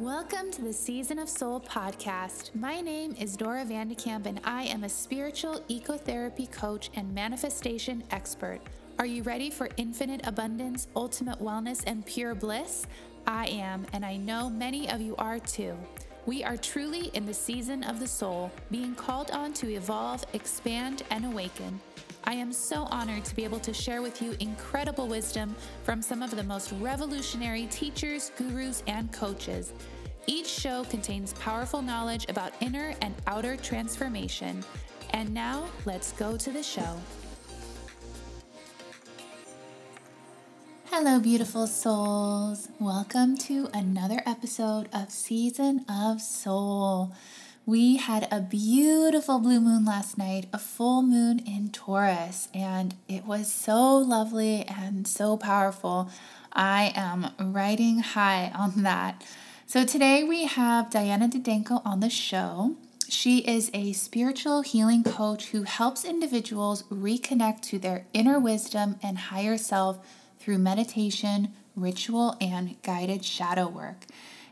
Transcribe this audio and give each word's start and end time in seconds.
Welcome 0.00 0.50
to 0.50 0.62
the 0.62 0.72
Season 0.72 1.20
of 1.20 1.28
Soul 1.28 1.60
podcast. 1.60 2.52
My 2.52 2.80
name 2.80 3.14
is 3.16 3.36
Dora 3.36 3.64
Vandekamp, 3.64 4.26
and 4.26 4.40
I 4.42 4.64
am 4.64 4.82
a 4.82 4.88
spiritual 4.88 5.60
ecotherapy 5.70 6.50
coach 6.50 6.90
and 6.96 7.14
manifestation 7.14 8.02
expert. 8.10 8.58
Are 8.98 9.06
you 9.06 9.22
ready 9.22 9.50
for 9.50 9.68
infinite 9.76 10.26
abundance, 10.26 10.88
ultimate 10.96 11.38
wellness, 11.38 11.84
and 11.86 12.04
pure 12.04 12.34
bliss? 12.34 12.88
I 13.28 13.46
am, 13.46 13.86
and 13.92 14.04
I 14.04 14.16
know 14.16 14.50
many 14.50 14.90
of 14.90 15.00
you 15.00 15.14
are 15.14 15.38
too. 15.38 15.76
We 16.26 16.42
are 16.42 16.56
truly 16.56 17.12
in 17.14 17.24
the 17.24 17.32
season 17.32 17.84
of 17.84 18.00
the 18.00 18.08
soul, 18.08 18.50
being 18.72 18.96
called 18.96 19.30
on 19.30 19.52
to 19.54 19.72
evolve, 19.72 20.24
expand, 20.32 21.04
and 21.10 21.24
awaken. 21.24 21.80
I 22.26 22.32
am 22.32 22.54
so 22.54 22.84
honored 22.90 23.22
to 23.26 23.36
be 23.36 23.44
able 23.44 23.60
to 23.60 23.74
share 23.74 24.00
with 24.00 24.22
you 24.22 24.34
incredible 24.40 25.06
wisdom 25.06 25.54
from 25.82 26.00
some 26.00 26.22
of 26.22 26.30
the 26.30 26.42
most 26.42 26.72
revolutionary 26.80 27.66
teachers, 27.66 28.32
gurus, 28.38 28.82
and 28.86 29.12
coaches. 29.12 29.74
Each 30.26 30.46
show 30.46 30.84
contains 30.84 31.34
powerful 31.34 31.82
knowledge 31.82 32.24
about 32.30 32.54
inner 32.60 32.94
and 33.02 33.14
outer 33.26 33.58
transformation. 33.58 34.64
And 35.10 35.34
now, 35.34 35.68
let's 35.84 36.12
go 36.12 36.38
to 36.38 36.50
the 36.50 36.62
show. 36.62 36.98
Hello, 40.86 41.20
beautiful 41.20 41.66
souls. 41.66 42.68
Welcome 42.80 43.36
to 43.38 43.68
another 43.74 44.22
episode 44.24 44.88
of 44.94 45.10
Season 45.10 45.84
of 45.90 46.22
Soul. 46.22 47.12
We 47.66 47.96
had 47.96 48.28
a 48.30 48.40
beautiful 48.42 49.38
blue 49.38 49.58
moon 49.58 49.86
last 49.86 50.18
night, 50.18 50.48
a 50.52 50.58
full 50.58 51.00
moon 51.00 51.38
in 51.38 51.70
Taurus, 51.70 52.48
and 52.52 52.94
it 53.08 53.24
was 53.24 53.50
so 53.50 53.96
lovely 53.96 54.64
and 54.64 55.08
so 55.08 55.38
powerful. 55.38 56.10
I 56.52 56.92
am 56.94 57.30
riding 57.40 58.00
high 58.00 58.52
on 58.54 58.82
that. 58.82 59.24
So 59.66 59.86
today 59.86 60.24
we 60.24 60.44
have 60.44 60.90
Diana 60.90 61.26
Didenko 61.26 61.80
on 61.86 62.00
the 62.00 62.10
show. 62.10 62.76
She 63.08 63.38
is 63.38 63.70
a 63.72 63.94
spiritual 63.94 64.60
healing 64.60 65.02
coach 65.02 65.46
who 65.46 65.62
helps 65.62 66.04
individuals 66.04 66.82
reconnect 66.92 67.62
to 67.62 67.78
their 67.78 68.04
inner 68.12 68.38
wisdom 68.38 68.96
and 69.02 69.16
higher 69.16 69.56
self 69.56 70.06
through 70.38 70.58
meditation, 70.58 71.54
ritual, 71.74 72.36
and 72.42 72.76
guided 72.82 73.24
shadow 73.24 73.68
work. 73.68 74.04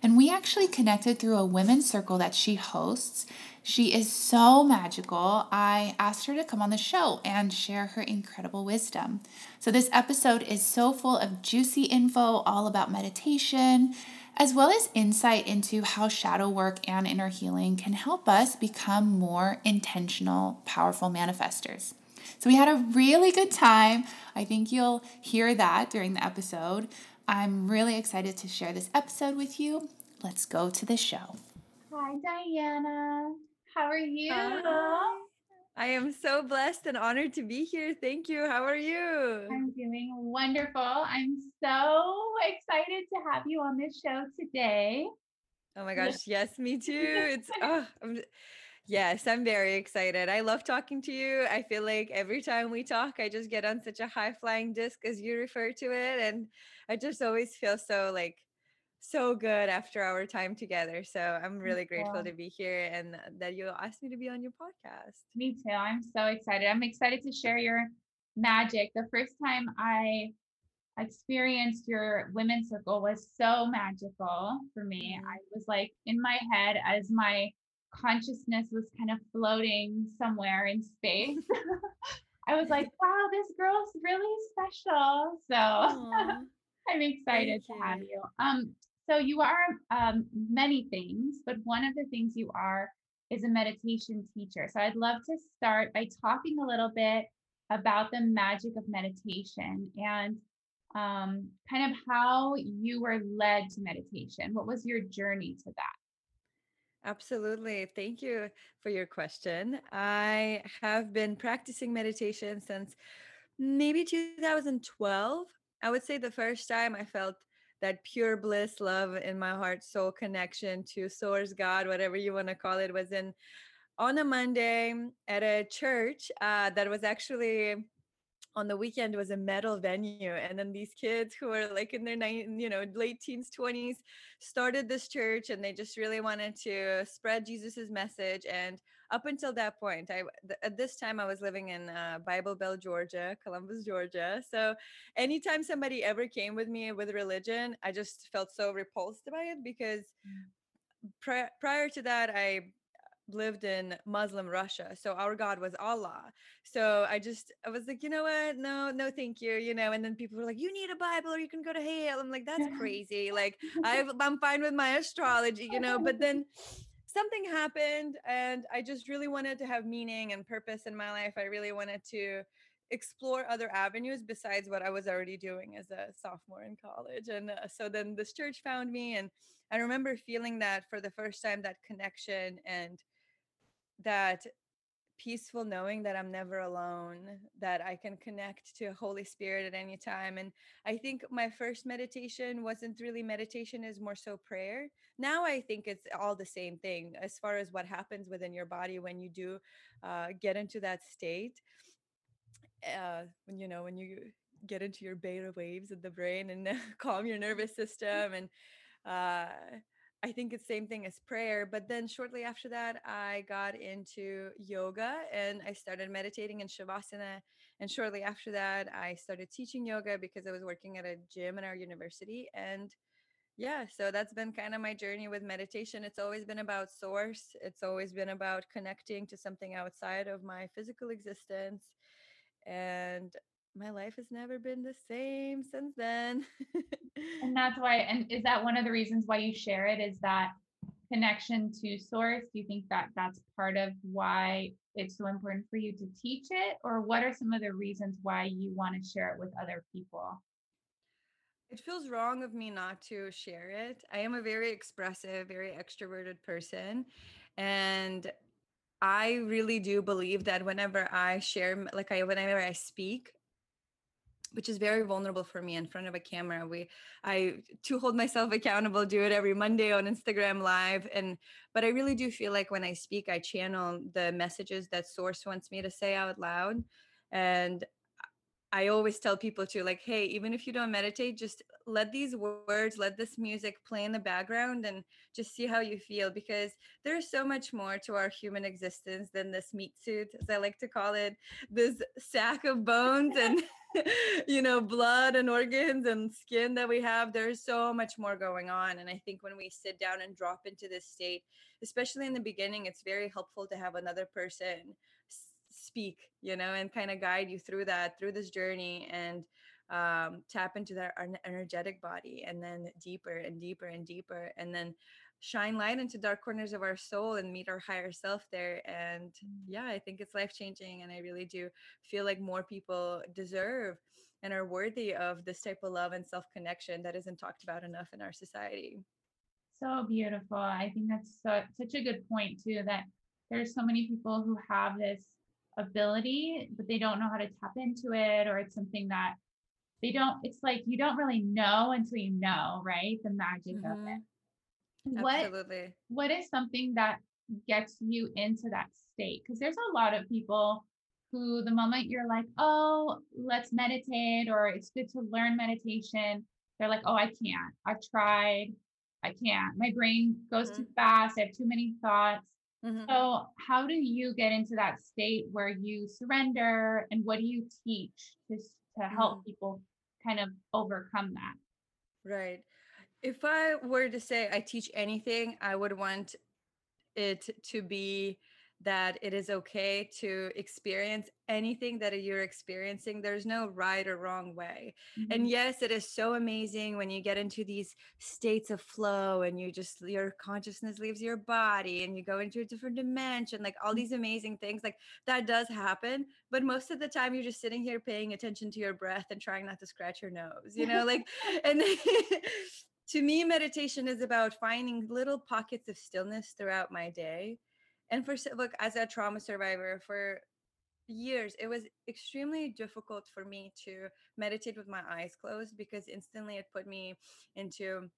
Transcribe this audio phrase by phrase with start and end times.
[0.03, 3.25] And we actually connected through a women's circle that she hosts.
[3.63, 5.47] She is so magical.
[5.53, 9.21] I asked her to come on the show and share her incredible wisdom.
[9.61, 13.95] So, this episode is so full of juicy info all about meditation,
[14.37, 19.07] as well as insight into how shadow work and inner healing can help us become
[19.07, 21.95] more intentional, powerful manifestors.
[22.41, 24.03] So, we had a really good time.
[24.35, 26.89] I think you'll hear that during the episode.
[27.29, 29.89] I'm really excited to share this episode with you.
[30.23, 31.37] Let's go to the show.
[31.93, 33.33] Hi, Diana.
[33.75, 34.33] How are you?
[34.33, 35.19] Hi.
[35.77, 37.95] I am so blessed and honored to be here.
[37.99, 38.47] Thank you.
[38.47, 39.47] How are you?
[39.51, 40.83] I'm doing wonderful.
[40.83, 42.03] I'm so
[42.47, 45.07] excited to have you on this show today.
[45.77, 47.07] Oh my gosh, yes, me too.
[47.07, 48.21] It's oh, I'm,
[48.87, 50.29] yes, I'm very excited.
[50.29, 51.47] I love talking to you.
[51.51, 54.73] I feel like every time we talk, I just get on such a high flying
[54.73, 56.47] disc, as you refer to it, and
[56.89, 58.37] I just always feel so like
[59.01, 61.03] so good after our time together.
[61.05, 64.43] So I'm really grateful to be here and that you asked me to be on
[64.43, 65.17] your podcast.
[65.35, 65.73] Me too.
[65.73, 66.69] I'm so excited.
[66.69, 67.81] I'm excited to share your
[68.37, 68.93] magic.
[68.95, 70.31] The first time I
[70.99, 75.17] experienced your women's circle was so magical for me.
[75.19, 75.29] Mm-hmm.
[75.29, 77.51] I was like in my head as my
[77.95, 81.39] consciousness was kind of floating somewhere in space.
[82.49, 85.39] I was like, wow, this girl's really special.
[85.49, 85.57] So
[86.91, 88.21] I'm excited to have you.
[88.39, 88.75] Um,
[89.09, 92.89] so you are um, many things, but one of the things you are
[93.31, 94.69] is a meditation teacher.
[94.73, 97.27] So I'd love to start by talking a little bit
[97.71, 100.37] about the magic of meditation and
[100.95, 104.53] um, kind of how you were led to meditation.
[104.53, 106.02] What was your journey to that?
[107.05, 107.87] Absolutely.
[107.97, 108.49] Thank you
[108.83, 109.81] for your question.
[109.91, 112.95] I have been practicing meditation since
[113.59, 115.47] maybe 2012.
[115.83, 117.35] I would say the first time I felt
[117.81, 122.47] that pure bliss, love in my heart, soul connection to source, God, whatever you want
[122.47, 123.35] to call it, was in
[123.99, 124.95] on a Monday
[125.27, 127.75] at a church uh, that was actually
[128.55, 132.05] on the weekend was a metal venue and then these kids who were like in
[132.05, 133.97] their nine you know late teens 20s
[134.41, 138.81] started this church and they just really wanted to spread jesus's message and
[139.11, 142.55] up until that point i th- at this time i was living in uh, bible
[142.55, 144.75] belt georgia columbus georgia so
[145.17, 149.59] anytime somebody ever came with me with religion i just felt so repulsed by it
[149.65, 151.11] because mm.
[151.21, 152.61] pri- prior to that i
[153.31, 154.95] lived in Muslim Russia.
[155.01, 156.33] So our God was Allah.
[156.65, 158.57] So I just, I was like, you know what?
[158.57, 159.53] No, no, thank you.
[159.55, 161.73] You know, and then people were like, you need a Bible or you can go
[161.73, 162.21] to hell.
[162.21, 163.33] I'm like, that's crazy.
[163.33, 166.45] Like, i I'm fine with my astrology, you know, but then
[167.07, 171.35] something happened and I just really wanted to have meaning and purpose in my life.
[171.37, 172.43] I really wanted to
[172.91, 177.29] explore other avenues besides what I was already doing as a sophomore in college.
[177.29, 179.31] And uh, so then this church found me and
[179.71, 182.99] I remember feeling that for the first time that connection and
[184.05, 184.43] that
[185.23, 189.97] peaceful knowing that I'm never alone, that I can connect to Holy Spirit at any
[189.97, 190.39] time.
[190.39, 190.53] And
[190.85, 194.89] I think my first meditation wasn't really meditation, is more so prayer.
[195.19, 198.67] Now I think it's all the same thing as far as what happens within your
[198.67, 199.59] body when you do
[200.03, 201.61] uh, get into that state.
[202.85, 204.19] Uh, when you know when you
[204.67, 206.69] get into your beta waves of the brain and
[206.99, 208.49] calm your nervous system and
[209.07, 209.47] uh,
[210.25, 211.67] I think it's same thing as prayer.
[211.67, 217.41] But then shortly after that, I got into yoga and I started meditating in Shavasana.
[217.81, 221.59] And shortly after that, I started teaching yoga because I was working at a gym
[221.59, 222.49] in our university.
[222.55, 222.95] And
[223.57, 227.55] yeah so that's been kind of my journey with meditation it's always been about source
[227.61, 231.91] it's always been about connecting to something outside of my physical existence
[232.67, 233.35] and
[233.77, 236.45] my life has never been the same since then
[237.43, 240.19] and that's why and is that one of the reasons why you share it is
[240.21, 240.53] that
[241.11, 245.77] connection to source do you think that that's part of why it's so important for
[245.77, 249.09] you to teach it or what are some of the reasons why you want to
[249.09, 250.41] share it with other people
[251.73, 254.05] it feels wrong of me not to share it.
[254.13, 257.07] I am a very expressive, very extroverted person.
[257.57, 258.31] And
[259.01, 263.31] I really do believe that whenever I share, like I, whenever I speak,
[264.53, 266.67] which is very vulnerable for me in front of a camera.
[266.67, 266.89] We,
[267.25, 271.09] I, to hold myself accountable, do it every Monday on Instagram Live.
[271.15, 271.39] And,
[271.75, 275.45] but I really do feel like when I speak, I channel the messages that Source
[275.47, 276.83] wants me to say out loud.
[277.33, 277.85] And
[278.73, 282.35] I always tell people to like, hey, even if you don't meditate, just let these
[282.35, 285.05] words, let this music play in the background and
[285.37, 286.73] just see how you feel because
[287.05, 290.79] there's so much more to our human existence than this meat suit, as I like
[290.79, 291.37] to call it,
[291.71, 293.63] this sack of bones and
[294.49, 297.33] you know, blood and organs and skin that we have.
[297.33, 298.99] There's so much more going on.
[298.99, 301.43] And I think when we sit down and drop into this state,
[301.83, 304.95] especially in the beginning, it's very helpful to have another person
[305.83, 309.45] speak you know and kind of guide you through that through this journey and
[309.91, 311.13] um, tap into that
[311.45, 314.95] energetic body and then deeper and deeper and deeper and then
[315.41, 319.33] shine light into dark corners of our soul and meet our higher self there and
[319.45, 319.59] mm.
[319.67, 321.69] yeah i think it's life changing and i really do
[322.05, 323.97] feel like more people deserve
[324.45, 327.85] and are worthy of this type of love and self connection that isn't talked about
[327.85, 329.01] enough in our society
[329.83, 333.05] so beautiful i think that's so, such a good point too that
[333.51, 335.21] there's so many people who have this
[335.79, 339.35] ability, but they don't know how to tap into it, or it's something that
[340.03, 343.19] they don't, it's like you don't really know until you know, right?
[343.23, 344.03] The magic mm-hmm.
[344.03, 345.23] of it.
[345.23, 345.93] What, Absolutely.
[346.09, 347.19] What is something that
[347.69, 349.43] gets you into that state?
[349.45, 350.85] Because there's a lot of people
[351.33, 356.45] who, the moment you're like, oh, let's meditate, or it's good to learn meditation,
[356.79, 357.75] they're like, oh, I can't.
[357.87, 358.73] I've tried.
[359.25, 359.77] I can't.
[359.77, 360.83] My brain goes mm-hmm.
[360.83, 361.39] too fast.
[361.39, 362.45] I have too many thoughts.
[362.85, 363.05] Mm-hmm.
[363.09, 367.67] So, how do you get into that state where you surrender and what do you
[367.85, 369.51] teach to, to help mm-hmm.
[369.51, 369.81] people
[370.27, 372.29] kind of overcome that?
[372.29, 372.61] Right.
[373.23, 376.35] If I were to say I teach anything, I would want
[377.15, 378.39] it to be
[378.85, 383.21] that it is okay to experience anything that you're experiencing.
[383.21, 384.95] There's no right or wrong way.
[385.19, 385.33] Mm-hmm.
[385.33, 389.61] And yes, it is so amazing when you get into these states of flow and
[389.61, 393.75] you just, your consciousness leaves your body and you go into a different dimension, like
[393.85, 393.99] all mm-hmm.
[393.99, 394.83] these amazing things.
[394.83, 394.97] Like
[395.27, 396.27] that does happen.
[396.51, 399.41] But most of the time, you're just sitting here paying attention to your breath and
[399.41, 401.27] trying not to scratch your nose, you know, like,
[401.65, 401.83] and.
[403.09, 407.59] to me meditation is about finding little pockets of stillness throughout my day
[408.13, 410.39] and for look as a trauma survivor for
[411.09, 414.07] years it was extremely difficult for me to
[414.39, 417.15] meditate with my eyes closed because instantly it put me
[417.57, 418.09] into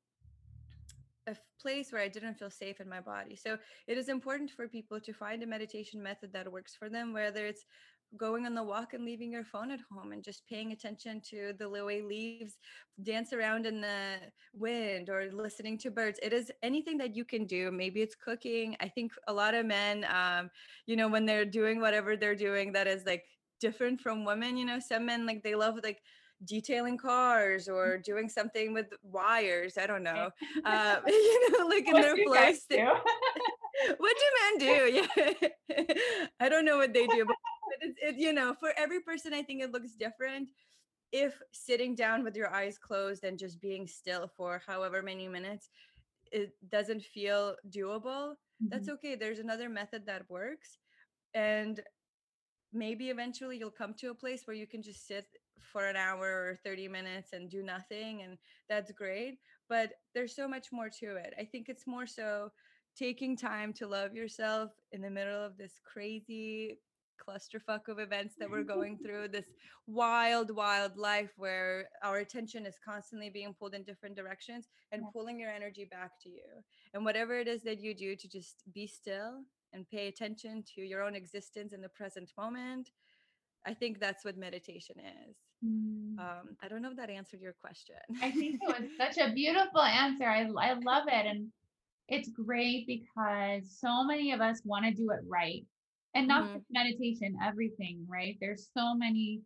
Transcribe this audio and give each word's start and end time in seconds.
a 1.26 1.36
place 1.60 1.90
where 1.90 2.02
I 2.02 2.08
didn't 2.08 2.34
feel 2.34 2.50
safe 2.50 2.80
in 2.80 2.88
my 2.88 3.00
body. 3.00 3.34
So 3.34 3.56
it 3.86 3.96
is 3.96 4.08
important 4.08 4.50
for 4.50 4.68
people 4.68 5.00
to 5.00 5.12
find 5.12 5.42
a 5.42 5.46
meditation 5.46 6.02
method 6.02 6.32
that 6.34 6.52
works 6.52 6.74
for 6.74 6.90
them, 6.90 7.14
whether 7.14 7.46
it's 7.46 7.64
going 8.16 8.46
on 8.46 8.54
the 8.54 8.62
walk 8.62 8.94
and 8.94 9.04
leaving 9.04 9.30
your 9.30 9.44
phone 9.44 9.70
at 9.70 9.80
home 9.90 10.12
and 10.12 10.22
just 10.22 10.46
paying 10.48 10.72
attention 10.72 11.20
to 11.30 11.52
the 11.58 11.68
way 11.68 12.02
leaves 12.02 12.56
dance 13.02 13.32
around 13.32 13.66
in 13.66 13.80
the 13.80 14.16
wind 14.52 15.08
or 15.08 15.30
listening 15.32 15.78
to 15.78 15.90
birds. 15.90 16.18
It 16.22 16.32
is 16.32 16.50
anything 16.62 16.98
that 16.98 17.16
you 17.16 17.24
can 17.24 17.44
do. 17.46 17.70
Maybe 17.70 18.00
it's 18.02 18.14
cooking. 18.14 18.76
I 18.80 18.88
think 18.88 19.12
a 19.28 19.32
lot 19.32 19.54
of 19.54 19.66
men 19.66 20.06
um, 20.12 20.50
you 20.86 20.96
know 20.96 21.08
when 21.08 21.26
they're 21.26 21.44
doing 21.44 21.80
whatever 21.80 22.16
they're 22.16 22.36
doing 22.36 22.72
that 22.72 22.86
is 22.86 23.04
like 23.04 23.24
different 23.60 24.00
from 24.00 24.24
women 24.24 24.56
you 24.56 24.64
know 24.66 24.78
some 24.78 25.06
men 25.06 25.24
like 25.26 25.42
they 25.42 25.54
love 25.54 25.78
like 25.82 26.02
detailing 26.44 26.98
cars 26.98 27.68
or 27.68 27.98
doing 27.98 28.28
something 28.28 28.72
with 28.72 28.86
wires. 29.02 29.78
I 29.78 29.86
don't 29.86 30.02
know. 30.02 30.30
Uh, 30.64 31.00
you 31.06 31.50
know 31.50 31.66
like 31.66 31.86
in 31.86 31.94
their 31.94 32.16
flow 32.16 32.32
what 33.98 34.16
do 34.16 34.26
men 34.40 34.58
do? 34.58 35.02
Yeah. 35.18 35.48
I 36.40 36.48
don't 36.48 36.64
know 36.64 36.78
what 36.78 36.94
they 36.94 37.06
do 37.06 37.24
but 37.26 37.36
it's 37.84 37.98
it, 38.02 38.16
you 38.16 38.32
know 38.32 38.54
for 38.58 38.72
every 38.76 39.00
person 39.00 39.32
i 39.34 39.42
think 39.42 39.62
it 39.62 39.72
looks 39.72 39.92
different 39.92 40.48
if 41.12 41.40
sitting 41.52 41.94
down 41.94 42.24
with 42.24 42.34
your 42.36 42.52
eyes 42.52 42.78
closed 42.78 43.24
and 43.24 43.38
just 43.38 43.60
being 43.60 43.86
still 43.86 44.28
for 44.36 44.62
however 44.66 45.02
many 45.02 45.28
minutes 45.28 45.68
it 46.32 46.52
doesn't 46.70 47.02
feel 47.02 47.54
doable 47.70 48.32
mm-hmm. 48.32 48.68
that's 48.70 48.88
okay 48.88 49.14
there's 49.14 49.38
another 49.38 49.68
method 49.68 50.04
that 50.06 50.28
works 50.28 50.78
and 51.34 51.80
maybe 52.72 53.10
eventually 53.10 53.58
you'll 53.58 53.70
come 53.70 53.94
to 53.94 54.10
a 54.10 54.14
place 54.14 54.42
where 54.46 54.56
you 54.56 54.66
can 54.66 54.82
just 54.82 55.06
sit 55.06 55.26
for 55.60 55.86
an 55.86 55.96
hour 55.96 56.26
or 56.26 56.58
30 56.64 56.88
minutes 56.88 57.32
and 57.32 57.50
do 57.50 57.62
nothing 57.62 58.22
and 58.22 58.36
that's 58.68 58.90
great 58.92 59.38
but 59.68 59.92
there's 60.14 60.34
so 60.34 60.48
much 60.48 60.68
more 60.72 60.90
to 60.90 61.16
it 61.16 61.32
i 61.38 61.44
think 61.44 61.68
it's 61.68 61.86
more 61.86 62.06
so 62.06 62.50
taking 62.96 63.36
time 63.36 63.72
to 63.72 63.86
love 63.86 64.14
yourself 64.14 64.70
in 64.92 65.00
the 65.00 65.10
middle 65.10 65.44
of 65.44 65.56
this 65.56 65.80
crazy 65.84 66.78
clusterfuck 67.18 67.88
of 67.88 67.98
events 67.98 68.34
that 68.38 68.50
we're 68.50 68.62
going 68.62 68.98
through 69.04 69.28
this 69.28 69.46
wild 69.86 70.50
wild 70.50 70.96
life 70.96 71.30
where 71.36 71.88
our 72.02 72.18
attention 72.18 72.66
is 72.66 72.76
constantly 72.84 73.30
being 73.30 73.54
pulled 73.54 73.74
in 73.74 73.82
different 73.82 74.16
directions 74.16 74.68
and 74.92 75.02
yeah. 75.02 75.08
pulling 75.12 75.38
your 75.38 75.50
energy 75.50 75.84
back 75.90 76.12
to 76.22 76.28
you 76.28 76.62
and 76.94 77.04
whatever 77.04 77.38
it 77.38 77.48
is 77.48 77.62
that 77.62 77.80
you 77.80 77.94
do 77.94 78.16
to 78.16 78.28
just 78.28 78.62
be 78.72 78.86
still 78.86 79.42
and 79.72 79.88
pay 79.88 80.08
attention 80.08 80.64
to 80.74 80.80
your 80.82 81.02
own 81.02 81.14
existence 81.14 81.72
in 81.72 81.80
the 81.80 81.88
present 81.88 82.30
moment 82.38 82.90
i 83.66 83.74
think 83.74 84.00
that's 84.00 84.24
what 84.24 84.36
meditation 84.36 84.96
is 85.28 85.36
mm. 85.64 86.18
um, 86.18 86.56
i 86.62 86.68
don't 86.68 86.82
know 86.82 86.90
if 86.90 86.96
that 86.96 87.10
answered 87.10 87.40
your 87.40 87.54
question 87.60 87.96
i 88.22 88.30
think 88.30 88.60
it 88.62 88.66
was 88.66 88.88
such 88.98 89.18
a 89.18 89.32
beautiful 89.34 89.82
answer 89.82 90.24
I, 90.24 90.42
I 90.58 90.74
love 90.74 91.04
it 91.08 91.26
and 91.26 91.48
it's 92.08 92.28
great 92.28 92.86
because 92.86 93.78
so 93.78 94.04
many 94.04 94.32
of 94.32 94.40
us 94.40 94.60
want 94.64 94.84
to 94.84 94.92
do 94.92 95.10
it 95.10 95.20
right 95.26 95.64
and 96.14 96.28
not 96.28 96.44
mm-hmm. 96.44 96.54
just 96.54 96.66
meditation 96.70 97.36
everything 97.44 98.04
right 98.08 98.36
there's 98.40 98.70
so 98.76 98.94
many 98.94 99.40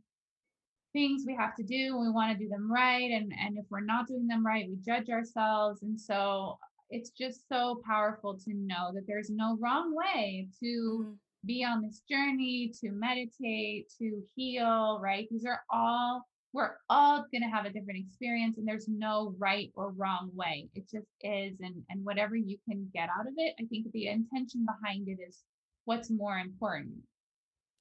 things 0.93 1.25
we 1.27 1.35
have 1.35 1.55
to 1.55 1.63
do 1.63 1.99
we 1.99 2.11
want 2.11 2.33
to 2.33 2.43
do 2.43 2.49
them 2.49 2.71
right 2.71 3.11
and 3.11 3.33
and 3.41 3.59
if 3.59 3.65
we're 3.71 3.81
not 3.81 4.07
doing 4.07 4.27
them 4.27 4.45
right 4.45 4.69
we 4.69 4.77
judge 4.85 5.09
ourselves 5.11 5.83
and 5.83 6.01
so 6.01 6.59
it's 6.91 7.11
just 7.11 7.47
so 7.49 7.83
powerful 7.87 8.35
to 8.35 8.55
know 8.55 8.91
that 8.95 9.07
there's 9.07 9.31
no 9.31 9.59
wrong 9.61 9.95
way 9.95 10.49
to 10.59 11.05
mm-hmm. 11.05 11.13
be 11.47 11.65
on 11.65 11.83
this 11.83 12.03
journey 12.11 12.73
to 12.81 12.91
meditate 12.91 13.93
to 13.99 14.23
heal 14.35 14.99
right 15.03 15.29
these 15.31 15.45
are 15.45 15.61
all 15.71 16.23
we're 16.55 16.77
all 16.89 17.27
going 17.31 17.43
to 17.43 17.55
have 17.55 17.67
a 17.67 17.71
different 17.71 17.99
experience 17.99 18.57
and 18.57 18.67
there's 18.67 18.89
no 18.89 19.35
right 19.39 19.71
or 19.75 19.91
wrong 19.91 20.31
way 20.35 20.69
it 20.75 20.85
just 20.91 21.07
is 21.21 21.53
and 21.61 21.75
and 21.91 22.05
whatever 22.05 22.37
you 22.37 22.57
can 22.69 22.89
get 22.95 23.09
out 23.19 23.27
of 23.27 23.35
it 23.37 23.55
i 23.61 23.65
think 23.67 23.87
the 23.93 24.07
intention 24.07 24.65
behind 24.65 25.07
it 25.09 25.19
is 25.27 25.43
what's 25.89 26.11
more 26.11 26.39
important 26.39 27.01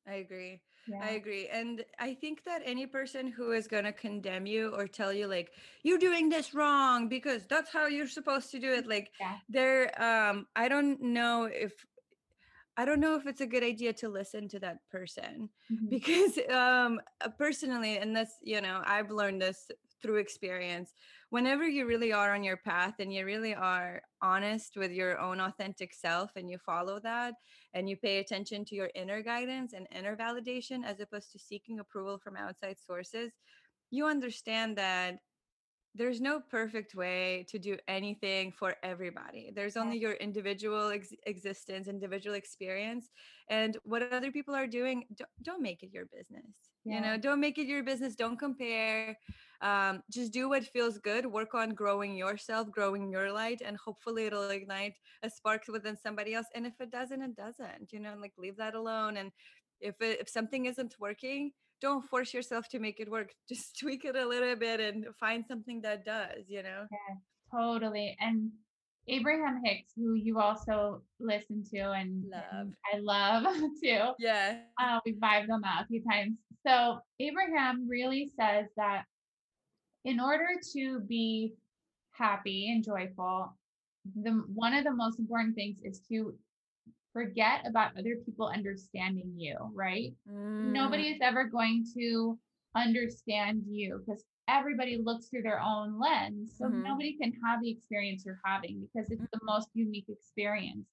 i 0.08 0.16
agree 0.16 0.62
yeah. 0.88 1.00
I 1.04 1.10
agree. 1.12 1.48
And 1.48 1.84
I 2.00 2.14
think 2.14 2.44
that 2.46 2.62
any 2.64 2.86
person 2.86 3.28
who 3.28 3.52
is 3.52 3.68
going 3.68 3.84
to 3.84 3.92
condemn 3.92 4.46
you 4.46 4.74
or 4.76 4.88
tell 4.88 5.12
you 5.12 5.28
like 5.28 5.52
you're 5.84 5.98
doing 5.98 6.30
this 6.30 6.54
wrong 6.54 7.10
because 7.10 7.46
that's 7.46 7.72
how 7.72 7.88
you're 7.88 8.08
supposed 8.08 8.52
to 8.52 8.60
do 8.60 8.72
it 8.72 8.88
like 8.88 9.12
yeah. 9.20 9.36
they're 9.50 10.02
um 10.02 10.48
I 10.56 10.70
don't 10.70 11.02
know 11.02 11.50
if 11.52 11.86
I 12.78 12.86
don't 12.86 13.00
know 13.00 13.16
if 13.16 13.26
it's 13.26 13.42
a 13.42 13.48
good 13.48 13.64
idea 13.64 13.92
to 13.94 14.08
listen 14.10 14.48
to 14.50 14.60
that 14.60 14.78
person 14.90 15.50
mm-hmm. 15.72 15.90
because 15.90 16.38
um 16.50 17.02
uh, 17.22 17.30
personally 17.38 17.98
and 17.98 18.16
this 18.16 18.32
you 18.42 18.62
know 18.62 18.82
I've 18.86 19.12
learned 19.12 19.42
this 19.42 19.70
through 20.02 20.18
experience 20.18 20.94
whenever 21.30 21.68
you 21.68 21.86
really 21.86 22.14
are 22.14 22.34
on 22.34 22.44
your 22.44 22.58
path 22.58 22.96
and 23.00 23.14
you 23.14 23.26
really 23.26 23.54
are 23.54 24.02
honest 24.22 24.78
with 24.78 24.92
your 24.92 25.20
own 25.20 25.40
authentic 25.40 25.94
self 25.94 26.32
and 26.36 26.50
you 26.50 26.58
follow 26.58 27.00
that 27.00 27.34
and 27.74 27.90
you 27.90 27.98
pay 27.98 28.20
attention 28.20 28.64
to 28.64 28.76
your 28.76 28.90
inner 28.96 29.22
guidance 29.22 29.74
and 29.74 29.88
inner 29.96 30.16
validation 30.16 30.86
as 30.86 31.00
opposed 31.00 31.32
to 31.32 31.40
seeking 31.40 31.80
approval 31.80 32.18
from 32.18 32.38
outside 32.38 32.78
sources 32.80 33.32
you 33.92 34.06
understand 34.06 34.78
that 34.78 35.20
there's 35.98 36.22
no 36.22 36.40
perfect 36.40 36.94
way 36.94 37.46
to 37.50 37.58
do 37.58 37.76
anything 37.88 38.52
for 38.52 38.76
everybody. 38.84 39.52
There's 39.54 39.76
only 39.76 39.98
your 39.98 40.14
individual 40.14 40.90
ex- 40.90 41.14
existence, 41.26 41.88
individual 41.88 42.36
experience, 42.36 43.10
and 43.50 43.78
what 43.84 44.14
other 44.14 44.32
people 44.32 44.54
are 44.54 44.68
doing. 44.68 45.06
Don't, 45.16 45.30
don't 45.42 45.62
make 45.62 45.82
it 45.82 45.92
your 45.92 46.06
business. 46.06 46.46
Yeah. 46.88 46.96
You 46.96 47.02
know, 47.02 47.18
don't 47.18 47.40
make 47.40 47.58
it 47.58 47.68
your 47.68 47.84
business. 47.84 48.16
Don't 48.16 48.38
compare. 48.38 49.18
Um, 49.62 50.04
just 50.12 50.32
do 50.32 50.50
what 50.50 50.64
feels 50.64 50.98
good. 51.00 51.26
Work 51.26 51.54
on 51.54 51.72
growing 51.72 52.16
yourself, 52.16 52.72
growing 52.72 53.12
your 53.12 53.32
light, 53.32 53.62
and 53.66 53.76
hopefully 53.76 54.26
it'll 54.26 54.50
ignite 54.50 54.94
a 55.24 55.30
spark 55.30 55.64
within 55.68 55.98
somebody 55.98 56.34
else. 56.34 56.48
And 56.56 56.66
if 56.66 56.80
it 56.80 56.92
doesn't, 56.92 57.22
it 57.22 57.36
doesn't. 57.36 57.92
You 57.92 58.00
know, 58.00 58.16
like 58.20 58.34
leave 58.38 58.58
that 58.58 58.76
alone. 58.76 59.18
And 59.18 59.32
if 59.82 60.00
it, 60.02 60.22
if 60.22 60.30
something 60.30 60.66
isn't 60.66 60.96
working, 61.00 61.52
don't 61.82 62.04
force 62.10 62.34
yourself 62.34 62.68
to 62.70 62.80
make 62.80 63.00
it 63.00 63.10
work 63.10 63.34
just 63.50 63.78
tweak 63.78 64.06
it 64.06 64.16
a 64.16 64.28
little 64.28 64.56
bit 64.56 64.80
and 64.80 65.06
find 65.20 65.46
something 65.48 65.82
that 65.82 66.04
does 66.04 66.44
you 66.48 66.64
know 66.64 66.88
yeah 66.92 67.16
totally 67.52 68.18
and 68.20 68.52
abraham 69.10 69.62
hicks 69.64 69.92
who 69.96 70.14
you 70.16 70.40
also 70.40 71.02
listen 71.20 71.64
to 71.64 71.80
and, 71.92 72.26
love. 72.30 72.68
i 72.94 72.98
love 72.98 73.56
too 73.84 74.02
yeah 74.20 74.58
uh, 74.82 75.00
we 75.06 75.14
vibed 75.14 75.50
on 75.52 75.62
that 75.62 75.84
a 75.84 75.88
few 75.88 76.04
times 76.04 76.36
so 76.66 77.00
abraham 77.20 77.88
really 77.90 78.30
says 78.40 78.66
that 78.76 79.04
in 80.06 80.20
order 80.20 80.48
to 80.74 81.00
be 81.02 81.54
happy 82.12 82.72
and 82.72 82.84
joyful 82.84 83.54
the 84.22 84.32
one 84.54 84.74
of 84.74 84.84
the 84.84 84.94
most 84.94 85.20
important 85.20 85.56
things 85.56 85.78
is 85.84 86.00
to 86.10 86.34
forget 87.18 87.66
about 87.66 87.98
other 87.98 88.16
people 88.24 88.48
understanding 88.48 89.34
you, 89.36 89.58
right? 89.74 90.14
Mm. 90.32 90.72
Nobody 90.72 91.10
is 91.10 91.20
ever 91.22 91.46
going 91.46 91.84
to 91.98 92.38
understand 92.76 93.64
you 93.68 94.04
because 94.06 94.24
everybody 94.48 94.98
looks 94.98 95.28
through 95.28 95.44
their 95.44 95.62
own 95.62 96.00
lens. 96.00 96.54
So 96.58 96.66
mm-hmm. 96.66 96.84
nobody 96.84 97.18
can 97.18 97.34
have 97.46 97.62
the 97.62 97.70
experience 97.70 98.24
you're 98.26 98.40
having 98.46 98.82
because 98.82 99.12
it's 99.12 99.22
the 99.22 99.38
mm-hmm. 99.38 99.46
most 99.46 99.70
unique 99.74 100.08
experience. 100.10 100.88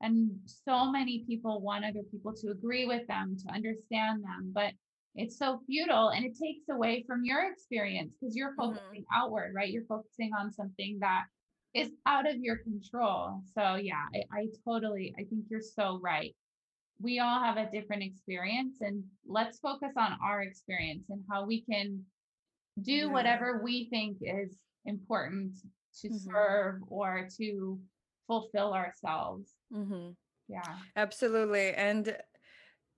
And 0.00 0.30
so 0.46 0.90
many 0.90 1.24
people 1.26 1.60
want 1.60 1.84
other 1.84 2.04
people 2.10 2.32
to 2.34 2.50
agree 2.50 2.86
with 2.86 3.06
them, 3.08 3.36
to 3.44 3.52
understand 3.52 4.22
them, 4.22 4.52
but 4.54 4.72
it's 5.14 5.36
so 5.36 5.60
futile 5.66 6.10
and 6.10 6.24
it 6.24 6.38
takes 6.38 6.68
away 6.70 7.04
from 7.06 7.24
your 7.24 7.50
experience 7.50 8.14
because 8.20 8.36
you're 8.36 8.50
mm-hmm. 8.50 8.74
focusing 8.74 9.02
mm-hmm. 9.02 9.20
outward, 9.20 9.52
right? 9.54 9.70
You're 9.70 9.84
focusing 9.84 10.30
on 10.38 10.52
something 10.52 10.98
that 11.00 11.24
is 11.74 11.90
out 12.06 12.28
of 12.28 12.36
your 12.36 12.58
control. 12.58 13.42
So 13.54 13.74
yeah, 13.74 14.04
I, 14.14 14.38
I 14.40 14.46
totally 14.64 15.14
I 15.18 15.24
think 15.24 15.44
you're 15.50 15.60
so 15.60 15.98
right. 16.02 16.34
We 17.00 17.20
all 17.20 17.40
have 17.42 17.56
a 17.56 17.70
different 17.70 18.02
experience 18.02 18.78
and 18.80 19.04
let's 19.26 19.58
focus 19.58 19.92
on 19.96 20.16
our 20.24 20.42
experience 20.42 21.04
and 21.10 21.22
how 21.30 21.46
we 21.46 21.62
can 21.62 22.04
do 22.82 22.92
yeah. 22.92 23.06
whatever 23.06 23.60
we 23.62 23.88
think 23.90 24.18
is 24.20 24.56
important 24.84 25.52
to 26.00 26.08
mm-hmm. 26.08 26.16
serve 26.16 26.80
or 26.88 27.28
to 27.38 27.78
fulfill 28.26 28.74
ourselves. 28.74 29.50
Mm-hmm. 29.72 30.10
Yeah. 30.48 30.76
Absolutely. 30.96 31.72
And 31.74 32.16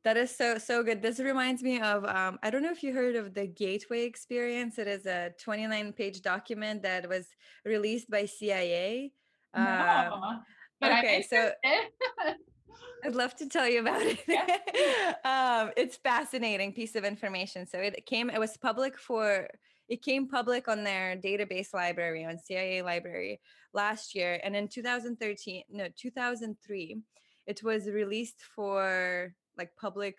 that 0.04 0.16
is 0.16 0.34
so 0.34 0.56
so 0.58 0.82
good. 0.82 1.02
This 1.02 1.20
reminds 1.20 1.62
me 1.62 1.80
of 1.80 2.04
um, 2.04 2.38
I 2.42 2.50
don't 2.50 2.62
know 2.62 2.70
if 2.70 2.82
you 2.82 2.94
heard 2.94 3.16
of 3.16 3.34
the 3.34 3.46
Gateway 3.46 4.04
Experience. 4.04 4.78
It 4.78 4.88
is 4.88 5.06
a 5.06 5.32
29 5.38 5.92
page 5.92 6.22
document 6.22 6.82
that 6.82 7.08
was 7.08 7.26
released 7.64 8.10
by 8.10 8.24
CIA. 8.24 9.12
No, 9.54 9.62
um, 9.62 10.42
okay, 10.82 11.22
so 11.28 11.50
I'd 13.04 13.14
love 13.14 13.34
to 13.36 13.48
tell 13.48 13.68
you 13.68 13.80
about 13.80 14.02
it. 14.02 14.20
um, 15.24 15.70
it's 15.76 15.96
fascinating 15.96 16.72
piece 16.72 16.94
of 16.94 17.04
information. 17.04 17.66
So 17.66 17.78
it 17.78 18.06
came. 18.06 18.30
It 18.30 18.38
was 18.38 18.56
public 18.56 18.98
for. 18.98 19.48
It 19.90 20.02
came 20.02 20.28
public 20.28 20.68
on 20.68 20.84
their 20.84 21.16
database 21.16 21.74
library 21.74 22.24
on 22.24 22.38
CIA 22.38 22.80
library 22.82 23.40
last 23.74 24.14
year, 24.14 24.40
and 24.44 24.54
in 24.54 24.68
2013, 24.68 25.64
no, 25.68 25.88
2003, 25.96 27.02
it 27.46 27.62
was 27.64 27.88
released 27.88 28.40
for 28.54 29.34
like 29.58 29.70
public 29.76 30.16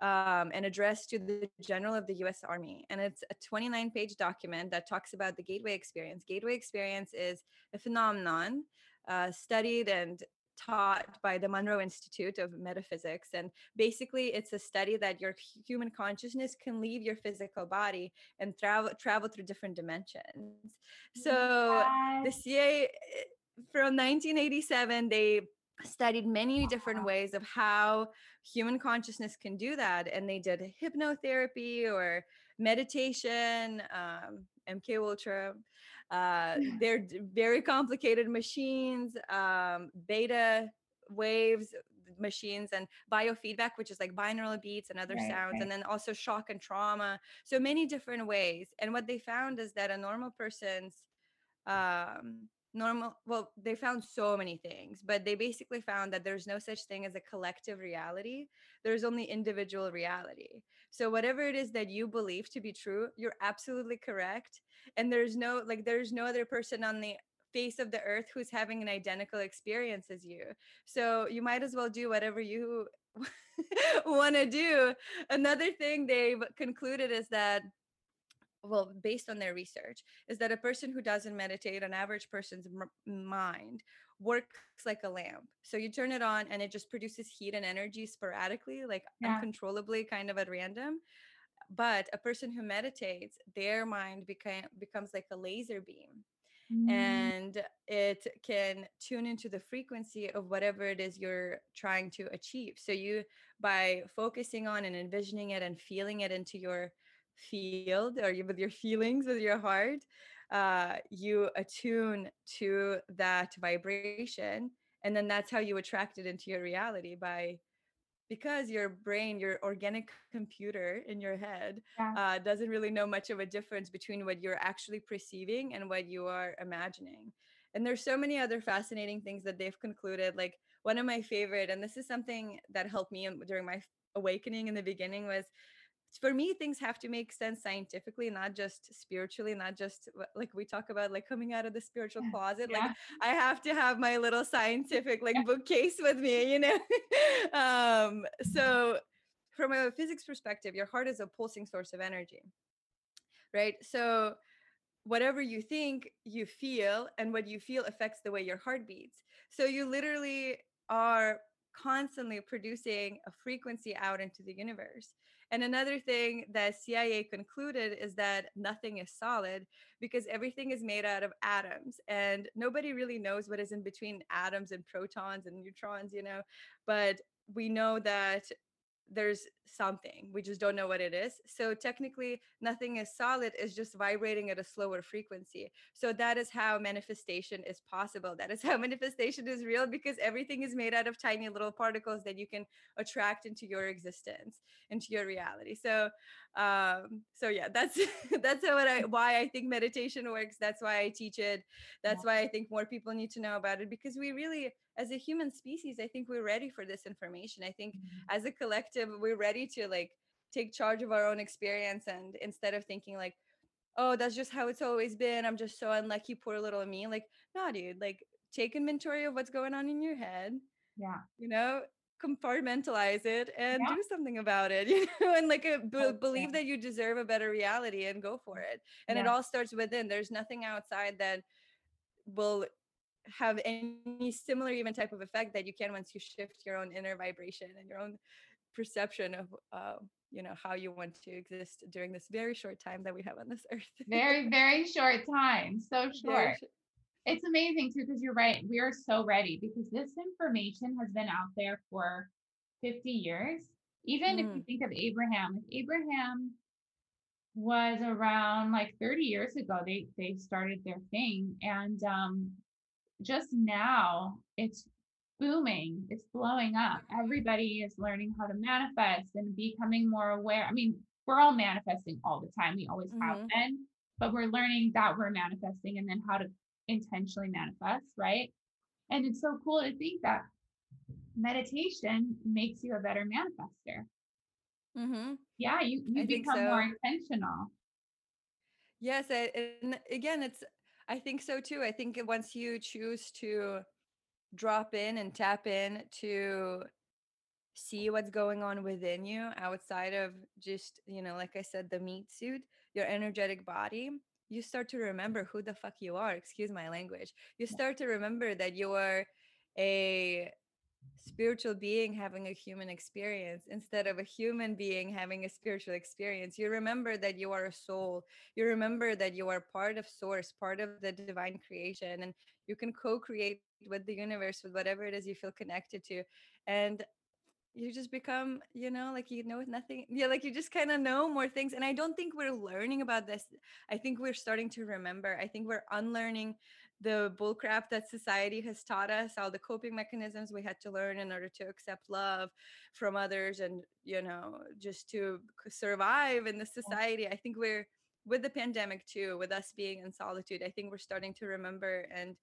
um, 0.00 0.50
and 0.54 0.64
addressed 0.64 1.10
to 1.10 1.18
the 1.18 1.50
general 1.60 1.94
of 1.94 2.06
the 2.06 2.14
US 2.24 2.40
Army. 2.48 2.86
And 2.88 3.00
it's 3.00 3.22
a 3.30 3.34
29 3.46 3.90
page 3.90 4.16
document 4.16 4.70
that 4.70 4.88
talks 4.88 5.12
about 5.12 5.36
the 5.36 5.42
Gateway 5.42 5.74
Experience. 5.74 6.24
Gateway 6.26 6.54
Experience 6.54 7.10
is 7.12 7.42
a 7.74 7.78
phenomenon 7.78 8.64
uh, 9.06 9.30
studied 9.32 9.88
and 9.88 10.22
taught 10.58 11.06
by 11.22 11.38
the 11.38 11.48
Monroe 11.48 11.80
Institute 11.80 12.38
of 12.38 12.58
Metaphysics. 12.58 13.28
And 13.34 13.50
basically, 13.76 14.28
it's 14.34 14.52
a 14.52 14.58
study 14.58 14.96
that 14.96 15.20
your 15.20 15.34
human 15.66 15.90
consciousness 15.90 16.56
can 16.62 16.80
leave 16.80 17.02
your 17.02 17.16
physical 17.16 17.66
body 17.66 18.12
and 18.40 18.56
travel 18.58 18.90
travel 19.00 19.28
through 19.28 19.44
different 19.44 19.76
dimensions. 19.76 20.74
So 21.14 21.82
yes. 22.24 22.42
the 22.44 22.58
eh, 22.58 22.86
from 23.72 23.96
1987, 23.96 25.08
they 25.08 25.40
studied 25.84 26.26
many 26.26 26.66
different 26.66 27.04
ways 27.04 27.34
of 27.34 27.42
how 27.44 28.08
human 28.52 28.78
consciousness 28.78 29.36
can 29.36 29.56
do 29.56 29.76
that 29.76 30.08
and 30.12 30.28
they 30.28 30.38
did 30.38 30.72
hypnotherapy 30.82 31.84
or 31.84 32.24
meditation 32.58 33.82
um, 33.94 34.44
mk 34.68 34.98
ultra 34.98 35.52
uh, 36.10 36.54
they're 36.80 37.06
very 37.34 37.60
complicated 37.60 38.28
machines 38.28 39.16
um, 39.30 39.90
beta 40.06 40.66
waves 41.08 41.74
machines 42.18 42.70
and 42.72 42.86
biofeedback 43.12 43.70
which 43.76 43.90
is 43.90 44.00
like 44.00 44.14
binaural 44.14 44.60
beats 44.60 44.90
and 44.90 44.98
other 44.98 45.14
right, 45.14 45.30
sounds 45.30 45.52
right. 45.54 45.62
and 45.62 45.70
then 45.70 45.82
also 45.84 46.12
shock 46.12 46.50
and 46.50 46.60
trauma 46.60 47.20
so 47.44 47.58
many 47.58 47.86
different 47.86 48.26
ways 48.26 48.68
and 48.80 48.92
what 48.92 49.06
they 49.06 49.18
found 49.18 49.58
is 49.60 49.72
that 49.72 49.90
a 49.90 49.96
normal 49.96 50.30
person's 50.30 51.02
um, 51.66 52.48
normal 52.74 53.16
well 53.26 53.50
they 53.62 53.74
found 53.74 54.04
so 54.04 54.36
many 54.36 54.56
things 54.58 55.00
but 55.04 55.24
they 55.24 55.34
basically 55.34 55.80
found 55.80 56.12
that 56.12 56.22
there's 56.22 56.46
no 56.46 56.58
such 56.58 56.82
thing 56.84 57.06
as 57.06 57.14
a 57.14 57.20
collective 57.20 57.78
reality 57.78 58.46
there's 58.84 59.04
only 59.04 59.24
individual 59.24 59.90
reality. 59.90 60.62
So 60.90 61.10
whatever 61.10 61.42
it 61.42 61.54
is 61.54 61.72
that 61.72 61.90
you 61.90 62.06
believe 62.06 62.50
to 62.50 62.60
be 62.60 62.72
true 62.72 63.08
you're 63.16 63.34
absolutely 63.42 63.96
correct 63.96 64.60
and 64.96 65.12
there's 65.12 65.36
no 65.36 65.62
like 65.66 65.84
there's 65.84 66.12
no 66.12 66.24
other 66.24 66.44
person 66.44 66.84
on 66.84 67.00
the 67.00 67.14
face 67.52 67.78
of 67.78 67.90
the 67.90 68.02
earth 68.02 68.26
who's 68.32 68.50
having 68.50 68.82
an 68.82 68.88
identical 68.88 69.40
experience 69.40 70.10
as 70.10 70.24
you. 70.24 70.44
So 70.84 71.26
you 71.28 71.42
might 71.42 71.62
as 71.62 71.74
well 71.74 71.88
do 71.88 72.08
whatever 72.08 72.40
you 72.40 72.86
want 74.06 74.34
to 74.34 74.46
do. 74.46 74.94
Another 75.30 75.72
thing 75.72 76.06
they've 76.06 76.42
concluded 76.56 77.10
is 77.10 77.28
that 77.28 77.62
well 78.62 78.92
based 79.02 79.28
on 79.28 79.38
their 79.38 79.54
research 79.54 80.02
is 80.28 80.38
that 80.38 80.52
a 80.52 80.56
person 80.56 80.92
who 80.92 81.00
doesn't 81.00 81.36
meditate 81.36 81.82
an 81.82 81.92
average 81.92 82.28
person's 82.30 82.66
m- 82.66 83.24
mind 83.24 83.82
works 84.20 84.84
like 84.84 85.00
a 85.04 85.08
lamp 85.08 85.48
so 85.62 85.76
you 85.76 85.90
turn 85.90 86.12
it 86.12 86.22
on 86.22 86.44
and 86.50 86.60
it 86.60 86.72
just 86.72 86.90
produces 86.90 87.28
heat 87.28 87.54
and 87.54 87.64
energy 87.64 88.06
sporadically 88.06 88.82
like 88.86 89.04
yeah. 89.20 89.34
uncontrollably 89.34 90.04
kind 90.04 90.30
of 90.30 90.38
at 90.38 90.50
random 90.50 90.98
but 91.74 92.08
a 92.12 92.18
person 92.18 92.50
who 92.50 92.62
meditates 92.62 93.38
their 93.54 93.86
mind 93.86 94.26
became 94.26 94.64
becomes 94.78 95.10
like 95.14 95.26
a 95.30 95.36
laser 95.36 95.80
beam 95.80 96.24
mm. 96.72 96.90
and 96.90 97.62
it 97.86 98.26
can 98.44 98.86
tune 99.00 99.26
into 99.26 99.48
the 99.48 99.60
frequency 99.60 100.30
of 100.30 100.50
whatever 100.50 100.84
it 100.84 100.98
is 100.98 101.18
you're 101.18 101.58
trying 101.76 102.10
to 102.10 102.26
achieve 102.32 102.74
so 102.76 102.90
you 102.90 103.22
by 103.60 104.02
focusing 104.16 104.66
on 104.66 104.84
and 104.84 104.96
envisioning 104.96 105.50
it 105.50 105.62
and 105.62 105.80
feeling 105.80 106.20
it 106.20 106.32
into 106.32 106.58
your 106.58 106.90
field 107.38 108.18
or 108.18 108.32
with 108.46 108.58
your 108.58 108.70
feelings 108.70 109.26
with 109.26 109.38
your 109.38 109.58
heart 109.58 110.00
uh, 110.50 110.96
you 111.10 111.50
attune 111.56 112.30
to 112.46 112.98
that 113.08 113.54
vibration 113.60 114.70
and 115.04 115.14
then 115.16 115.28
that's 115.28 115.50
how 115.50 115.58
you 115.58 115.76
attract 115.76 116.18
it 116.18 116.26
into 116.26 116.50
your 116.50 116.62
reality 116.62 117.14
by 117.14 117.58
because 118.28 118.68
your 118.70 118.88
brain 118.88 119.40
your 119.40 119.58
organic 119.62 120.10
computer 120.30 121.02
in 121.06 121.20
your 121.20 121.36
head 121.36 121.80
Yeah. 121.98 122.16
uh, 122.16 122.38
doesn't 122.38 122.68
really 122.68 122.90
know 122.90 123.06
much 123.06 123.30
of 123.30 123.40
a 123.40 123.46
difference 123.46 123.90
between 123.90 124.24
what 124.24 124.42
you're 124.42 124.58
actually 124.62 125.00
perceiving 125.00 125.74
and 125.74 125.88
what 125.88 126.06
you 126.06 126.26
are 126.26 126.54
imagining 126.60 127.32
and 127.74 127.86
there's 127.86 128.04
so 128.04 128.16
many 128.16 128.38
other 128.38 128.60
fascinating 128.60 129.20
things 129.22 129.44
that 129.44 129.58
they've 129.58 129.78
concluded 129.80 130.36
like 130.36 130.58
one 130.82 130.98
of 130.98 131.06
my 131.06 131.22
favorite 131.22 131.70
and 131.70 131.82
this 131.82 131.96
is 131.96 132.06
something 132.06 132.60
that 132.70 132.88
helped 132.90 133.12
me 133.12 133.28
during 133.46 133.64
my 133.64 133.80
awakening 134.14 134.68
in 134.68 134.74
the 134.74 134.82
beginning 134.82 135.26
was 135.26 135.46
for 136.20 136.32
me 136.32 136.54
things 136.54 136.78
have 136.78 136.98
to 136.98 137.08
make 137.08 137.32
sense 137.32 137.62
scientifically 137.62 138.30
not 138.30 138.54
just 138.54 138.98
spiritually 138.98 139.54
not 139.54 139.76
just 139.76 140.08
like 140.34 140.50
we 140.54 140.64
talk 140.64 140.90
about 140.90 141.12
like 141.12 141.28
coming 141.28 141.52
out 141.52 141.66
of 141.66 141.72
the 141.72 141.80
spiritual 141.80 142.22
closet 142.30 142.72
like 142.72 142.90
i 143.22 143.28
have 143.28 143.60
to 143.60 143.74
have 143.74 143.98
my 143.98 144.16
little 144.16 144.44
scientific 144.44 145.22
like 145.22 145.36
bookcase 145.46 145.96
with 146.00 146.16
me 146.16 146.52
you 146.52 146.58
know? 146.58 146.78
Um 147.52 148.24
so 148.52 148.98
from 149.50 149.72
a 149.72 149.90
physics 149.90 150.24
perspective 150.24 150.74
your 150.74 150.86
heart 150.86 151.08
is 151.08 151.20
a 151.20 151.26
pulsing 151.26 151.66
source 151.66 151.92
of 151.92 152.00
energy 152.00 152.42
right? 153.54 153.74
So 153.82 154.34
whatever 155.04 155.40
you 155.40 155.62
think 155.62 156.10
you 156.24 156.46
feel 156.46 157.08
and 157.18 157.32
what 157.32 157.46
you 157.46 157.60
feel 157.60 157.84
affects 157.84 158.20
the 158.24 158.30
way 158.30 158.42
your 158.42 158.58
heart 158.58 158.86
beats. 158.86 159.22
So 159.50 159.64
you 159.64 159.88
literally 159.88 160.58
are 160.90 161.38
constantly 161.82 162.40
producing 162.40 163.18
a 163.26 163.30
frequency 163.42 163.96
out 163.96 164.20
into 164.20 164.42
the 164.42 164.52
universe. 164.52 165.14
And 165.50 165.62
another 165.62 165.98
thing 165.98 166.44
that 166.52 166.74
cia 166.76 167.24
concluded 167.24 167.96
is 167.98 168.14
that 168.16 168.50
nothing 168.54 168.98
is 168.98 169.10
solid 169.10 169.66
because 170.00 170.26
everything 170.26 170.70
is 170.70 170.82
made 170.82 171.06
out 171.06 171.22
of 171.22 171.32
atoms 171.42 172.00
and 172.06 172.48
nobody 172.54 172.92
really 172.92 173.18
knows 173.18 173.48
what 173.48 173.60
is 173.60 173.72
in 173.72 173.82
between 173.82 174.22
atoms 174.30 174.72
and 174.72 174.86
protons 174.86 175.46
and 175.46 175.56
neutrons 175.56 176.12
you 176.12 176.22
know? 176.22 176.42
But 176.86 177.20
we 177.54 177.68
know 177.68 177.98
that 178.00 178.44
there's 179.10 179.42
something 179.64 180.28
we 180.32 180.42
just 180.42 180.60
don't 180.60 180.74
know 180.76 180.86
what 180.86 181.00
it 181.00 181.14
is. 181.14 181.34
So 181.46 181.74
technically 181.74 182.40
nothing 182.60 182.96
is 182.96 183.14
solid 183.16 183.52
is 183.60 183.74
just 183.74 183.96
vibrating 183.96 184.50
at 184.50 184.58
a 184.58 184.64
slower 184.64 185.02
frequency. 185.02 185.72
So 185.94 186.12
that 186.14 186.36
is 186.38 186.50
how 186.50 186.78
manifestation 186.78 187.62
is 187.66 187.80
possible 187.90 188.34
that 188.38 188.50
is 188.50 188.62
how 188.62 188.76
manifestation 188.86 189.48
is 189.48 189.64
real 189.64 189.86
because 189.86 190.16
everything 190.20 190.62
is 190.62 190.74
made 190.74 190.94
out 190.94 191.06
of 191.06 191.20
tiny 191.20 191.48
little 191.48 191.72
particles 191.72 192.22
that 192.24 192.38
you 192.38 192.46
can 192.46 192.66
attract 192.96 193.46
into 193.46 193.66
your 193.66 193.88
existence 193.88 194.60
into 194.90 195.08
your 195.10 195.26
reality. 195.26 195.74
So 195.74 196.08
um 196.56 197.22
so 197.34 197.48
yeah 197.48 197.68
that's 197.72 197.98
that's 198.42 198.64
what 198.64 198.88
i 198.88 199.02
why 199.02 199.38
i 199.38 199.48
think 199.48 199.68
meditation 199.68 200.30
works 200.30 200.56
that's 200.58 200.82
why 200.82 201.00
i 201.00 201.08
teach 201.08 201.38
it 201.38 201.62
that's 202.02 202.24
why 202.24 202.40
i 202.40 202.48
think 202.48 202.68
more 202.70 202.84
people 202.86 203.12
need 203.12 203.30
to 203.30 203.40
know 203.40 203.56
about 203.56 203.80
it 203.80 203.90
because 203.90 204.16
we 204.16 204.32
really 204.32 204.74
as 204.98 205.10
a 205.12 205.16
human 205.16 205.50
species 205.54 205.96
i 206.00 206.06
think 206.06 206.28
we're 206.28 206.44
ready 206.44 206.68
for 206.68 206.84
this 206.84 207.06
information. 207.06 207.62
I 207.64 207.72
think 207.72 207.94
mm-hmm. 207.94 208.36
as 208.36 208.44
a 208.44 208.50
collective 208.50 209.08
we're 209.20 209.36
ready 209.48 209.66
to 209.76 209.88
like 209.88 210.10
take 210.52 210.72
charge 210.72 211.02
of 211.02 211.12
our 211.12 211.26
own 211.30 211.38
experience 211.40 212.04
and 212.06 212.36
instead 212.42 212.74
of 212.74 212.84
thinking 212.84 213.16
like 213.16 213.36
oh 213.96 214.16
that's 214.16 214.36
just 214.36 214.52
how 214.52 214.68
it's 214.68 214.82
always 214.82 215.14
been. 215.16 215.44
I'm 215.46 215.56
just 215.56 215.78
so 215.78 215.90
unlucky 215.92 216.34
poor 216.34 216.58
little 216.60 216.84
me. 216.86 217.06
Like 217.06 217.24
no 217.54 217.70
dude. 217.72 218.00
Like 218.00 218.18
take 218.52 218.76
inventory 218.76 219.24
of 219.24 219.34
what's 219.34 219.50
going 219.50 219.74
on 219.74 219.88
in 219.90 220.02
your 220.02 220.16
head 220.16 220.52
Yeah. 220.96 221.20
you 221.38 221.48
know 221.48 221.82
compartmentalize 222.24 223.24
it 223.26 223.50
and 223.56 223.80
Yeah. 223.86 223.94
do 223.94 224.02
something 224.08 224.38
about 224.38 224.72
it 224.72 224.88
you 224.92 225.06
know 225.20 225.34
and 225.34 225.48
like 225.48 225.64
a, 225.64 225.78
b- 225.78 225.98
Oh, 225.98 226.12
believe 226.12 226.50
yeah. 226.50 226.56
that 226.58 226.64
you 226.64 226.76
deserve 226.76 227.16
a 227.18 227.24
better 227.24 227.50
reality 227.50 228.06
and 228.06 228.22
go 228.22 228.40
for 228.44 228.58
it. 228.58 228.80
And 229.06 229.18
it 229.18 229.26
all 229.26 229.42
starts 229.42 229.72
within. 229.72 230.08
There's 230.08 230.30
nothing 230.30 230.64
outside 230.64 231.14
that 231.18 231.42
will 232.26 232.66
have 233.36 233.60
any 233.64 234.30
similar 234.32 234.70
even 234.70 234.94
type 234.94 235.12
of 235.12 235.20
effect 235.20 235.54
that 235.54 235.66
you 235.66 235.72
can 235.74 235.92
once 235.92 236.10
you 236.14 236.20
shift 236.20 236.62
your 236.64 236.76
own 236.76 236.92
inner 236.92 237.16
vibration 237.16 237.68
and 237.78 237.88
your 237.88 237.98
own 237.98 238.18
perception 238.74 239.34
of 239.34 239.46
uh, 239.72 239.94
you 240.30 240.42
know 240.42 240.54
how 240.62 240.74
you 240.74 240.92
want 240.92 241.14
to 241.22 241.30
exist 241.30 241.84
during 241.90 242.12
this 242.12 242.26
very 242.30 242.54
short 242.54 242.78
time 242.82 243.02
that 243.02 243.14
we 243.14 243.22
have 243.22 243.38
on 243.38 243.48
this 243.48 243.66
earth 243.72 243.82
Very, 244.06 244.48
very 244.48 244.86
short 244.86 245.26
time. 245.26 245.80
So 245.80 246.10
short. 246.12 246.22
short. 246.24 246.58
It's 247.26 247.44
amazing 247.44 247.92
too, 247.92 248.04
because 248.06 248.22
you're 248.22 248.34
right. 248.34 248.64
We 248.68 248.78
are 248.80 248.92
so 248.92 249.24
ready 249.24 249.58
because 249.60 249.90
this 249.90 250.12
information 250.16 250.96
has 251.00 251.10
been 251.12 251.28
out 251.28 251.50
there 251.56 251.80
for 251.90 252.30
50 252.82 253.10
years. 253.10 253.62
Even 254.04 254.38
if 254.38 254.46
you 254.54 254.62
Mm. 254.62 254.64
think 254.64 254.82
of 254.82 254.92
Abraham, 254.92 255.58
if 255.68 255.82
Abraham 255.84 256.54
was 257.54 258.00
around 258.02 258.72
like 258.72 258.94
30 259.00 259.24
years 259.24 259.56
ago, 259.56 259.78
they 259.84 260.06
they 260.16 260.36
started 260.38 260.80
their 260.84 261.00
thing. 261.10 261.56
And 261.62 262.02
um 262.04 262.52
just 263.22 263.48
now 263.52 264.38
it's 264.56 264.84
booming, 265.40 266.04
it's 266.10 266.24
blowing 266.32 266.74
up. 266.74 267.02
Everybody 267.18 267.82
is 267.82 267.94
learning 267.98 268.34
how 268.38 268.46
to 268.46 268.54
manifest 268.54 269.30
and 269.34 269.54
becoming 269.54 270.08
more 270.10 270.30
aware. 270.30 270.64
I 270.64 270.72
mean, 270.72 270.96
we're 271.26 271.40
all 271.40 271.52
manifesting 271.52 272.20
all 272.24 272.40
the 272.40 272.50
time. 272.60 272.76
We 272.76 272.88
always 272.88 273.10
have 273.22 273.38
Mhm. 273.38 273.48
been, 273.48 273.86
but 274.18 274.32
we're 274.32 274.46
learning 274.46 274.92
that 274.94 275.16
we're 275.16 275.30
manifesting 275.30 275.98
and 275.98 276.08
then 276.08 276.22
how 276.28 276.38
to 276.38 276.50
intentionally 276.88 277.50
manifest, 277.50 278.06
right? 278.16 278.52
And 279.10 279.24
it's 279.26 279.40
so 279.40 279.58
cool 279.64 279.82
to 279.82 279.96
think 279.96 280.22
that 280.22 280.42
meditation 281.36 282.36
makes 282.44 282.82
you 282.82 282.96
a 282.96 283.00
better 283.00 283.24
manifester. 283.24 284.06
Mm-hmm. 284.96 285.34
Yeah, 285.58 285.80
you 285.82 286.02
you 286.08 286.22
I 286.22 286.26
become 286.26 286.64
more 286.64 286.82
intentional. 286.82 287.70
Yes, 289.00 289.30
and 289.30 290.00
again, 290.10 290.42
it's. 290.42 290.62
I 291.08 291.18
think 291.18 291.42
so 291.42 291.60
too. 291.60 291.82
I 291.82 291.92
think 291.92 292.18
once 292.26 292.54
you 292.54 292.78
choose 292.78 293.30
to 293.40 293.80
drop 294.54 294.94
in 294.94 295.18
and 295.18 295.34
tap 295.34 295.66
in 295.66 296.04
to 296.20 296.82
see 297.74 298.10
what's 298.10 298.30
going 298.30 298.62
on 298.62 298.82
within 298.82 299.24
you 299.24 299.50
outside 299.56 300.14
of 300.14 300.32
just 300.58 301.00
you 301.06 301.22
know 301.22 301.34
like 301.34 301.56
i 301.56 301.62
said 301.62 301.88
the 301.90 302.00
meat 302.00 302.30
suit 302.30 302.60
your 302.94 303.06
energetic 303.06 303.64
body 303.64 304.10
you 304.48 304.62
start 304.62 304.88
to 304.88 304.98
remember 304.98 305.44
who 305.52 305.62
the 305.62 305.74
fuck 305.74 305.94
you 306.00 306.16
are 306.16 306.32
excuse 306.32 306.70
my 306.70 306.88
language 306.88 307.32
you 307.58 307.66
start 307.66 307.96
to 307.96 308.06
remember 308.06 308.54
that 308.54 308.74
you 308.76 308.92
are 308.92 309.24
a 309.78 310.50
spiritual 311.16 311.74
being 311.74 312.12
having 312.12 312.46
a 312.48 312.52
human 312.52 312.88
experience 312.88 313.64
instead 313.68 314.06
of 314.06 314.18
a 314.18 314.22
human 314.22 314.74
being 314.74 315.12
having 315.12 315.44
a 315.44 315.48
spiritual 315.48 315.94
experience. 315.94 316.58
You 316.58 316.70
remember 316.70 317.16
that 317.18 317.38
you 317.38 317.52
are 317.52 317.66
a 317.66 317.72
soul. 317.72 318.24
You 318.56 318.64
remember 318.66 319.14
that 319.16 319.34
you 319.34 319.48
are 319.48 319.64
part 319.72 319.98
of 319.98 320.06
source 320.06 320.52
part 320.52 320.80
of 320.80 320.90
the 321.02 321.12
divine 321.12 321.58
creation 321.66 322.22
and 322.22 322.34
you 322.66 322.76
can 322.76 322.92
co-create 322.92 323.62
with 323.86 324.06
the 324.06 324.14
universe 324.14 324.60
with 324.62 324.74
whatever 324.74 325.04
it 325.04 325.14
is 325.14 325.26
you 325.26 325.34
feel 325.34 325.52
connected 325.52 326.04
to. 326.04 326.22
And 326.66 327.02
you 327.74 327.92
just 327.92 328.10
become 328.10 328.60
you 328.74 328.90
know 328.90 329.10
like 329.12 329.30
you 329.30 329.44
know 329.44 329.62
nothing 329.66 330.04
yeah 330.08 330.26
like 330.26 330.42
you 330.42 330.52
just 330.52 330.72
kind 330.72 330.90
of 330.90 331.00
know 331.00 331.28
more 331.28 331.48
things. 331.48 331.72
And 331.72 331.84
i 331.84 331.92
don't 331.92 332.14
think 332.14 332.34
we're 332.34 332.52
learning 332.52 333.02
about 333.02 333.26
this. 333.26 333.46
I 333.90 333.98
think 333.98 334.18
we're 334.18 334.34
starting 334.34 334.68
to 334.70 334.84
remember. 334.84 335.38
I 335.40 335.46
think 335.46 335.68
we're 335.68 335.84
unlearning 335.90 336.56
the 337.00 337.32
bullcrap 337.38 337.84
that 337.90 338.10
society 338.10 338.60
has 338.60 338.82
taught 338.82 339.10
us 339.10 339.32
all 339.38 339.50
the 339.50 339.58
coping 339.58 339.94
mechanisms 339.94 340.52
we 340.52 340.62
had 340.62 340.80
to 340.80 340.90
learn 340.90 341.18
in 341.18 341.30
order 341.30 341.48
to 341.48 341.64
accept 341.68 342.10
love 342.10 342.50
from 342.94 343.14
others 343.14 343.60
and 343.60 343.84
you 344.04 344.20
know 344.20 344.58
just 344.78 345.08
to 345.10 345.38
survive 345.68 346.46
in 346.46 346.58
the 346.58 346.66
society. 346.66 347.28
I 347.28 347.36
think 347.36 347.56
we're 347.56 347.86
with 348.28 348.42
the 348.42 348.50
pandemic 348.50 349.06
too 349.06 349.38
with 349.38 349.50
us 349.50 349.72
being 349.76 350.02
in 350.04 350.12
solitude 350.12 350.62
i 350.62 350.70
think 350.70 350.90
we're 350.90 350.98
starting 350.98 351.32
to 351.32 351.46
remember 351.46 352.06
and 352.14 352.36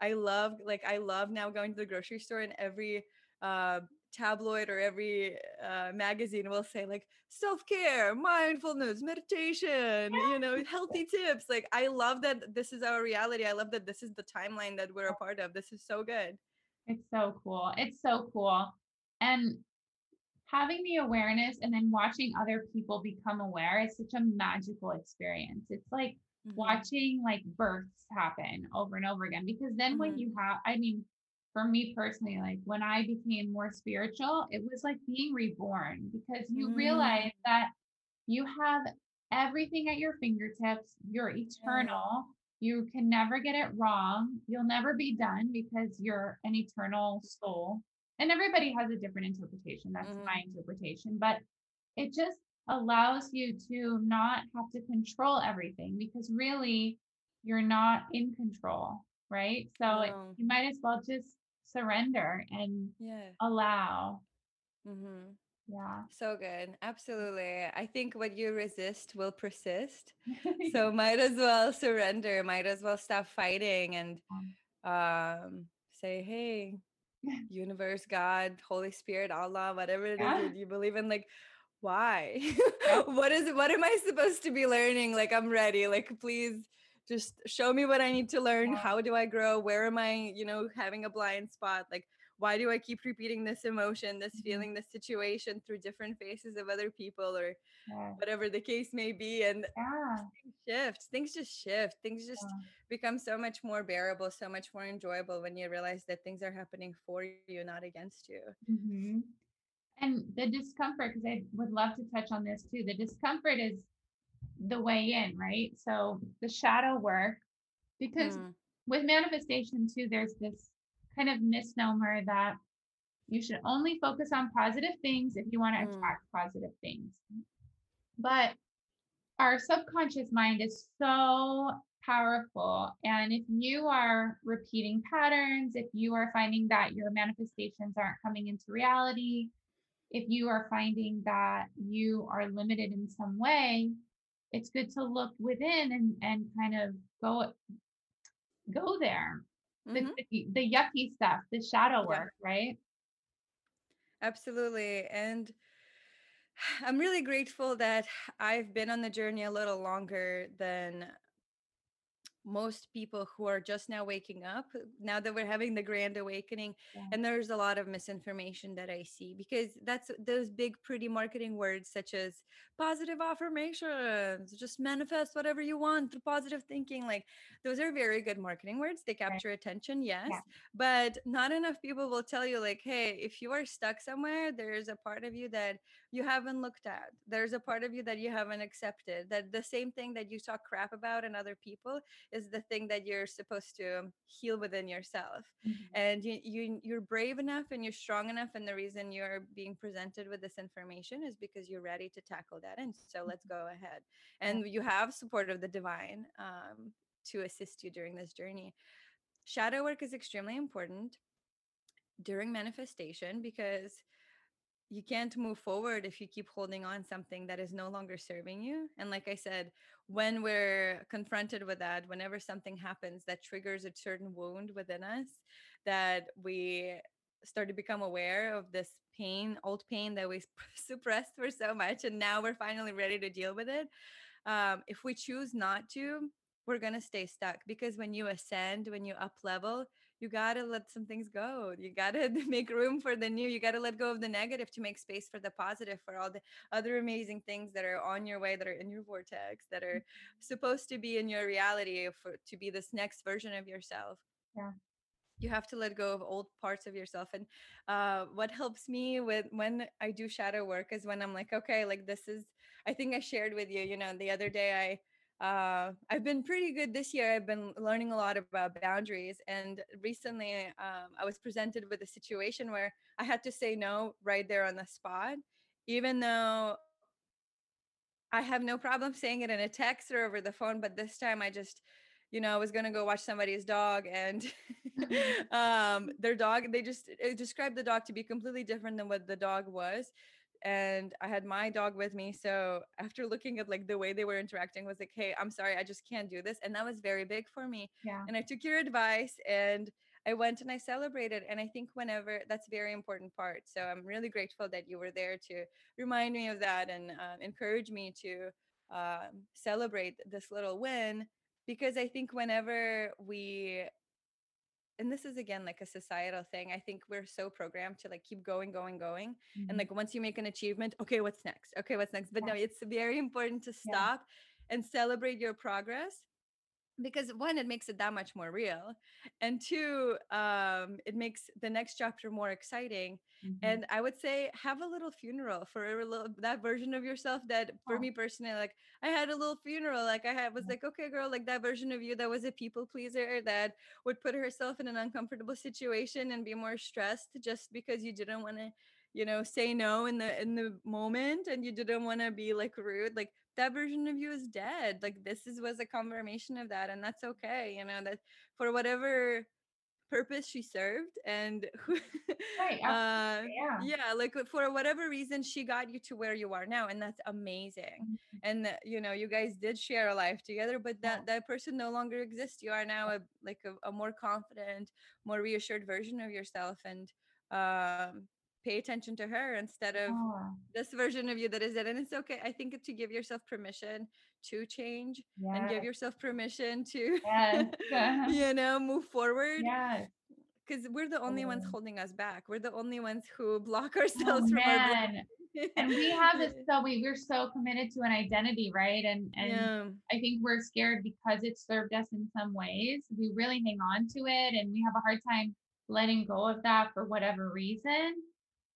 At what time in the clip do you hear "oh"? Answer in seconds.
337.96-337.98, 380.12-380.40, 393.96-394.00, 394.46-394.48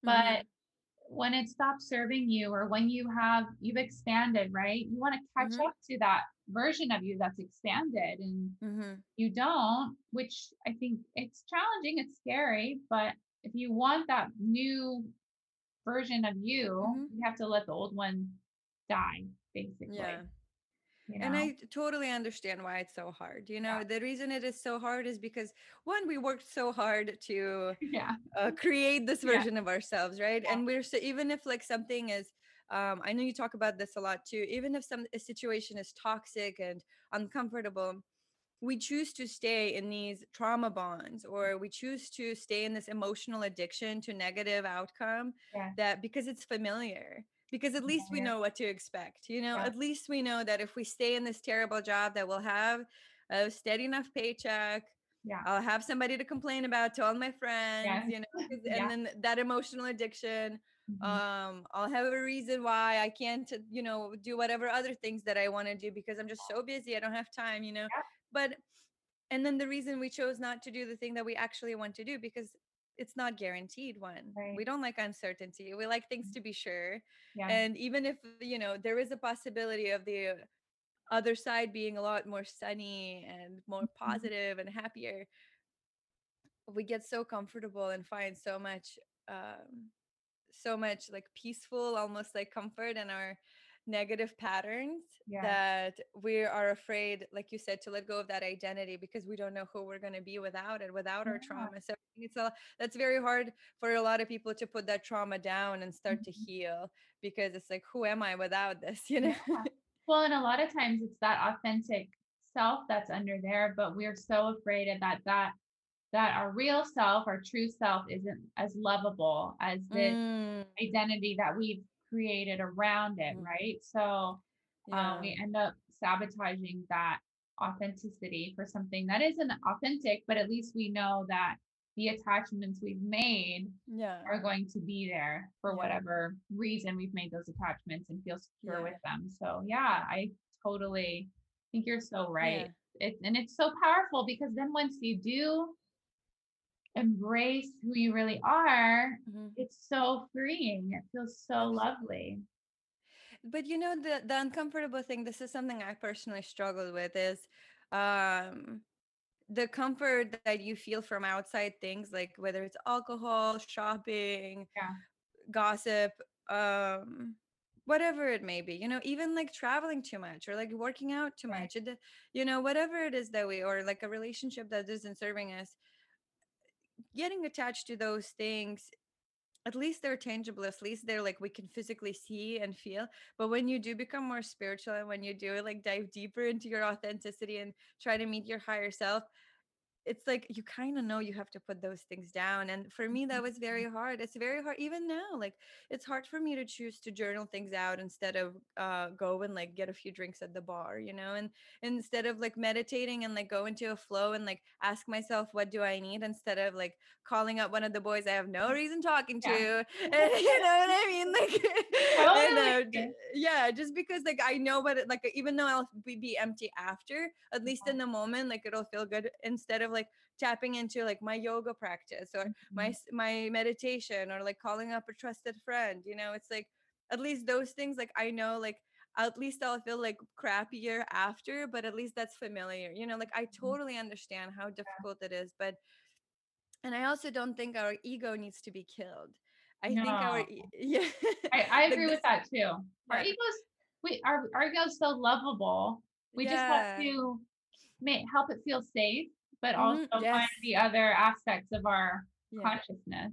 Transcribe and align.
but 0.02 0.12
mm-hmm. 0.12 1.16
when 1.16 1.34
it 1.34 1.48
stops 1.48 1.88
serving 1.88 2.28
you 2.30 2.52
or 2.52 2.66
when 2.66 2.88
you 2.88 3.08
have 3.10 3.44
you've 3.60 3.76
expanded 3.76 4.50
right 4.52 4.86
you 4.88 4.98
want 4.98 5.14
to 5.14 5.20
catch 5.36 5.52
mm-hmm. 5.52 5.66
up 5.66 5.74
to 5.88 5.98
that 5.98 6.22
version 6.48 6.92
of 6.92 7.02
you 7.02 7.16
that's 7.18 7.38
expanded 7.38 8.18
and 8.20 8.50
mm-hmm. 8.62 8.92
you 9.16 9.30
don't 9.30 9.96
which 10.12 10.48
i 10.66 10.72
think 10.78 11.00
it's 11.16 11.44
challenging 11.50 11.98
it's 11.98 12.18
scary 12.18 12.78
but 12.88 13.12
if 13.42 13.52
you 13.54 13.72
want 13.72 14.06
that 14.06 14.28
new 14.40 15.04
version 15.84 16.24
of 16.24 16.34
you 16.40 16.84
mm-hmm. 16.88 17.04
you 17.14 17.20
have 17.24 17.36
to 17.36 17.46
let 17.46 17.66
the 17.66 17.72
old 17.72 17.94
one 17.94 18.28
die 18.88 19.24
basically 19.54 19.96
yeah 19.96 20.18
you 21.08 21.18
know? 21.18 21.26
And 21.26 21.36
I 21.36 21.54
totally 21.72 22.10
understand 22.10 22.62
why 22.62 22.78
it's 22.78 22.94
so 22.94 23.12
hard. 23.12 23.48
You 23.48 23.60
know, 23.60 23.78
yeah. 23.78 23.84
the 23.84 24.00
reason 24.00 24.32
it 24.32 24.44
is 24.44 24.60
so 24.60 24.78
hard 24.78 25.06
is 25.06 25.18
because 25.18 25.52
one, 25.84 26.06
we 26.06 26.18
worked 26.18 26.52
so 26.52 26.72
hard 26.72 27.18
to 27.26 27.74
yeah. 27.80 28.12
uh, 28.38 28.50
create 28.50 29.06
this 29.06 29.22
version 29.22 29.54
yeah. 29.54 29.60
of 29.60 29.68
ourselves, 29.68 30.20
right? 30.20 30.42
Yeah. 30.44 30.52
And 30.52 30.66
we're 30.66 30.82
so 30.82 30.98
even 31.00 31.30
if 31.30 31.46
like 31.46 31.62
something 31.62 32.10
is, 32.10 32.28
um, 32.70 33.00
I 33.04 33.12
know 33.12 33.22
you 33.22 33.32
talk 33.32 33.54
about 33.54 33.78
this 33.78 33.96
a 33.96 34.00
lot 34.00 34.20
too. 34.28 34.44
Even 34.48 34.74
if 34.74 34.84
some 34.84 35.06
a 35.14 35.18
situation 35.18 35.78
is 35.78 35.92
toxic 35.92 36.58
and 36.58 36.82
uncomfortable, 37.12 38.02
we 38.60 38.76
choose 38.76 39.12
to 39.12 39.28
stay 39.28 39.74
in 39.74 39.88
these 39.88 40.24
trauma 40.32 40.70
bonds 40.70 41.24
or 41.24 41.58
we 41.58 41.68
choose 41.68 42.10
to 42.10 42.34
stay 42.34 42.64
in 42.64 42.74
this 42.74 42.88
emotional 42.88 43.42
addiction 43.42 44.00
to 44.00 44.12
negative 44.12 44.64
outcome 44.64 45.34
that 45.76 46.02
because 46.02 46.26
it's 46.26 46.44
familiar 46.44 47.24
because 47.50 47.74
at 47.74 47.84
least 47.84 48.06
we 48.10 48.20
know 48.20 48.40
what 48.40 48.54
to 48.54 48.64
expect 48.64 49.28
you 49.28 49.40
know 49.40 49.56
yeah. 49.56 49.64
at 49.64 49.76
least 49.76 50.08
we 50.08 50.22
know 50.22 50.42
that 50.44 50.60
if 50.60 50.74
we 50.76 50.84
stay 50.84 51.16
in 51.16 51.24
this 51.24 51.40
terrible 51.40 51.80
job 51.80 52.14
that 52.14 52.26
we'll 52.26 52.40
have 52.40 52.80
a 53.30 53.50
steady 53.50 53.84
enough 53.84 54.06
paycheck 54.16 54.84
yeah 55.24 55.40
i'll 55.46 55.62
have 55.62 55.82
somebody 55.82 56.16
to 56.16 56.24
complain 56.24 56.64
about 56.64 56.94
to 56.94 57.04
all 57.04 57.14
my 57.14 57.30
friends 57.30 57.86
yeah. 57.86 58.06
you 58.06 58.20
know 58.20 58.26
and 58.50 58.60
yeah. 58.64 58.88
then 58.88 59.08
that 59.20 59.38
emotional 59.38 59.86
addiction 59.86 60.58
mm-hmm. 60.90 61.04
um 61.04 61.64
i'll 61.72 61.90
have 61.90 62.06
a 62.06 62.22
reason 62.22 62.62
why 62.62 62.98
i 63.00 63.08
can't 63.08 63.52
you 63.70 63.82
know 63.82 64.14
do 64.22 64.36
whatever 64.36 64.68
other 64.68 64.94
things 64.94 65.22
that 65.24 65.36
i 65.36 65.48
want 65.48 65.66
to 65.66 65.76
do 65.76 65.90
because 65.92 66.18
i'm 66.18 66.28
just 66.28 66.42
so 66.50 66.62
busy 66.62 66.96
i 66.96 67.00
don't 67.00 67.12
have 67.12 67.30
time 67.34 67.62
you 67.62 67.72
know 67.72 67.86
but 68.32 68.54
and 69.30 69.44
then 69.44 69.58
the 69.58 69.66
reason 69.66 69.98
we 69.98 70.08
chose 70.08 70.38
not 70.38 70.62
to 70.62 70.70
do 70.70 70.86
the 70.86 70.96
thing 70.96 71.14
that 71.14 71.24
we 71.24 71.34
actually 71.34 71.74
want 71.74 71.94
to 71.96 72.04
do 72.04 72.18
because 72.18 72.50
it's 72.98 73.16
not 73.16 73.36
guaranteed 73.36 73.96
one 73.98 74.32
right. 74.36 74.54
we 74.56 74.64
don't 74.64 74.80
like 74.80 74.98
uncertainty 74.98 75.74
we 75.74 75.86
like 75.86 76.08
things 76.08 76.26
mm-hmm. 76.26 76.34
to 76.34 76.40
be 76.40 76.52
sure 76.52 77.02
yeah. 77.34 77.48
and 77.48 77.76
even 77.76 78.06
if 78.06 78.16
you 78.40 78.58
know 78.58 78.76
there 78.82 78.98
is 78.98 79.10
a 79.10 79.16
possibility 79.16 79.90
of 79.90 80.04
the 80.04 80.34
other 81.10 81.34
side 81.34 81.72
being 81.72 81.98
a 81.98 82.02
lot 82.02 82.26
more 82.26 82.44
sunny 82.44 83.26
and 83.28 83.58
more 83.68 83.82
mm-hmm. 83.82 84.04
positive 84.04 84.58
and 84.58 84.68
happier 84.68 85.26
we 86.72 86.82
get 86.82 87.04
so 87.04 87.24
comfortable 87.24 87.90
and 87.90 88.06
find 88.06 88.36
so 88.36 88.58
much 88.58 88.98
um 89.28 89.90
so 90.50 90.76
much 90.76 91.04
like 91.12 91.24
peaceful 91.40 91.96
almost 91.96 92.34
like 92.34 92.50
comfort 92.50 92.96
in 92.96 93.10
our 93.10 93.36
negative 93.86 94.36
patterns 94.38 95.02
yeah. 95.28 95.42
that 95.42 95.94
we 96.20 96.44
are 96.44 96.70
afraid 96.70 97.26
like 97.32 97.52
you 97.52 97.58
said 97.58 97.80
to 97.80 97.90
let 97.90 98.08
go 98.08 98.18
of 98.18 98.26
that 98.26 98.42
identity 98.42 98.96
because 98.96 99.26
we 99.26 99.36
don't 99.36 99.54
know 99.54 99.66
who 99.72 99.84
we're 99.84 99.98
going 99.98 100.12
to 100.12 100.20
be 100.20 100.38
without 100.40 100.82
it 100.82 100.92
without 100.92 101.26
yeah. 101.26 101.32
our 101.32 101.38
trauma 101.38 101.80
so 101.80 101.94
it's 102.18 102.36
a 102.36 102.52
that's 102.78 102.96
very 102.96 103.20
hard 103.20 103.52
for 103.80 103.94
a 103.94 104.02
lot 104.02 104.20
of 104.20 104.28
people 104.28 104.54
to 104.54 104.66
put 104.66 104.86
that 104.86 105.04
trauma 105.04 105.38
down 105.38 105.82
and 105.82 105.94
start 105.94 106.16
mm-hmm. 106.16 106.30
to 106.30 106.52
heal 106.52 106.90
because 107.22 107.54
it's 107.54 107.70
like 107.70 107.82
who 107.92 108.04
am 108.04 108.22
i 108.22 108.34
without 108.34 108.80
this 108.80 109.02
you 109.08 109.20
know 109.20 109.34
yeah. 109.48 109.62
well 110.06 110.22
and 110.22 110.34
a 110.34 110.40
lot 110.40 110.62
of 110.62 110.72
times 110.72 111.00
it's 111.02 111.18
that 111.20 111.38
authentic 111.54 112.08
self 112.56 112.80
that's 112.88 113.10
under 113.10 113.38
there 113.42 113.74
but 113.76 113.96
we're 113.96 114.16
so 114.16 114.56
afraid 114.58 114.88
of 114.88 115.00
that 115.00 115.20
that 115.26 115.52
that 116.12 116.36
our 116.36 116.52
real 116.52 116.84
self 116.84 117.26
our 117.26 117.42
true 117.44 117.68
self 117.68 118.04
isn't 118.08 118.40
as 118.56 118.74
lovable 118.76 119.56
as 119.60 119.80
this 119.90 120.14
mm. 120.14 120.64
identity 120.80 121.36
that 121.38 121.56
we've 121.56 121.82
created 122.10 122.60
around 122.60 123.18
it, 123.18 123.36
mm-hmm. 123.36 123.44
right? 123.44 123.78
So 123.82 124.40
yeah. 124.88 125.14
um, 125.14 125.20
we 125.20 125.38
end 125.40 125.56
up 125.56 125.74
sabotaging 126.02 126.84
that 126.90 127.18
authenticity 127.62 128.52
for 128.54 128.66
something 128.66 129.06
that 129.06 129.22
isn't 129.22 129.52
authentic, 129.66 130.22
but 130.28 130.36
at 130.36 130.48
least 130.48 130.74
we 130.74 130.90
know 130.90 131.24
that 131.28 131.56
the 131.96 132.08
attachments 132.08 132.80
we've 132.82 133.00
made 133.02 133.68
yeah. 133.86 134.18
are 134.30 134.40
going 134.40 134.68
to 134.72 134.80
be 134.80 135.08
there 135.10 135.50
for 135.60 135.70
yeah. 135.70 135.76
whatever 135.76 136.36
reason 136.54 136.96
we've 136.96 137.14
made 137.14 137.30
those 137.30 137.48
attachments 137.48 138.10
and 138.10 138.22
feel 138.22 138.38
secure 138.38 138.78
yeah. 138.78 138.84
with 138.84 139.00
them. 139.04 139.30
So 139.40 139.62
yeah, 139.66 140.02
I 140.08 140.30
totally 140.62 141.28
think 141.72 141.86
you're 141.86 142.00
so 142.00 142.30
right. 142.30 142.70
It, 142.98 143.18
and 143.22 143.36
it's 143.36 143.56
so 143.56 143.72
powerful 143.82 144.24
because 144.26 144.54
then 144.54 144.72
once 144.72 144.96
you 145.00 145.18
do 145.18 145.68
embrace 146.94 147.68
who 147.82 147.92
you 147.94 148.12
really 148.12 148.40
are, 148.44 149.18
mm-hmm. 149.30 149.48
it's 149.56 149.78
so 149.88 150.28
freeing. 150.32 150.90
It 150.92 151.02
feels 151.12 151.44
so 151.46 151.64
lovely. 151.64 152.38
But 153.44 153.66
you 153.66 153.78
know 153.78 153.94
the 153.94 154.22
the 154.26 154.40
uncomfortable 154.40 155.02
thing, 155.02 155.24
this 155.24 155.40
is 155.40 155.52
something 155.52 155.82
I 155.82 155.94
personally 155.94 156.42
struggle 156.42 156.92
with 156.92 157.14
is 157.14 157.38
um 157.92 158.80
the 159.48 159.68
comfort 159.68 160.38
that 160.44 160.60
you 160.60 160.74
feel 160.74 161.00
from 161.02 161.24
outside 161.24 161.74
things 161.80 162.10
like 162.12 162.32
whether 162.36 162.62
it's 162.62 162.76
alcohol, 162.86 163.58
shopping, 163.58 164.66
yeah. 164.76 164.90
gossip, 165.50 166.12
um 166.50 167.34
whatever 167.86 168.28
it 168.28 168.42
may 168.42 168.60
be 168.60 168.74
you 168.74 168.88
know 168.88 169.00
even 169.04 169.34
like 169.34 169.52
traveling 169.52 170.02
too 170.02 170.18
much 170.18 170.48
or 170.48 170.56
like 170.56 170.72
working 170.72 171.12
out 171.12 171.32
too 171.36 171.48
right. 171.48 171.62
much 171.62 171.76
it, 171.76 171.98
you 172.34 172.44
know 172.44 172.60
whatever 172.60 172.96
it 172.96 173.14
is 173.14 173.30
that 173.30 173.46
we 173.46 173.62
or 173.62 173.82
like 173.84 174.02
a 174.02 174.08
relationship 174.08 174.68
that 174.70 174.90
isn't 174.90 175.18
serving 175.18 175.52
us 175.52 175.76
getting 177.16 177.46
attached 177.46 177.86
to 177.86 177.96
those 177.96 178.28
things 178.36 178.90
at 179.66 179.74
least 179.74 180.00
they're 180.00 180.16
tangible 180.16 180.64
at 180.64 180.80
least 180.80 181.06
they're 181.06 181.22
like 181.22 181.40
we 181.40 181.48
can 181.48 181.66
physically 181.66 182.12
see 182.12 182.58
and 182.60 182.76
feel 182.76 183.06
but 183.36 183.48
when 183.48 183.68
you 183.68 183.78
do 183.78 183.94
become 183.94 184.24
more 184.24 184.42
spiritual 184.42 184.94
and 184.94 185.08
when 185.08 185.22
you 185.22 185.34
do 185.34 185.60
like 185.62 185.82
dive 185.82 186.10
deeper 186.12 186.42
into 186.42 186.68
your 186.68 186.84
authenticity 186.84 187.58
and 187.58 187.74
try 188.00 188.16
to 188.16 188.26
meet 188.26 188.46
your 188.46 188.60
higher 188.60 188.90
self 188.90 189.24
it's 190.06 190.26
like 190.26 190.46
you 190.48 190.62
kind 190.62 190.98
of 190.98 191.04
know 191.04 191.18
you 191.18 191.34
have 191.34 191.50
to 191.50 191.60
put 191.60 191.82
those 191.82 192.02
things 192.02 192.30
down 192.30 192.70
and 192.70 192.92
for 192.92 193.08
me 193.08 193.26
that 193.26 193.42
was 193.42 193.58
very 193.58 193.84
mm-hmm. 193.84 193.94
hard 193.94 194.20
it's 194.20 194.36
very 194.36 194.62
hard 194.62 194.76
even 194.78 195.06
now 195.06 195.26
like 195.36 195.54
it's 195.90 196.04
hard 196.04 196.24
for 196.26 196.38
me 196.40 196.54
to 196.54 196.64
choose 196.64 197.00
to 197.00 197.10
journal 197.10 197.44
things 197.44 197.72
out 197.72 197.98
instead 197.98 198.36
of 198.36 198.54
uh 198.76 199.08
go 199.18 199.42
and 199.42 199.54
like 199.54 199.74
get 199.74 199.88
a 199.88 199.92
few 199.92 200.12
drinks 200.12 200.40
at 200.42 200.54
the 200.54 200.60
bar 200.60 200.98
you 200.98 201.12
know 201.12 201.34
and 201.34 201.50
instead 201.82 202.24
of 202.24 202.38
like 202.38 202.56
meditating 202.56 203.24
and 203.24 203.34
like 203.34 203.50
go 203.50 203.66
into 203.66 203.90
a 203.90 203.96
flow 203.96 204.32
and 204.32 204.46
like 204.46 204.62
ask 204.82 205.08
myself 205.08 205.48
what 205.52 205.70
do 205.70 205.82
i 205.82 205.98
need 205.98 206.22
instead 206.22 206.58
of 206.58 206.74
like 206.74 206.94
calling 207.26 207.58
up 207.58 207.72
one 207.72 207.82
of 207.82 207.92
the 207.92 208.00
boys 208.00 208.26
i 208.26 208.30
have 208.30 208.48
no 208.48 208.70
reason 208.70 209.02
talking 209.02 209.40
to 209.40 209.50
yeah. 209.50 209.82
and, 210.04 210.30
you 210.40 210.62
know 210.62 210.78
what 210.78 210.90
i 210.90 211.04
mean 211.08 211.32
like 211.40 211.64
and, 212.18 212.96
uh, 212.96 213.08
yeah 213.34 213.70
just 213.70 213.94
because 213.94 214.22
like 214.24 214.40
i 214.44 214.56
know 214.56 214.80
what 214.80 214.96
it 214.96 215.08
like 215.08 215.20
even 215.34 215.56
though 215.56 215.66
i'll 215.66 215.88
be, 216.04 216.14
be 216.14 216.36
empty 216.38 216.70
after 216.78 217.28
at 217.52 217.64
least 217.64 217.88
in 217.88 217.98
the 217.98 218.06
moment 218.06 218.48
like 218.48 218.62
it'll 218.64 218.84
feel 218.84 219.04
good 219.04 219.28
instead 219.42 219.82
of 219.82 219.90
like 219.98 220.08
tapping 220.38 220.74
into 220.74 221.04
like 221.04 221.20
my 221.22 221.34
yoga 221.34 221.72
practice 221.74 222.30
or 222.34 222.46
my 222.72 222.88
mm-hmm. 222.90 223.16
my 223.16 223.32
meditation 223.50 224.30
or 224.30 224.44
like 224.44 224.58
calling 224.66 224.92
up 224.92 225.04
a 225.08 225.14
trusted 225.14 225.56
friend 225.64 226.02
you 226.04 226.16
know 226.20 226.32
it's 226.38 226.50
like 226.50 226.66
at 227.10 227.20
least 227.20 227.46
those 227.46 227.70
things 227.70 227.96
like 227.96 228.10
i 228.16 228.30
know 228.30 228.58
like 228.60 228.76
at 229.18 229.38
least 229.38 229.62
I'll 229.62 229.80
feel 229.80 230.00
like 230.00 230.18
crappier 230.42 231.04
after, 231.10 231.66
but 231.66 231.84
at 231.84 231.94
least 231.94 232.14
that's 232.14 232.36
familiar. 232.36 232.90
You 232.90 233.06
know, 233.06 233.16
like 233.16 233.30
I 233.34 233.44
mm-hmm. 233.44 233.66
totally 233.66 233.96
understand 233.96 234.52
how 234.58 234.68
difficult 234.68 235.22
it 235.22 235.32
is, 235.32 235.52
but 235.58 235.74
and 236.84 236.94
I 236.94 237.04
also 237.04 237.30
don't 237.30 237.56
think 237.56 237.76
our 237.76 237.94
ego 238.04 238.34
needs 238.34 238.60
to 238.62 238.70
be 238.70 238.86
killed. 238.94 239.30
I 239.82 239.88
think 239.88 240.06
our 240.06 240.44
yeah. 240.78 241.08
I, 241.52 241.66
I 241.70 241.82
agree 241.84 242.06
with 242.06 242.22
that 242.22 242.46
too. 242.52 242.70
Our 243.10 243.18
yeah. 243.18 243.24
egos, 243.24 243.56
we 244.04 244.20
our 244.24 244.50
our 244.54 244.64
ego's 244.64 244.98
so 244.98 245.08
lovable. 245.08 246.02
We 246.34 246.44
just 246.44 246.56
Yeah. 246.56 246.96
have 246.96 247.02
to 247.02 247.40
make 248.00 248.24
help 248.30 248.50
it 248.50 248.60
feel 248.64 248.82
safe, 248.82 249.28
but 249.62 249.74
Mhm, 249.74 249.76
also 249.76 250.26
find 250.30 250.48
yes. 250.48 250.50
the 250.62 250.76
other 250.76 251.12
aspects 251.12 251.72
of 251.72 251.86
our 251.86 252.26
Yeah. 252.50 252.62
consciousness. 252.64 253.32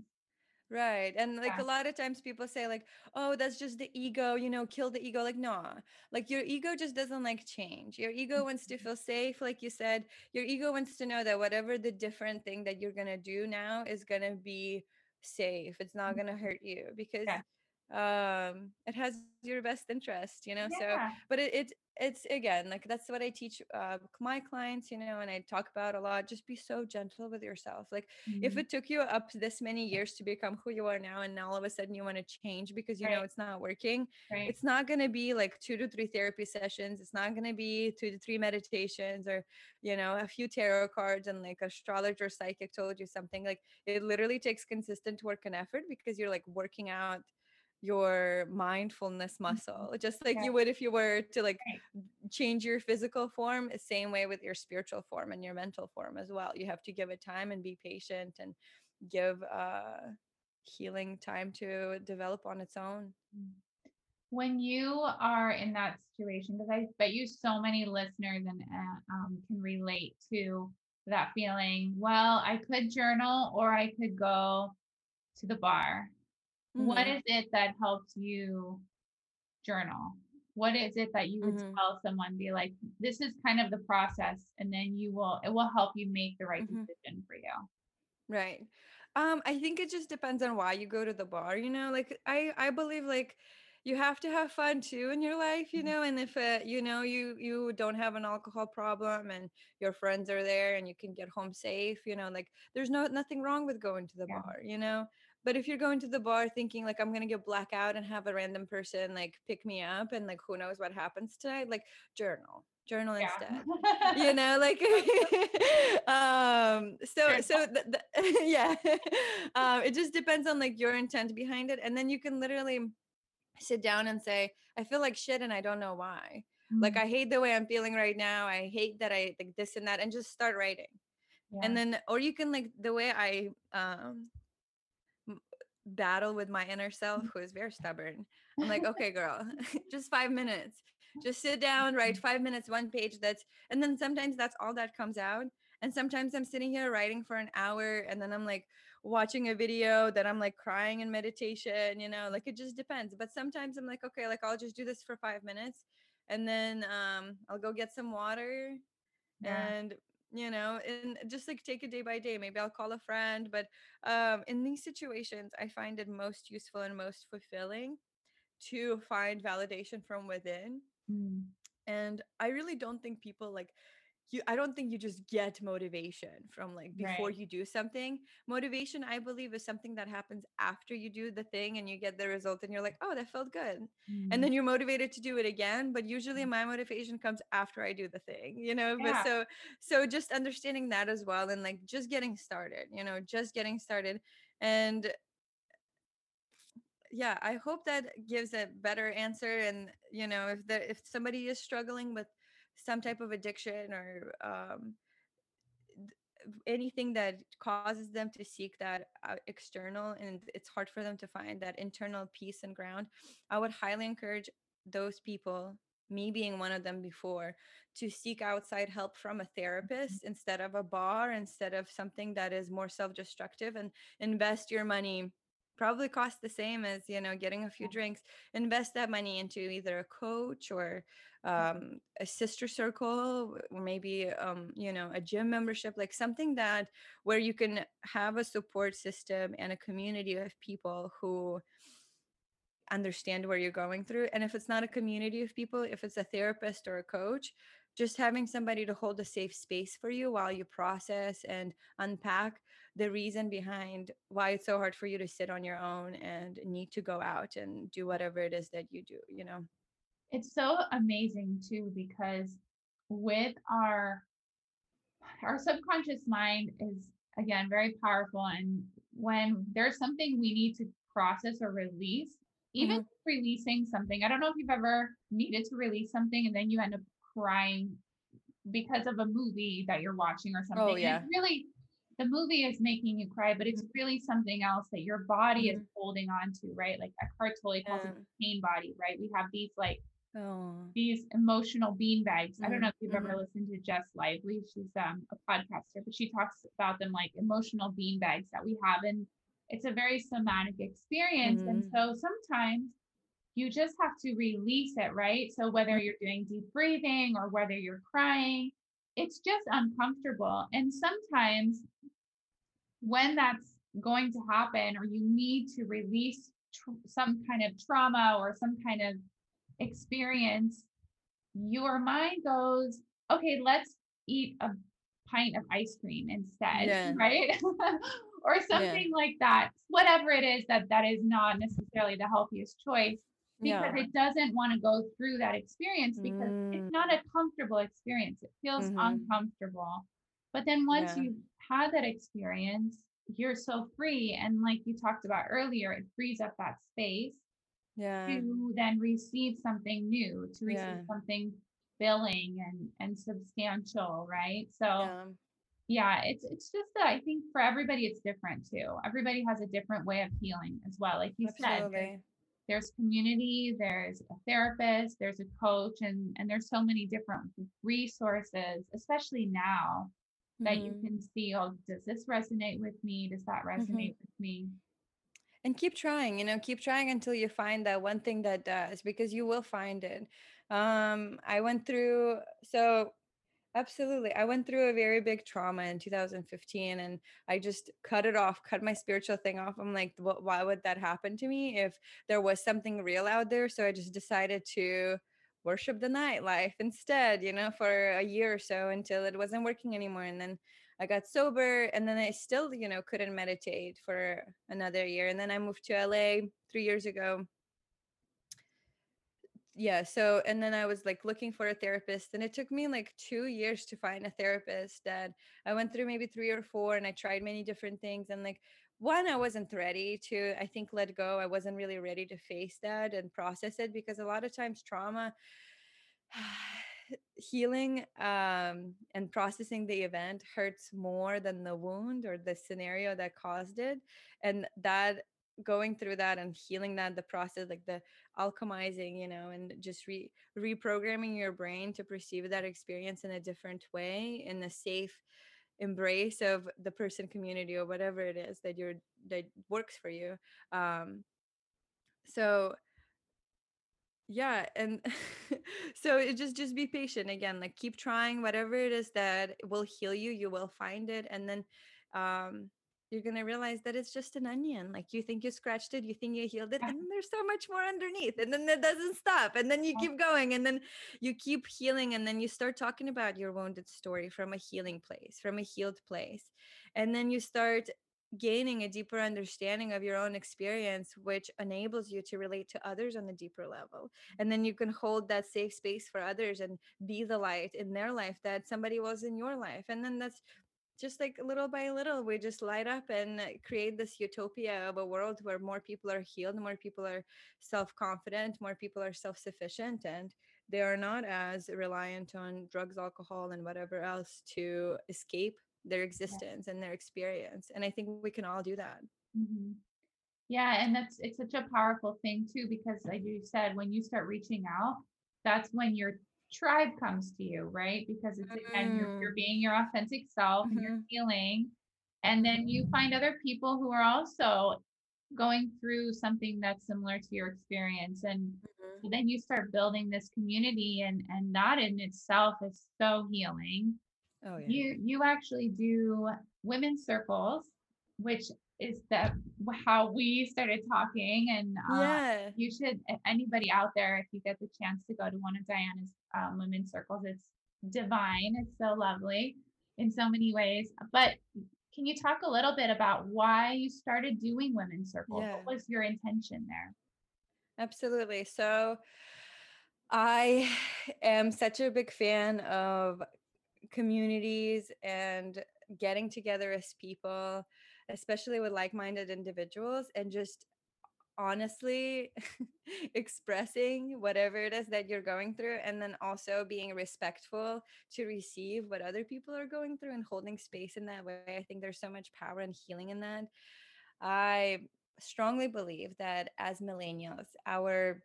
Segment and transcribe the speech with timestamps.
[0.72, 1.14] Right.
[1.18, 1.60] And like Yeah.
[1.60, 4.90] a lot of times people say like, "Oh, that's just the ego, you know, kill
[4.90, 5.80] the ego." Like, no.
[6.12, 8.00] Like your ego just doesn't like change.
[8.00, 10.06] Your ego wants to feel safe, like you said.
[10.32, 13.46] Your ego wants to know that whatever the different thing that you're going to do
[13.46, 14.86] now is going to be
[15.22, 15.76] safe.
[15.80, 17.44] It's not going to hurt you because Yeah.
[17.92, 20.70] Um it has your best interest, you know.
[20.70, 24.98] So but it, it it's again like that's what i teach uh, my clients you
[24.98, 28.10] know and i talk about a lot just be so gentle with yourself like
[28.42, 28.58] if Mhm.
[28.58, 31.50] it took you up this many years to become who you are now and now
[31.52, 34.48] all of a sudden you want to change because you know it's not working right.
[34.48, 37.54] it's not going to be like two to three therapy sessions it's not going to
[37.54, 39.46] be two to three meditations or
[39.82, 44.02] you know a few tarot cards and like astrologer psychic told you something like it
[44.04, 47.22] literally takes consistent work and effort because you're like working out
[47.84, 50.46] your mindfulness muscle just like Yeah.
[50.46, 51.60] you would if you were to like
[52.32, 56.18] change your physical form the same way with your spiritual form and your mental form
[56.18, 58.56] as well you have to give it time and be patient and
[59.12, 59.98] give uh
[60.64, 63.14] healing time to develop on its own
[64.30, 69.14] when you are in that situation, because I bet you so many listeners and uh,
[69.14, 70.72] um, can relate to
[71.06, 71.94] that feeling.
[72.00, 74.72] Well, I could journal or I could go
[75.40, 76.10] to the bar.
[76.76, 77.08] What Mhm.
[77.08, 78.82] is it that helps you
[79.66, 80.18] journal?
[80.56, 81.80] What is it that you would Mhm.
[81.80, 82.38] tell someone?
[82.38, 85.42] Be like, this is kind of the process, and then you will.
[85.44, 86.88] It will help you make the right Mhm.
[86.88, 87.70] decision for you.
[88.30, 88.68] Right.
[89.16, 91.92] Um, I think it just depends on why you go to the bar, you know,
[91.92, 93.38] like I I believe like
[93.84, 95.84] you have to have fun too in your life, you Mhm.
[95.84, 99.92] know, and if uh, you know you you don't have an alcohol problem and your
[99.94, 103.42] friends are there and you can get home safe, you know, like there's no nothing
[103.42, 104.44] wrong with going to the Yeah.
[104.44, 105.06] bar, you know.
[105.46, 108.06] But if you're going to the bar thinking like I'm going to get blackout and
[108.06, 111.70] have a random person like pick me up and like who knows what happens tonight,
[111.70, 111.84] like
[112.18, 112.66] journal.
[112.86, 113.30] Journal Yeah.
[113.40, 113.64] instead
[114.18, 114.82] you know like
[116.08, 118.76] um so so th- th- yeah
[119.56, 122.80] um it just depends on like your intent behind it and then you can literally
[123.60, 126.44] sit down and say i feel like shit and i don't know why
[126.82, 129.54] like Mm, i hate the way i'm feeling right now i hate that i like
[129.58, 130.92] this and that and just start writing
[131.64, 134.28] and then or you can like the way i um
[135.86, 138.26] battle with my inner self who is very stubborn.
[138.62, 139.46] I'm like okay girl
[139.92, 140.80] just five minutes.
[141.24, 144.98] Just sit down write five minutes one page that's and then sometimes that's all that
[144.98, 145.46] comes out
[145.84, 148.66] and sometimes i'm sitting here writing for an hour and then i'm like
[149.04, 153.14] watching a video that i'm like crying in meditation you know like it just depends
[153.14, 155.86] but sometimes i'm like okay like i'll just do this for five minutes
[156.30, 158.76] and then um i'll go get some water
[159.42, 159.68] yeah.
[159.68, 159.94] and
[160.34, 163.50] you know and just like take it day by day maybe i'll call a friend
[163.52, 163.68] but
[164.06, 167.98] um in these situations i find it most useful and most fulfilling
[168.60, 170.82] to find validation from within.
[171.12, 171.44] Mm,
[171.88, 173.74] and i really don't think people like
[174.34, 177.38] you i don't think you just get motivation from like before Right.
[177.38, 178.20] you do something.
[178.48, 182.18] Motivation i believe is something that happens after you do the thing and you get
[182.18, 183.88] the result and you're like oh that felt good.
[184.10, 187.84] Mm, and then you're motivated to do it again but usually my motivation comes after
[187.84, 189.00] i do the thing you know?
[189.02, 189.46] But so
[189.80, 193.80] so just understanding that as well and like just getting started you know just getting
[193.80, 194.20] started.
[194.62, 195.12] And
[197.12, 201.48] yeah i hope that gives a better answer and you know if the if somebody
[201.48, 202.28] is struggling with
[202.76, 204.94] some type of addiction or um
[206.68, 211.28] anything that causes them to seek that uh, external and it's hard for them to
[211.28, 213.08] find that internal peace and ground
[213.50, 214.50] i would highly encourage
[214.86, 215.78] those people
[216.10, 217.56] me being one of them before
[217.96, 222.52] to seek outside help from a therapist instead of a bar instead of something that
[222.52, 225.32] is more self-destructive and invest your money
[225.78, 228.22] probably cost the same as you know getting a few drinks
[228.54, 231.04] invest that money into either a coach or
[231.46, 236.88] um, a sister circle or maybe um, you know a gym membership like something that
[237.24, 241.60] where you can have a support system and a community of people who
[242.92, 246.18] understand where you're going through and if it's not a community of people if it's
[246.18, 247.54] a therapist or a coach
[247.98, 252.60] just having somebody to hold a safe space for you while you process and unpack
[252.96, 256.60] the reason behind why it's so hard for you to sit on your own and
[256.66, 259.68] need to go out and do whatever it is that you do you know
[260.32, 262.58] It's so amazing too because
[263.10, 264.24] with our
[265.44, 268.84] our subconscious mind is again very powerful and
[269.14, 272.38] when there's something we need to process or release
[272.74, 273.06] even Mhm.
[273.26, 276.80] releasing something i don't know if you've ever needed to release something and then you
[276.80, 277.02] end up
[277.34, 277.98] crying
[278.72, 281.18] because of a movie that you're watching or something Oh, yeah.
[281.18, 281.66] it's really
[282.18, 283.92] the movie is making you cry, but it's Mm-hmm.
[283.96, 285.88] really something else that your body is Mhm.
[285.96, 287.00] holding on to, right?
[287.00, 288.14] Like Eckhart Tolle calls it Yeah.
[288.16, 289.20] the pain body, right?
[289.20, 290.02] We have these like
[290.36, 290.94] Oh.
[290.96, 292.60] these emotional bean bags.
[292.64, 293.38] I don't know if you've ever mhm.
[293.38, 294.64] listened to Jess Lively.
[294.74, 298.78] She's um, a podcaster, but she talks about them like emotional bean bags that we
[298.84, 299.04] have.
[299.04, 299.28] And
[299.70, 301.66] it's a very somatic experience.
[301.66, 302.90] And so sometimes
[303.56, 305.52] you just have to release it, right?
[305.54, 308.72] So whether you're doing deep breathing or whether you're crying,
[309.16, 310.68] it's just uncomfortable.
[310.74, 311.80] And sometimes
[313.02, 318.38] when that's going to happen or you need to release tr- some kind of trauma
[318.40, 319.16] or some kind of
[319.80, 320.84] experience,
[321.54, 323.00] your mind goes,
[323.32, 323.96] okay, let's
[324.28, 324.70] eat a
[325.28, 327.14] pint of ice cream instead, Yeah.
[327.16, 327.62] right?
[328.44, 329.70] or something like that.
[329.90, 333.18] Whatever it is that that is not necessarily the healthiest choice
[333.64, 334.04] because Yeah.
[334.04, 336.74] it doesn't want to go through that experience because Mm.
[336.74, 338.44] it's not a comfortable experience.
[338.44, 338.98] It feels Mhm.
[339.00, 340.08] uncomfortable.
[340.54, 341.24] But then once Yeah.
[341.24, 343.00] you've had that experience,
[343.38, 344.34] you're so free.
[344.42, 347.36] And like you talked about earlier, it frees up that space
[347.96, 348.26] Yeah.
[348.28, 351.06] to then receive something new, to receive Yeah.
[351.06, 351.54] something
[352.00, 354.68] filling and and substantial, right?
[354.74, 355.28] So Yeah.
[355.88, 358.98] yeah, it's it's just that I think for everybody it's different too.
[359.06, 361.18] Everybody has a different way of healing as well.
[361.18, 361.90] Like you said,
[362.68, 367.52] there's, community, there's a therapist, there's a coach, and and there's so many different
[367.84, 370.12] resources, especially now
[370.60, 371.02] that you Mhm.
[371.04, 373.30] can see, oh, does this resonate with me?
[373.30, 373.94] Does that Mm-hmm.
[373.94, 374.70] resonate with me?
[375.64, 379.02] and keep trying you know keep trying until you find that one thing that does
[379.02, 380.28] because you will find it
[380.70, 383.14] um i went through so
[383.76, 387.20] absolutely i went through a very big trauma in 2015 and
[387.50, 390.98] i just cut it off cut my spiritual thing off i'm like why would that
[390.98, 391.98] happen to me if
[392.28, 395.18] there was something real out there so i just decided to
[395.64, 399.96] worship the nightlife instead you know for a year or so until it wasn't working
[399.96, 400.58] anymore and then
[401.00, 405.28] I got sober and then I still, you know, couldn't meditate for another year.
[405.28, 407.46] And then I moved to LA three years ago.
[409.76, 410.04] Yeah.
[410.04, 413.12] So, and then I was like looking for a therapist, and it took me like
[413.18, 415.34] two years to find a therapist that
[415.66, 418.30] I went through maybe three or four, and I tried many different things.
[418.30, 418.62] And like,
[419.00, 421.40] one, I wasn't ready to, I think, let go.
[421.40, 424.84] I wasn't really ready to face that and process it because a lot of times
[424.84, 425.34] trauma
[427.36, 433.36] healing um, and processing the event hurts more than the wound or the scenario that
[433.36, 434.00] caused it
[434.44, 435.24] and that
[435.64, 438.02] going through that and healing that the process like the
[438.40, 443.40] alchemizing you know and just re reprogramming your brain to perceive that experience in a
[443.40, 445.14] different way in a safe
[445.80, 448.94] embrace of the person community or whatever it is that you're
[449.30, 450.36] that works for you
[450.72, 451.24] um
[452.26, 452.74] so
[454.28, 455.00] yeah and
[455.96, 459.84] so it just just be patient again like keep trying whatever it is that will
[459.84, 461.64] heal you you will find it and then
[462.14, 462.70] um
[463.14, 466.14] you're gonna realize that it's just an onion like you think you scratched it you
[466.14, 469.16] think you healed it and then there's so much more underneath and then it doesn't
[469.16, 470.80] stop and then you keep going and then
[471.22, 475.02] you keep healing and then you start talking about your wounded story from a healing
[475.06, 476.52] place from a healed place
[476.96, 477.90] and then you start
[478.38, 483.16] gaining a deeper understanding of your own experience which enables you to relate to others
[483.16, 484.10] on a deeper level
[484.40, 487.94] and then you can hold that safe space for others and be the light in
[487.94, 490.42] their life that somebody was in your life and then that's
[491.00, 495.06] just like little by little we just light up and create this utopia of a
[495.06, 497.26] world where more people are healed more people are
[497.60, 500.36] self-confident more people are self-sufficient and
[500.70, 506.68] they are not as reliant on drugs alcohol and whatever else to escape their existence
[506.68, 509.02] and their experience and i think we can all do that
[509.38, 509.76] Mhm.
[510.50, 514.04] Yeah, and that's it's such a powerful thing too, because like you said, when you
[514.04, 514.98] start reaching out,
[515.44, 516.20] that's when your
[516.54, 518.06] tribe comes to you, right?
[518.08, 519.36] Because it's again, you're, you're mm.
[519.36, 521.08] being your authentic self and you're mm-hmm.
[521.08, 521.70] healing.
[522.24, 524.82] And then you find other people who are also
[525.38, 528.24] going through something that's similar to your experience.
[528.24, 528.54] And
[529.04, 533.94] so then you start building this community and and that in itself is so healing
[534.48, 536.30] oh yeah you you actually do
[536.64, 537.66] women's circles
[538.18, 538.46] which
[538.80, 539.34] is that
[539.86, 544.60] how we started talking and uh, yeah you should anybody out there if you get
[544.60, 547.46] the chance to go to one of diana's um, women's circles it's
[547.90, 549.56] divine it's so lovely
[549.98, 551.32] in so many ways but
[551.94, 555.56] can you talk a little bit about why you started doing women's circles Yeah.
[555.56, 556.94] what was your intention there
[557.80, 558.44] Absolutely.
[558.44, 558.98] So
[560.12, 560.70] I
[561.22, 563.22] am such a big fan of
[563.92, 565.64] communities and
[566.00, 567.66] getting together as people,
[568.14, 570.68] especially with like minded individuals, and just
[571.38, 572.32] honestly
[573.16, 578.84] expressing whatever it is that you're going through and then also being respectful to receive
[578.88, 581.42] what other people are going through and holding space in that way.
[581.48, 583.46] I think there's so much power and healing in that.
[584.22, 584.82] I
[585.20, 588.22] strongly believe that as millennials our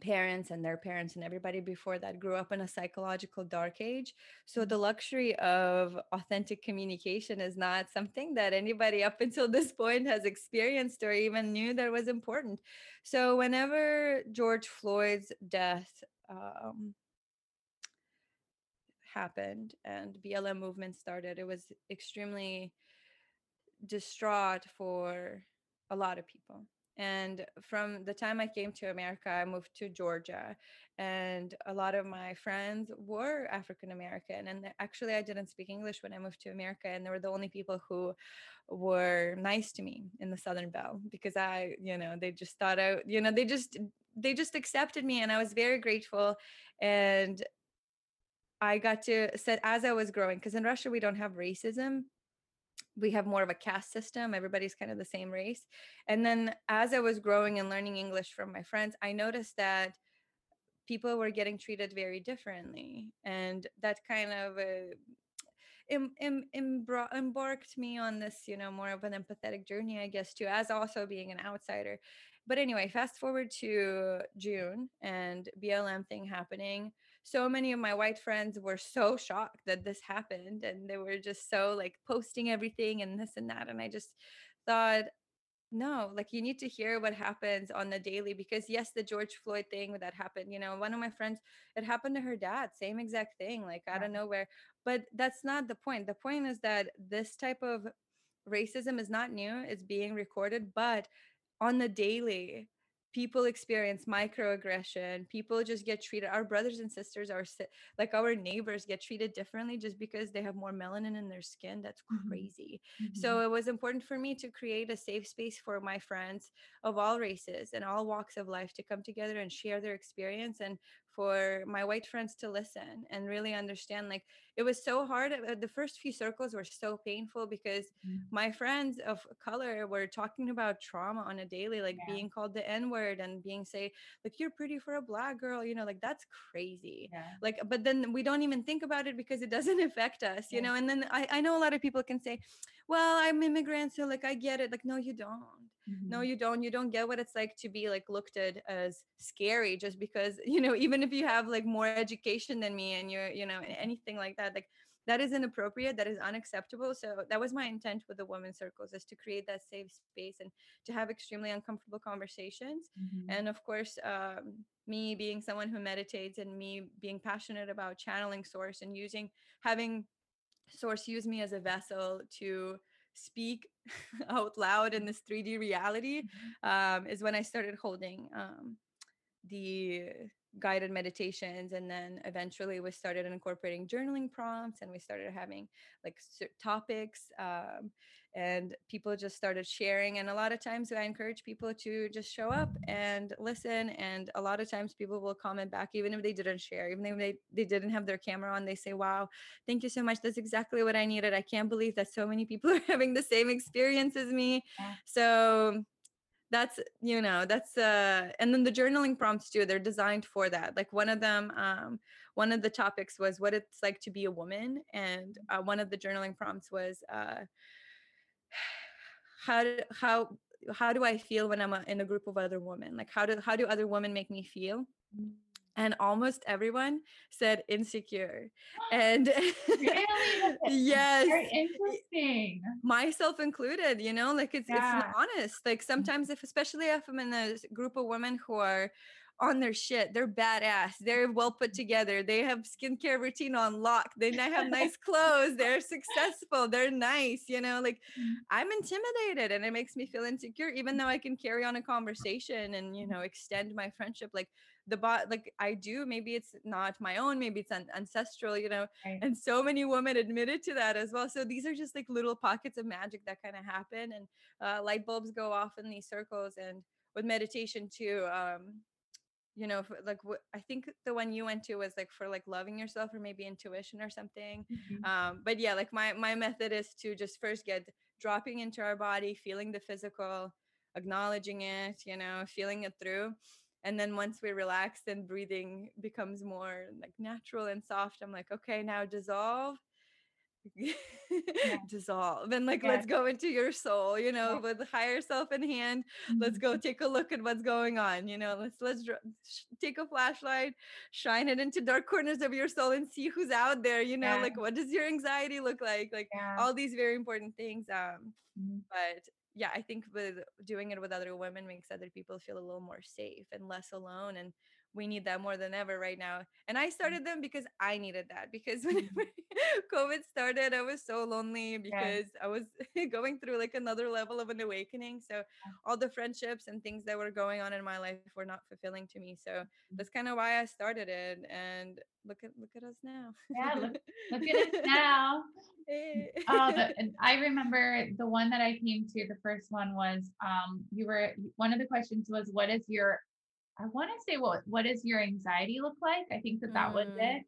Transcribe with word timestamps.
parents 0.00 0.50
and 0.50 0.64
their 0.64 0.76
parents 0.76 1.14
and 1.14 1.24
everybody 1.24 1.60
before 1.60 1.98
that 1.98 2.18
grew 2.18 2.34
up 2.34 2.52
in 2.52 2.60
a 2.60 2.68
psychological 2.68 3.44
dark 3.44 3.80
age. 3.80 4.14
So 4.46 4.64
the 4.64 4.78
luxury 4.78 5.34
of 5.36 5.96
authentic 6.12 6.62
communication 6.62 7.40
is 7.40 7.56
not 7.56 7.86
something 7.92 8.34
that 8.34 8.52
anybody 8.52 9.04
up 9.04 9.20
until 9.20 9.48
this 9.48 9.72
point 9.72 10.06
has 10.06 10.24
experienced 10.24 11.02
or 11.02 11.12
even 11.12 11.52
knew 11.52 11.74
that 11.74 11.92
was 11.92 12.08
important. 12.08 12.60
So 13.02 13.36
whenever 13.36 14.22
George 14.32 14.66
Floyd's 14.66 15.32
death 15.48 16.02
um, 16.30 16.94
happened 19.14 19.74
and 19.84 20.16
BLM 20.24 20.58
movement 20.58 20.96
started, 20.96 21.38
it 21.38 21.46
was 21.46 21.64
extremely 21.90 22.72
distraught 23.86 24.64
for 24.76 25.42
a 25.90 25.96
lot 25.96 26.18
of 26.18 26.26
people 26.26 26.66
and 26.96 27.44
from 27.62 28.04
the 28.04 28.14
time 28.14 28.40
I 28.40 28.46
came 28.46 28.72
to 28.72 28.90
America, 28.90 29.30
I 29.30 29.44
moved 29.44 29.70
to 29.76 29.88
Georgia, 29.88 30.56
and 30.98 31.54
a 31.66 31.72
lot 31.72 31.94
of 31.94 32.04
my 32.04 32.34
friends 32.34 32.90
were 32.98 33.46
African 33.50 33.92
American. 33.92 34.48
And 34.48 34.66
actually, 34.78 35.14
I 35.14 35.22
didn't 35.22 35.48
speak 35.50 35.70
English 35.70 36.02
when 36.02 36.12
I 36.12 36.18
moved 36.18 36.40
to 36.42 36.50
America, 36.50 36.88
and 36.88 37.04
they 37.04 37.10
were 37.10 37.18
the 37.18 37.28
only 37.28 37.48
people 37.48 37.80
who 37.88 38.14
were 38.68 39.34
nice 39.38 39.72
to 39.72 39.82
me 39.82 40.04
in 40.20 40.30
the 40.30 40.36
Southern 40.36 40.70
Belle 40.70 41.00
because 41.10 41.36
I, 41.36 41.74
you 41.80 41.96
know, 41.96 42.14
they 42.20 42.30
just 42.30 42.58
thought 42.58 42.78
I, 42.78 42.98
you 43.06 43.20
know, 43.20 43.32
they 43.32 43.44
just 43.44 43.78
they 44.14 44.34
just 44.34 44.54
accepted 44.54 45.04
me, 45.04 45.22
and 45.22 45.32
I 45.32 45.38
was 45.38 45.54
very 45.54 45.78
grateful. 45.78 46.36
And 46.80 47.42
I 48.60 48.78
got 48.78 49.02
to 49.04 49.36
said 49.38 49.60
as 49.64 49.84
I 49.84 49.92
was 49.92 50.10
growing, 50.10 50.38
because 50.38 50.54
in 50.54 50.64
Russia 50.64 50.90
we 50.90 51.00
don't 51.00 51.16
have 51.16 51.32
racism 51.32 52.04
we 52.96 53.10
have 53.10 53.26
more 53.26 53.42
of 53.42 53.50
a 53.50 53.54
caste 53.54 53.92
system 53.92 54.34
everybody's 54.34 54.74
kind 54.74 54.90
of 54.90 54.98
the 54.98 55.04
same 55.04 55.30
race 55.30 55.62
and 56.08 56.24
then 56.24 56.54
as 56.68 56.92
i 56.92 57.00
was 57.00 57.18
growing 57.18 57.58
and 57.58 57.70
learning 57.70 57.96
english 57.96 58.32
from 58.32 58.52
my 58.52 58.62
friends 58.62 58.94
i 59.02 59.12
noticed 59.12 59.56
that 59.56 59.96
people 60.86 61.16
were 61.16 61.30
getting 61.30 61.58
treated 61.58 61.92
very 61.94 62.20
differently 62.20 63.12
and 63.24 63.66
that 63.80 63.98
kind 64.06 64.32
of 64.32 64.58
uh, 64.58 64.94
em, 65.90 66.10
em, 66.20 66.44
embarked 67.14 67.78
me 67.78 67.98
on 67.98 68.18
this 68.18 68.42
you 68.46 68.56
know 68.56 68.70
more 68.70 68.90
of 68.90 69.04
an 69.04 69.12
empathetic 69.12 69.66
journey 69.66 70.00
i 70.00 70.06
guess 70.06 70.34
too 70.34 70.46
as 70.46 70.70
also 70.70 71.06
being 71.06 71.30
an 71.32 71.40
outsider. 71.44 71.98
But 72.46 72.58
anyway 72.58 72.88
fast 72.88 73.18
forward 73.18 73.50
to 73.60 74.20
june 74.36 74.88
and 75.00 75.48
blm 75.62 76.06
thing 76.08 76.24
happening 76.24 76.92
so 77.24 77.48
many 77.48 77.72
of 77.72 77.78
my 77.78 77.94
white 77.94 78.18
friends 78.18 78.58
were 78.58 78.76
so 78.76 79.16
shocked 79.16 79.60
that 79.66 79.84
this 79.84 80.00
happened 80.06 80.64
and 80.64 80.88
they 80.88 80.96
were 80.96 81.18
just 81.18 81.48
so 81.48 81.74
like 81.76 81.94
posting 82.06 82.50
everything 82.50 83.02
and 83.02 83.18
this 83.18 83.32
and 83.36 83.50
that 83.50 83.68
and 83.68 83.80
i 83.80 83.88
just 83.88 84.12
thought 84.66 85.04
no 85.70 86.10
like 86.14 86.32
you 86.32 86.42
need 86.42 86.58
to 86.58 86.68
hear 86.68 87.00
what 87.00 87.14
happens 87.14 87.70
on 87.70 87.88
the 87.88 87.98
daily 87.98 88.34
because 88.34 88.64
yes 88.68 88.90
the 88.94 89.02
george 89.02 89.40
floyd 89.42 89.64
thing 89.70 89.96
that 90.00 90.14
happened 90.14 90.52
you 90.52 90.58
know 90.58 90.76
one 90.76 90.92
of 90.92 91.00
my 91.00 91.08
friends 91.08 91.38
it 91.76 91.84
happened 91.84 92.14
to 92.14 92.20
her 92.20 92.36
dad 92.36 92.70
same 92.78 92.98
exact 92.98 93.38
thing 93.38 93.62
like 93.62 93.82
i 93.90 93.98
don't 93.98 94.12
know 94.12 94.26
where 94.26 94.46
but 94.84 95.04
that's 95.14 95.44
not 95.44 95.68
the 95.68 95.74
point 95.74 96.06
the 96.06 96.14
point 96.14 96.46
is 96.46 96.58
that 96.60 96.88
this 97.08 97.36
type 97.36 97.62
of 97.62 97.86
racism 98.48 99.00
is 99.00 99.08
not 99.08 99.32
new 99.32 99.64
it's 99.66 99.82
being 99.82 100.12
recorded 100.14 100.72
but 100.74 101.08
on 101.60 101.78
the 101.78 101.88
daily 101.88 102.68
people 103.12 103.44
experience 103.44 104.04
microaggression 104.06 105.28
people 105.28 105.62
just 105.62 105.84
get 105.84 106.02
treated 106.02 106.28
our 106.32 106.44
brothers 106.44 106.78
and 106.78 106.90
sisters 106.90 107.30
are 107.30 107.44
like 107.98 108.14
our 108.14 108.34
neighbors 108.34 108.84
get 108.86 109.00
treated 109.00 109.32
differently 109.32 109.76
just 109.76 109.98
because 109.98 110.30
they 110.30 110.42
have 110.42 110.54
more 110.54 110.72
melanin 110.72 111.18
in 111.18 111.28
their 111.28 111.42
skin 111.42 111.82
that's 111.82 112.00
mm-hmm. 112.00 112.28
crazy 112.28 112.80
mm-hmm. 113.02 113.14
so 113.18 113.40
it 113.40 113.50
was 113.50 113.68
important 113.68 114.02
for 114.02 114.18
me 114.18 114.34
to 114.34 114.48
create 114.48 114.90
a 114.90 114.96
safe 114.96 115.26
space 115.26 115.58
for 115.62 115.80
my 115.80 115.98
friends 115.98 116.50
of 116.84 116.98
all 116.98 117.18
races 117.18 117.70
and 117.74 117.84
all 117.84 118.06
walks 118.06 118.36
of 118.36 118.48
life 118.48 118.72
to 118.74 118.82
come 118.82 119.02
together 119.02 119.40
and 119.40 119.52
share 119.52 119.80
their 119.80 119.94
experience 119.94 120.60
and 120.60 120.78
for 121.14 121.62
my 121.66 121.84
white 121.84 122.06
friends 122.06 122.34
to 122.34 122.50
listen 122.50 123.04
and 123.10 123.26
really 123.26 123.54
understand 123.54 124.08
like 124.08 124.22
it 124.56 124.62
was 124.62 124.84
so 124.84 125.06
hard 125.06 125.32
uh, 125.32 125.54
the 125.58 125.68
first 125.68 125.98
few 126.00 126.12
circles 126.12 126.54
were 126.54 126.64
so 126.64 126.98
painful 127.04 127.46
because 127.46 127.86
mm. 128.06 128.18
my 128.30 128.50
friends 128.50 128.98
of 129.06 129.26
color 129.42 129.86
were 129.86 130.06
talking 130.06 130.50
about 130.50 130.80
trauma 130.80 131.22
on 131.22 131.38
a 131.40 131.44
daily 131.44 131.80
like 131.80 131.96
yeah. 131.98 132.14
being 132.14 132.28
called 132.28 132.54
the 132.54 132.68
n 132.68 132.90
word 132.90 133.18
and 133.20 133.42
being 133.42 133.64
say 133.64 133.92
like 134.24 134.38
you're 134.38 134.50
pretty 134.50 134.78
for 134.78 134.96
a 134.96 135.02
black 135.02 135.40
girl 135.40 135.64
you 135.64 135.74
know 135.74 135.84
like 135.84 136.00
that's 136.00 136.26
crazy 136.50 137.08
yeah. 137.12 137.24
like 137.40 137.58
but 137.68 137.84
then 137.84 138.12
we 138.12 138.22
don't 138.22 138.42
even 138.42 138.62
think 138.62 138.82
about 138.82 139.06
it 139.06 139.16
because 139.16 139.42
it 139.42 139.50
doesn't 139.50 139.80
affect 139.88 140.22
us 140.22 140.46
you 140.50 140.60
yeah. 140.60 140.68
know 140.68 140.74
and 140.74 140.88
then 140.88 141.06
I, 141.10 141.26
I 141.30 141.40
know 141.40 141.56
a 141.56 141.60
lot 141.60 141.74
of 141.74 141.80
people 141.80 142.02
can 142.02 142.20
say 142.22 142.40
well 142.88 143.18
i'm 143.22 143.42
immigrant 143.42 143.94
so 143.94 144.04
like 144.04 144.24
i 144.24 144.34
get 144.34 144.60
it 144.60 144.70
like 144.70 144.84
no 144.84 144.96
you 144.96 145.14
don't 145.14 145.42
Mm-hmm. 145.90 146.08
No, 146.08 146.20
you 146.20 146.36
don't. 146.36 146.62
You 146.62 146.70
don't 146.70 146.90
get 146.90 147.08
what 147.08 147.18
it's 147.18 147.34
like 147.34 147.56
to 147.58 147.68
be 147.68 147.88
like 147.88 148.04
looked 148.08 148.36
at 148.36 148.62
as 148.68 149.02
scary 149.18 149.76
just 149.76 149.98
because, 149.98 150.34
you 150.46 150.60
know, 150.60 150.74
even 150.74 151.02
if 151.02 151.12
you 151.12 151.26
have 151.26 151.48
like 151.48 151.64
more 151.64 151.86
education 151.86 152.60
than 152.60 152.74
me 152.74 152.94
and 152.94 153.10
you're, 153.10 153.30
you 153.30 153.46
know, 153.46 153.60
anything 153.78 154.16
like 154.16 154.36
that, 154.36 154.54
like 154.54 154.66
that 155.06 155.20
is 155.20 155.32
inappropriate. 155.32 155.96
That 155.96 156.06
is 156.06 156.18
unacceptable. 156.18 156.94
So 156.94 157.24
that 157.28 157.40
was 157.40 157.52
my 157.52 157.66
intent 157.66 158.04
with 158.08 158.18
the 158.18 158.24
women's 158.24 158.58
circles 158.58 158.92
is 158.92 159.04
to 159.06 159.16
create 159.16 159.46
that 159.48 159.62
safe 159.68 159.90
space 160.12 160.36
and 160.40 160.50
to 160.86 160.92
have 160.92 161.10
extremely 161.10 161.50
uncomfortable 161.50 161.98
conversations. 161.98 162.90
Mm-hmm. 163.00 163.30
And 163.30 163.48
of 163.48 163.62
course, 163.64 163.98
um, 164.04 164.54
me 164.86 165.14
being 165.14 165.40
someone 165.40 165.68
who 165.68 165.80
meditates 165.80 166.38
and 166.38 166.56
me 166.56 166.88
being 167.00 167.18
passionate 167.18 167.68
about 167.68 167.98
channeling 167.98 168.44
source 168.44 168.82
and 168.82 168.96
using 168.96 169.30
having 169.60 170.04
source 170.68 171.06
use 171.06 171.26
me 171.26 171.42
as 171.42 171.52
a 171.52 171.60
vessel 171.60 172.20
to 172.38 172.76
speak 173.14 173.66
out 174.28 174.56
loud 174.56 174.94
in 174.94 175.04
this 175.04 175.20
3D 175.28 175.58
reality 175.58 176.22
mm-hmm. 176.22 177.04
um, 177.04 177.06
is 177.06 177.22
when 177.22 177.34
I 177.34 177.42
started 177.42 177.76
holding 177.80 178.28
um, 178.34 178.76
the 179.48 180.10
guided 180.58 180.90
meditations 180.90 181.72
and 181.72 181.90
then 181.90 182.20
eventually 182.24 182.80
we 182.80 182.90
started 182.90 183.26
incorporating 183.26 183.86
journaling 183.86 184.30
prompts 184.30 184.82
and 184.82 184.90
we 184.90 184.98
started 184.98 185.32
having 185.32 185.66
like 186.04 186.16
topics 186.62 187.30
um, 187.38 187.90
and 188.34 188.74
people 188.90 189.14
just 189.14 189.36
started 189.36 189.66
sharing 189.66 190.18
and 190.18 190.30
a 190.30 190.34
lot 190.34 190.52
of 190.52 190.60
times 190.60 190.90
i 190.92 191.02
encourage 191.02 191.44
people 191.44 191.72
to 191.74 192.08
just 192.10 192.32
show 192.32 192.48
up 192.48 192.70
and 192.88 193.34
listen 193.38 193.90
and 193.90 194.30
a 194.34 194.40
lot 194.40 194.60
of 194.60 194.70
times 194.70 194.94
people 194.94 195.20
will 195.20 195.34
comment 195.34 195.70
back 195.70 195.90
even 195.92 196.14
if 196.14 196.22
they 196.22 196.32
didn't 196.32 196.60
share 196.60 196.90
even 196.90 197.04
if 197.04 197.18
they, 197.18 197.34
they 197.52 197.64
didn't 197.64 197.90
have 197.90 198.06
their 198.06 198.18
camera 198.18 198.54
on 198.54 198.64
they 198.64 198.74
say 198.74 198.94
wow 198.94 199.28
thank 199.66 199.82
you 199.82 199.88
so 199.88 200.02
much 200.02 200.18
that's 200.22 200.38
exactly 200.38 200.82
what 200.82 200.96
i 200.96 201.04
needed 201.04 201.34
i 201.34 201.42
can't 201.42 201.68
believe 201.68 201.94
that 201.94 202.12
so 202.12 202.26
many 202.26 202.44
people 202.44 202.70
are 202.76 202.80
having 202.86 203.12
the 203.12 203.22
same 203.22 203.50
experience 203.50 204.16
as 204.16 204.32
me 204.32 204.64
yeah. 204.78 204.94
so 205.04 205.84
that's 206.52 206.78
you 207.00 207.20
know 207.20 207.44
that's 207.44 207.76
uh 207.76 208.28
and 208.38 208.52
then 208.52 208.62
the 208.62 208.70
journaling 208.70 209.18
prompts 209.18 209.50
too 209.50 209.66
they're 209.66 209.78
designed 209.78 210.24
for 210.24 210.48
that 210.48 210.76
like 210.76 210.92
one 210.92 211.08
of 211.08 211.20
them 211.20 211.50
um 211.56 211.98
one 212.34 212.52
of 212.52 212.62
the 212.62 212.70
topics 212.70 213.18
was 213.18 213.40
what 213.40 213.54
it's 213.54 213.78
like 213.82 213.98
to 214.00 214.10
be 214.10 214.24
a 214.26 214.30
woman 214.30 214.82
and 214.92 215.38
uh, 215.50 215.60
one 215.60 215.80
of 215.80 215.90
the 215.90 215.96
journaling 215.96 216.36
prompts 216.36 216.70
was 216.70 217.02
uh 217.12 217.40
how 219.46 219.64
do, 219.64 219.78
how 220.00 220.28
how 220.72 220.92
do 220.92 221.04
i 221.04 221.18
feel 221.18 221.48
when 221.48 221.60
i'm 221.60 221.72
a, 221.72 221.82
in 221.88 222.00
a 222.00 222.04
group 222.04 222.26
of 222.26 222.36
other 222.38 222.60
women? 222.60 222.96
Like 222.96 223.08
how 223.12 223.26
do 223.26 223.40
how 223.44 223.56
do 223.56 223.66
other 223.66 223.86
women 223.86 224.12
make 224.12 224.30
me 224.30 224.42
feel 224.42 224.84
and 225.76 225.94
almost 226.00 226.44
everyone 226.46 227.00
said 227.30 227.62
insecure 227.68 228.50
and 228.92 229.26
really? 229.68 230.04
yes 230.68 231.26
Very 231.26 231.48
interesting 231.50 232.62
myself 232.82 233.40
included 233.40 234.00
you 234.00 234.12
know 234.12 234.34
like 234.34 234.54
it's 234.54 234.68
yeah. 234.68 234.98
it's 234.98 235.08
honest 235.16 235.60
like 235.64 235.80
mm. 235.80 235.86
sometimes 235.86 236.30
if 236.30 236.42
especially 236.42 236.86
if 236.86 237.02
i'm 237.08 237.18
in 237.18 237.32
a 237.32 237.56
group 237.72 237.96
of 237.96 238.06
women 238.06 238.38
who 238.46 238.54
are 238.54 238.90
on 239.42 239.58
their 239.58 239.74
shit. 239.74 240.14
They're 240.14 240.28
badass. 240.28 240.92
They're 241.00 241.30
well 241.30 241.50
put 241.50 241.74
together. 241.74 242.22
They 242.22 242.40
have 242.42 242.60
skincare 242.60 243.18
routine 243.18 243.56
on 243.56 243.82
lock. 243.82 244.12
They 244.16 244.32
have 244.32 244.68
nice 244.70 244.96
clothes. 244.96 245.56
They're 245.56 245.80
successful. 245.80 246.68
They're 246.68 246.92
nice. 246.92 247.44
You 247.48 247.60
know, 247.60 247.80
like 247.82 247.98
mm. 248.18 248.34
I'm 248.50 248.68
intimidated 248.70 249.50
and 249.52 249.64
it 249.64 249.72
makes 249.72 249.96
me 249.96 250.06
feel 250.06 250.24
insecure, 250.24 250.68
even 250.68 250.96
though 250.96 251.06
I 251.06 251.18
can 251.18 251.36
carry 251.36 251.64
on 251.64 251.76
a 251.76 251.82
conversation 251.82 252.74
and, 252.74 252.96
you 252.96 253.06
know, 253.06 253.20
extend 253.20 253.74
my 253.74 253.90
friendship. 253.96 254.30
Like 254.32 254.48
the 254.88 254.96
bot, 254.96 255.30
like 255.30 255.52
I 255.58 255.74
do. 255.74 256.04
Maybe 256.06 256.34
it's 256.34 256.54
not 256.64 256.94
my 257.00 257.16
own. 257.16 257.38
Maybe 257.38 257.60
it's 257.60 257.70
an- 257.70 257.88
ancestral, 257.96 258.58
you 258.58 258.68
know, 258.68 258.86
right. 259.04 259.18
and 259.22 259.36
so 259.36 259.62
many 259.62 259.84
women 259.84 260.16
admitted 260.16 260.62
to 260.64 260.74
that 260.74 260.96
as 260.96 261.12
well. 261.12 261.28
So 261.28 261.44
these 261.44 261.66
are 261.66 261.74
just 261.74 261.94
like 261.94 262.06
little 262.08 262.34
pockets 262.34 262.78
of 262.78 262.86
magic 262.86 263.22
that 263.26 263.42
kind 263.42 263.56
of 263.56 263.64
happen 263.64 264.12
and 264.12 264.26
uh, 264.60 264.82
light 264.82 265.06
bulbs 265.06 265.30
go 265.30 265.52
off 265.52 265.72
in 265.78 265.88
these 265.88 266.08
circles. 266.08 266.54
And 266.56 266.82
with 267.14 267.24
meditation 267.24 267.88
too, 267.94 268.26
um, 268.32 268.80
you 269.56 269.66
know 269.66 269.82
like 270.06 270.18
i 270.54 270.58
think 270.60 270.90
the 271.04 271.12
one 271.12 271.32
you 271.32 271.44
went 271.44 271.62
to 271.62 271.74
was 271.76 271.92
like 271.96 272.10
for 272.10 272.28
like 272.28 272.42
loving 272.46 272.78
yourself 272.78 273.10
or 273.12 273.20
maybe 273.20 273.44
intuition 273.44 274.00
or 274.00 274.08
something 274.08 274.64
mm-hmm. 274.72 275.04
um 275.04 275.42
but 275.44 275.58
yeah 275.58 275.74
like 275.74 275.92
my 275.92 276.12
my 276.14 276.34
method 276.34 276.72
is 276.72 276.94
to 276.94 277.14
just 277.14 277.38
first 277.40 277.66
get 277.66 277.86
dropping 278.20 278.60
into 278.60 278.80
our 278.80 278.96
body 278.96 279.34
feeling 279.34 279.70
the 279.70 279.80
physical 279.80 280.52
acknowledging 280.96 281.62
it 281.62 282.00
you 282.06 282.16
know 282.16 282.44
feeling 282.46 282.84
it 282.84 282.94
through 283.00 283.32
and 283.84 283.98
then 283.98 284.16
once 284.16 284.38
we 284.42 284.50
relax 284.52 285.02
then 285.06 285.26
breathing 285.26 285.90
becomes 286.00 286.42
more 286.44 286.86
like 287.00 287.14
natural 287.18 287.66
and 287.66 287.82
soft 287.84 288.22
i'm 288.22 288.32
like 288.32 288.50
okay 288.52 288.82
now 288.82 289.04
dissolve 289.04 289.76
dissolve 291.88 292.52
and 292.52 292.66
like 292.66 292.82
Yeah. 292.82 292.90
let's 292.90 293.06
go 293.06 293.26
into 293.26 293.48
your 293.48 293.72
soul 293.72 294.18
you 294.18 294.32
know 294.32 294.54
Yeah. 294.54 294.58
with 294.60 294.88
higher 294.90 295.20
self 295.20 295.52
in 295.52 295.62
hand 295.62 296.04
let's 296.38 296.58
Mhm. 296.58 296.62
go 296.62 296.76
take 296.76 297.00
a 297.00 297.06
look 297.06 297.32
at 297.32 297.42
what's 297.42 297.62
going 297.62 297.98
on 297.98 298.28
you 298.28 298.38
know 298.38 298.56
let's 298.60 298.76
let's 298.80 299.02
sh- 299.04 299.62
take 299.80 299.98
a 299.98 300.06
flashlight 300.06 300.74
shine 301.10 301.48
it 301.48 301.58
into 301.60 301.80
dark 301.80 302.06
corners 302.06 302.42
of 302.42 302.52
your 302.54 302.68
soul 302.68 302.92
and 302.92 303.08
see 303.10 303.28
who's 303.28 303.50
out 303.50 303.82
there 303.82 304.02
you 304.02 304.16
know 304.16 304.36
Yeah. 304.36 304.42
like 304.42 304.56
what 304.56 304.74
does 304.74 304.90
your 304.92 305.06
anxiety 305.06 305.60
look 305.60 305.80
like 305.80 306.10
like 306.12 306.28
Yeah. 306.32 306.56
all 306.58 306.72
these 306.74 306.94
very 306.94 307.14
important 307.14 307.56
things 307.56 307.86
um 307.90 308.32
Mhm. 308.58 308.82
but 308.90 309.22
yeah 309.54 309.68
i 309.74 309.82
think 309.82 310.04
with 310.14 310.36
doing 310.64 310.90
it 310.90 311.00
with 311.00 311.12
other 311.12 311.36
women 311.36 311.66
makes 311.66 311.90
other 311.90 312.10
people 312.10 312.38
feel 312.38 312.58
a 312.58 312.60
little 312.60 312.80
more 312.80 313.00
safe 313.02 313.46
and 313.52 313.68
less 313.68 313.88
alone 313.92 314.36
and 314.36 314.52
we 314.94 315.06
need 315.06 315.24
that 315.24 315.40
more 315.40 315.56
than 315.56 315.74
ever 315.74 315.98
right 315.98 316.18
now 316.18 316.40
and 316.68 316.76
i 316.78 316.86
mm. 316.86 316.92
started 316.92 317.24
them 317.24 317.40
because 317.40 317.64
i 317.80 317.98
needed 317.98 318.26
that 318.28 318.48
because 318.52 318.82
whenever 318.84 319.06
mm-hmm. 319.06 319.96
covid 319.96 320.20
started 320.28 320.74
i 320.74 320.82
was 320.82 321.04
so 321.04 321.24
lonely 321.24 321.78
because 321.78 322.24
i 322.42 322.46
was 322.46 322.62
going 323.12 323.38
through 323.38 323.58
like 323.58 323.74
another 323.74 324.08
level 324.08 324.40
of 324.40 324.50
an 324.50 324.60
awakening 324.60 325.20
so 325.20 325.42
all 325.86 325.96
the 325.96 326.08
friendships 326.10 326.68
and 326.68 326.82
things 326.82 327.04
that 327.04 327.18
were 327.18 327.30
going 327.30 327.60
on 327.60 327.72
in 327.72 327.84
my 327.84 327.98
life 327.98 328.18
were 328.36 328.46
not 328.46 328.60
fulfilling 328.68 329.06
to 329.06 329.18
me 329.18 329.36
so 329.42 329.50
mm-hmm. 329.50 329.96
that's 329.96 330.10
kind 330.10 330.28
of 330.28 330.36
why 330.36 330.60
i 330.60 330.64
started 330.64 331.08
it 331.08 331.38
and 331.50 331.98
look 332.26 332.38
at 332.44 332.50
look 332.60 332.70
at 332.76 332.84
us 332.84 332.96
now 333.02 333.30
Yeah, 333.50 333.74
look- 333.80 334.02
Look 334.30 334.42
at 334.42 334.56
us 334.56 334.80
now. 334.86 335.42
Oh, 336.48 336.72
the, 336.72 336.94
and 336.98 337.12
I 337.20 337.34
remember 337.34 338.06
the 338.16 338.26
one 338.26 338.50
that 338.50 338.60
I 338.60 338.78
came 338.84 339.06
to. 339.12 339.26
The 339.26 339.36
first 339.42 339.66
one 339.70 339.94
was 339.94 340.30
um, 340.44 340.84
you 340.90 341.06
were 341.06 341.32
one 341.56 341.72
of 341.72 341.78
the 341.78 341.86
questions 341.86 342.28
was, 342.30 342.50
"What 342.52 342.70
is 342.70 342.82
your?" 342.88 343.18
I 343.78 343.86
want 343.86 344.10
to 344.10 344.24
say, 344.32 344.38
"What 344.38 344.66
what 344.66 344.82
does 344.84 345.04
your 345.04 345.20
anxiety 345.20 345.78
look 345.80 345.96
like?" 346.00 346.26
I 346.32 346.40
think 346.40 346.60
that 346.60 346.72
that 346.74 346.92
was 346.94 347.08
Mm. 347.08 347.16
it, 347.16 347.46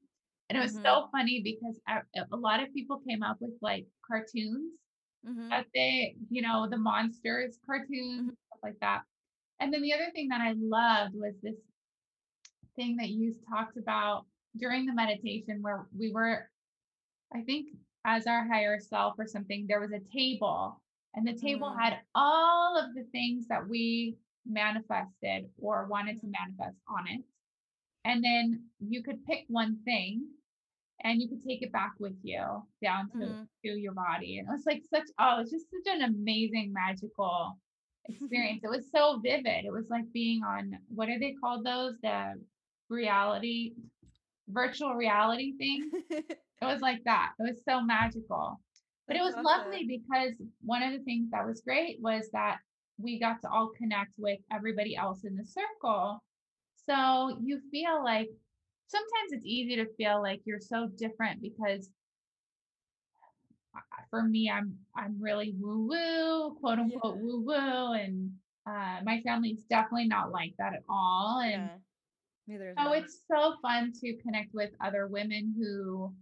and 0.49 0.59
it 0.59 0.61
was 0.61 0.81
so 0.81 1.09
funny 1.12 1.43
because 1.43 1.81
a, 1.89 2.03
a 2.33 2.37
lot 2.37 2.62
of 2.62 2.72
people 2.75 3.01
came 3.01 3.22
up 3.22 3.41
with 3.41 3.55
like 3.62 3.87
cartoons 4.07 4.75
Mhm. 5.22 5.51
that 5.51 5.66
they, 5.75 6.16
you 6.31 6.43
know, 6.43 6.68
the 6.68 6.79
monsters 6.79 7.59
cartoons, 7.66 8.35
stuff 8.49 8.61
like 8.62 8.81
that. 8.81 9.05
And 9.61 9.72
then 9.72 9.83
the 9.83 9.95
other 9.95 10.11
thing 10.12 10.29
that 10.29 10.41
I 10.43 10.53
loved 10.55 11.14
was 11.16 11.35
this 11.43 11.57
thing 12.77 12.97
that 12.97 13.09
you 13.11 13.35
talked 13.49 13.77
about 13.77 14.27
during 14.57 14.87
the 14.87 14.95
meditation 14.95 15.62
where 15.62 15.87
we 15.97 16.11
were, 16.12 16.51
I 17.35 17.43
think, 17.43 17.70
as 18.05 18.27
our 18.27 18.47
higher 18.47 18.81
self 18.81 19.16
or 19.18 19.27
something, 19.27 19.66
there 19.68 19.81
was 19.81 19.93
a 19.93 20.01
table, 20.01 20.83
and 21.14 21.27
the 21.27 21.35
table 21.39 21.75
Mm. 21.75 21.79
had 21.79 22.01
all 22.14 22.79
of 22.79 22.95
the 22.95 23.05
things 23.12 23.49
that 23.49 23.68
we 23.68 24.18
manifested 24.47 25.51
or 25.59 25.86
wanted 25.86 26.20
to 26.20 26.26
manifest 26.26 26.78
on 26.88 27.07
it. 27.09 27.20
And 28.05 28.22
then 28.22 28.64
you 28.80 29.03
could 29.03 29.24
pick 29.24 29.45
one 29.49 29.78
thing 29.84 30.26
and 31.03 31.20
you 31.20 31.28
could 31.28 31.42
take 31.42 31.62
it 31.62 31.72
back 31.72 31.92
with 31.99 32.16
you 32.22 32.62
down 32.82 33.11
to, 33.12 33.18
Mhm. 33.18 33.49
to 33.64 33.68
your 33.68 33.92
body. 33.95 34.38
And 34.38 34.49
it 34.49 34.53
was 34.53 34.66
like 34.66 34.82
such, 34.84 35.09
oh, 35.18 35.40
it's 35.40 35.51
just 35.51 35.70
such 35.70 35.95
an 35.95 36.03
amazing, 36.03 36.72
magical 36.72 37.59
experience. 38.07 38.61
it 38.64 38.68
was 38.70 38.90
so 38.90 39.18
vivid. 39.20 39.64
It 39.64 39.72
was 39.72 39.88
like 39.90 40.11
being 40.12 40.42
on, 40.42 40.78
what 40.88 41.09
are 41.09 41.18
they 41.18 41.32
called 41.40 41.64
those? 41.64 41.95
The 42.03 42.34
reality, 42.88 43.74
virtual 44.49 44.95
reality 44.95 45.57
thing. 45.57 45.90
It 46.62 46.66
was 46.66 46.80
like 46.80 47.03
that. 47.05 47.32
It 47.38 47.42
was 47.42 47.62
so 47.68 47.82
magical. 47.82 48.59
But 49.07 49.16
it 49.16 49.22
was 49.22 49.34
lovely 49.34 49.84
because 49.86 50.32
one 50.64 50.82
of 50.82 50.92
the 50.92 51.05
things 51.05 51.28
that 51.30 51.45
was 51.45 51.61
great 51.61 52.01
was 52.01 52.30
that 52.32 52.57
we 52.99 53.18
got 53.18 53.40
to 53.42 53.51
all 53.51 53.70
connect 53.76 54.12
with 54.18 54.38
everybody 54.53 54.97
else 54.97 55.24
in 55.24 55.36
the 55.36 55.45
circle. 55.45 56.22
So 56.86 57.38
you 57.42 57.61
feel 57.70 58.03
like 58.05 58.28
sometimes 58.88 59.32
it's 59.32 59.47
easy 59.47 59.76
to 59.76 59.86
feel 59.97 60.22
like 60.22 60.42
you're 60.45 60.61
so 60.61 60.88
different 60.97 61.40
because 61.42 61.88
for 64.11 64.22
me 64.22 64.51
I'm 64.51 64.76
I'm 64.97 65.16
really 65.20 65.55
woo 65.59 65.88
woo, 65.88 66.57
quote 66.61 66.78
unquote 66.78 67.16
Yeah. 67.16 67.22
woo 67.22 67.45
woo 67.45 67.92
and 67.95 68.30
uh, 68.66 69.01
my 69.05 69.20
family's 69.24 69.62
definitely 69.68 70.07
not 70.09 70.30
like 70.30 70.55
that 70.59 70.74
at 70.74 70.82
all 70.88 71.40
and 71.40 71.53
yeah. 71.53 71.78
Neither 72.47 72.70
is 72.70 72.76
so 72.76 72.92
it's 72.92 73.22
so 73.26 73.55
fun 73.62 73.92
to 74.01 74.16
connect 74.18 74.53
with 74.55 74.70
other 74.80 75.07
women 75.07 75.55
who 75.59 76.14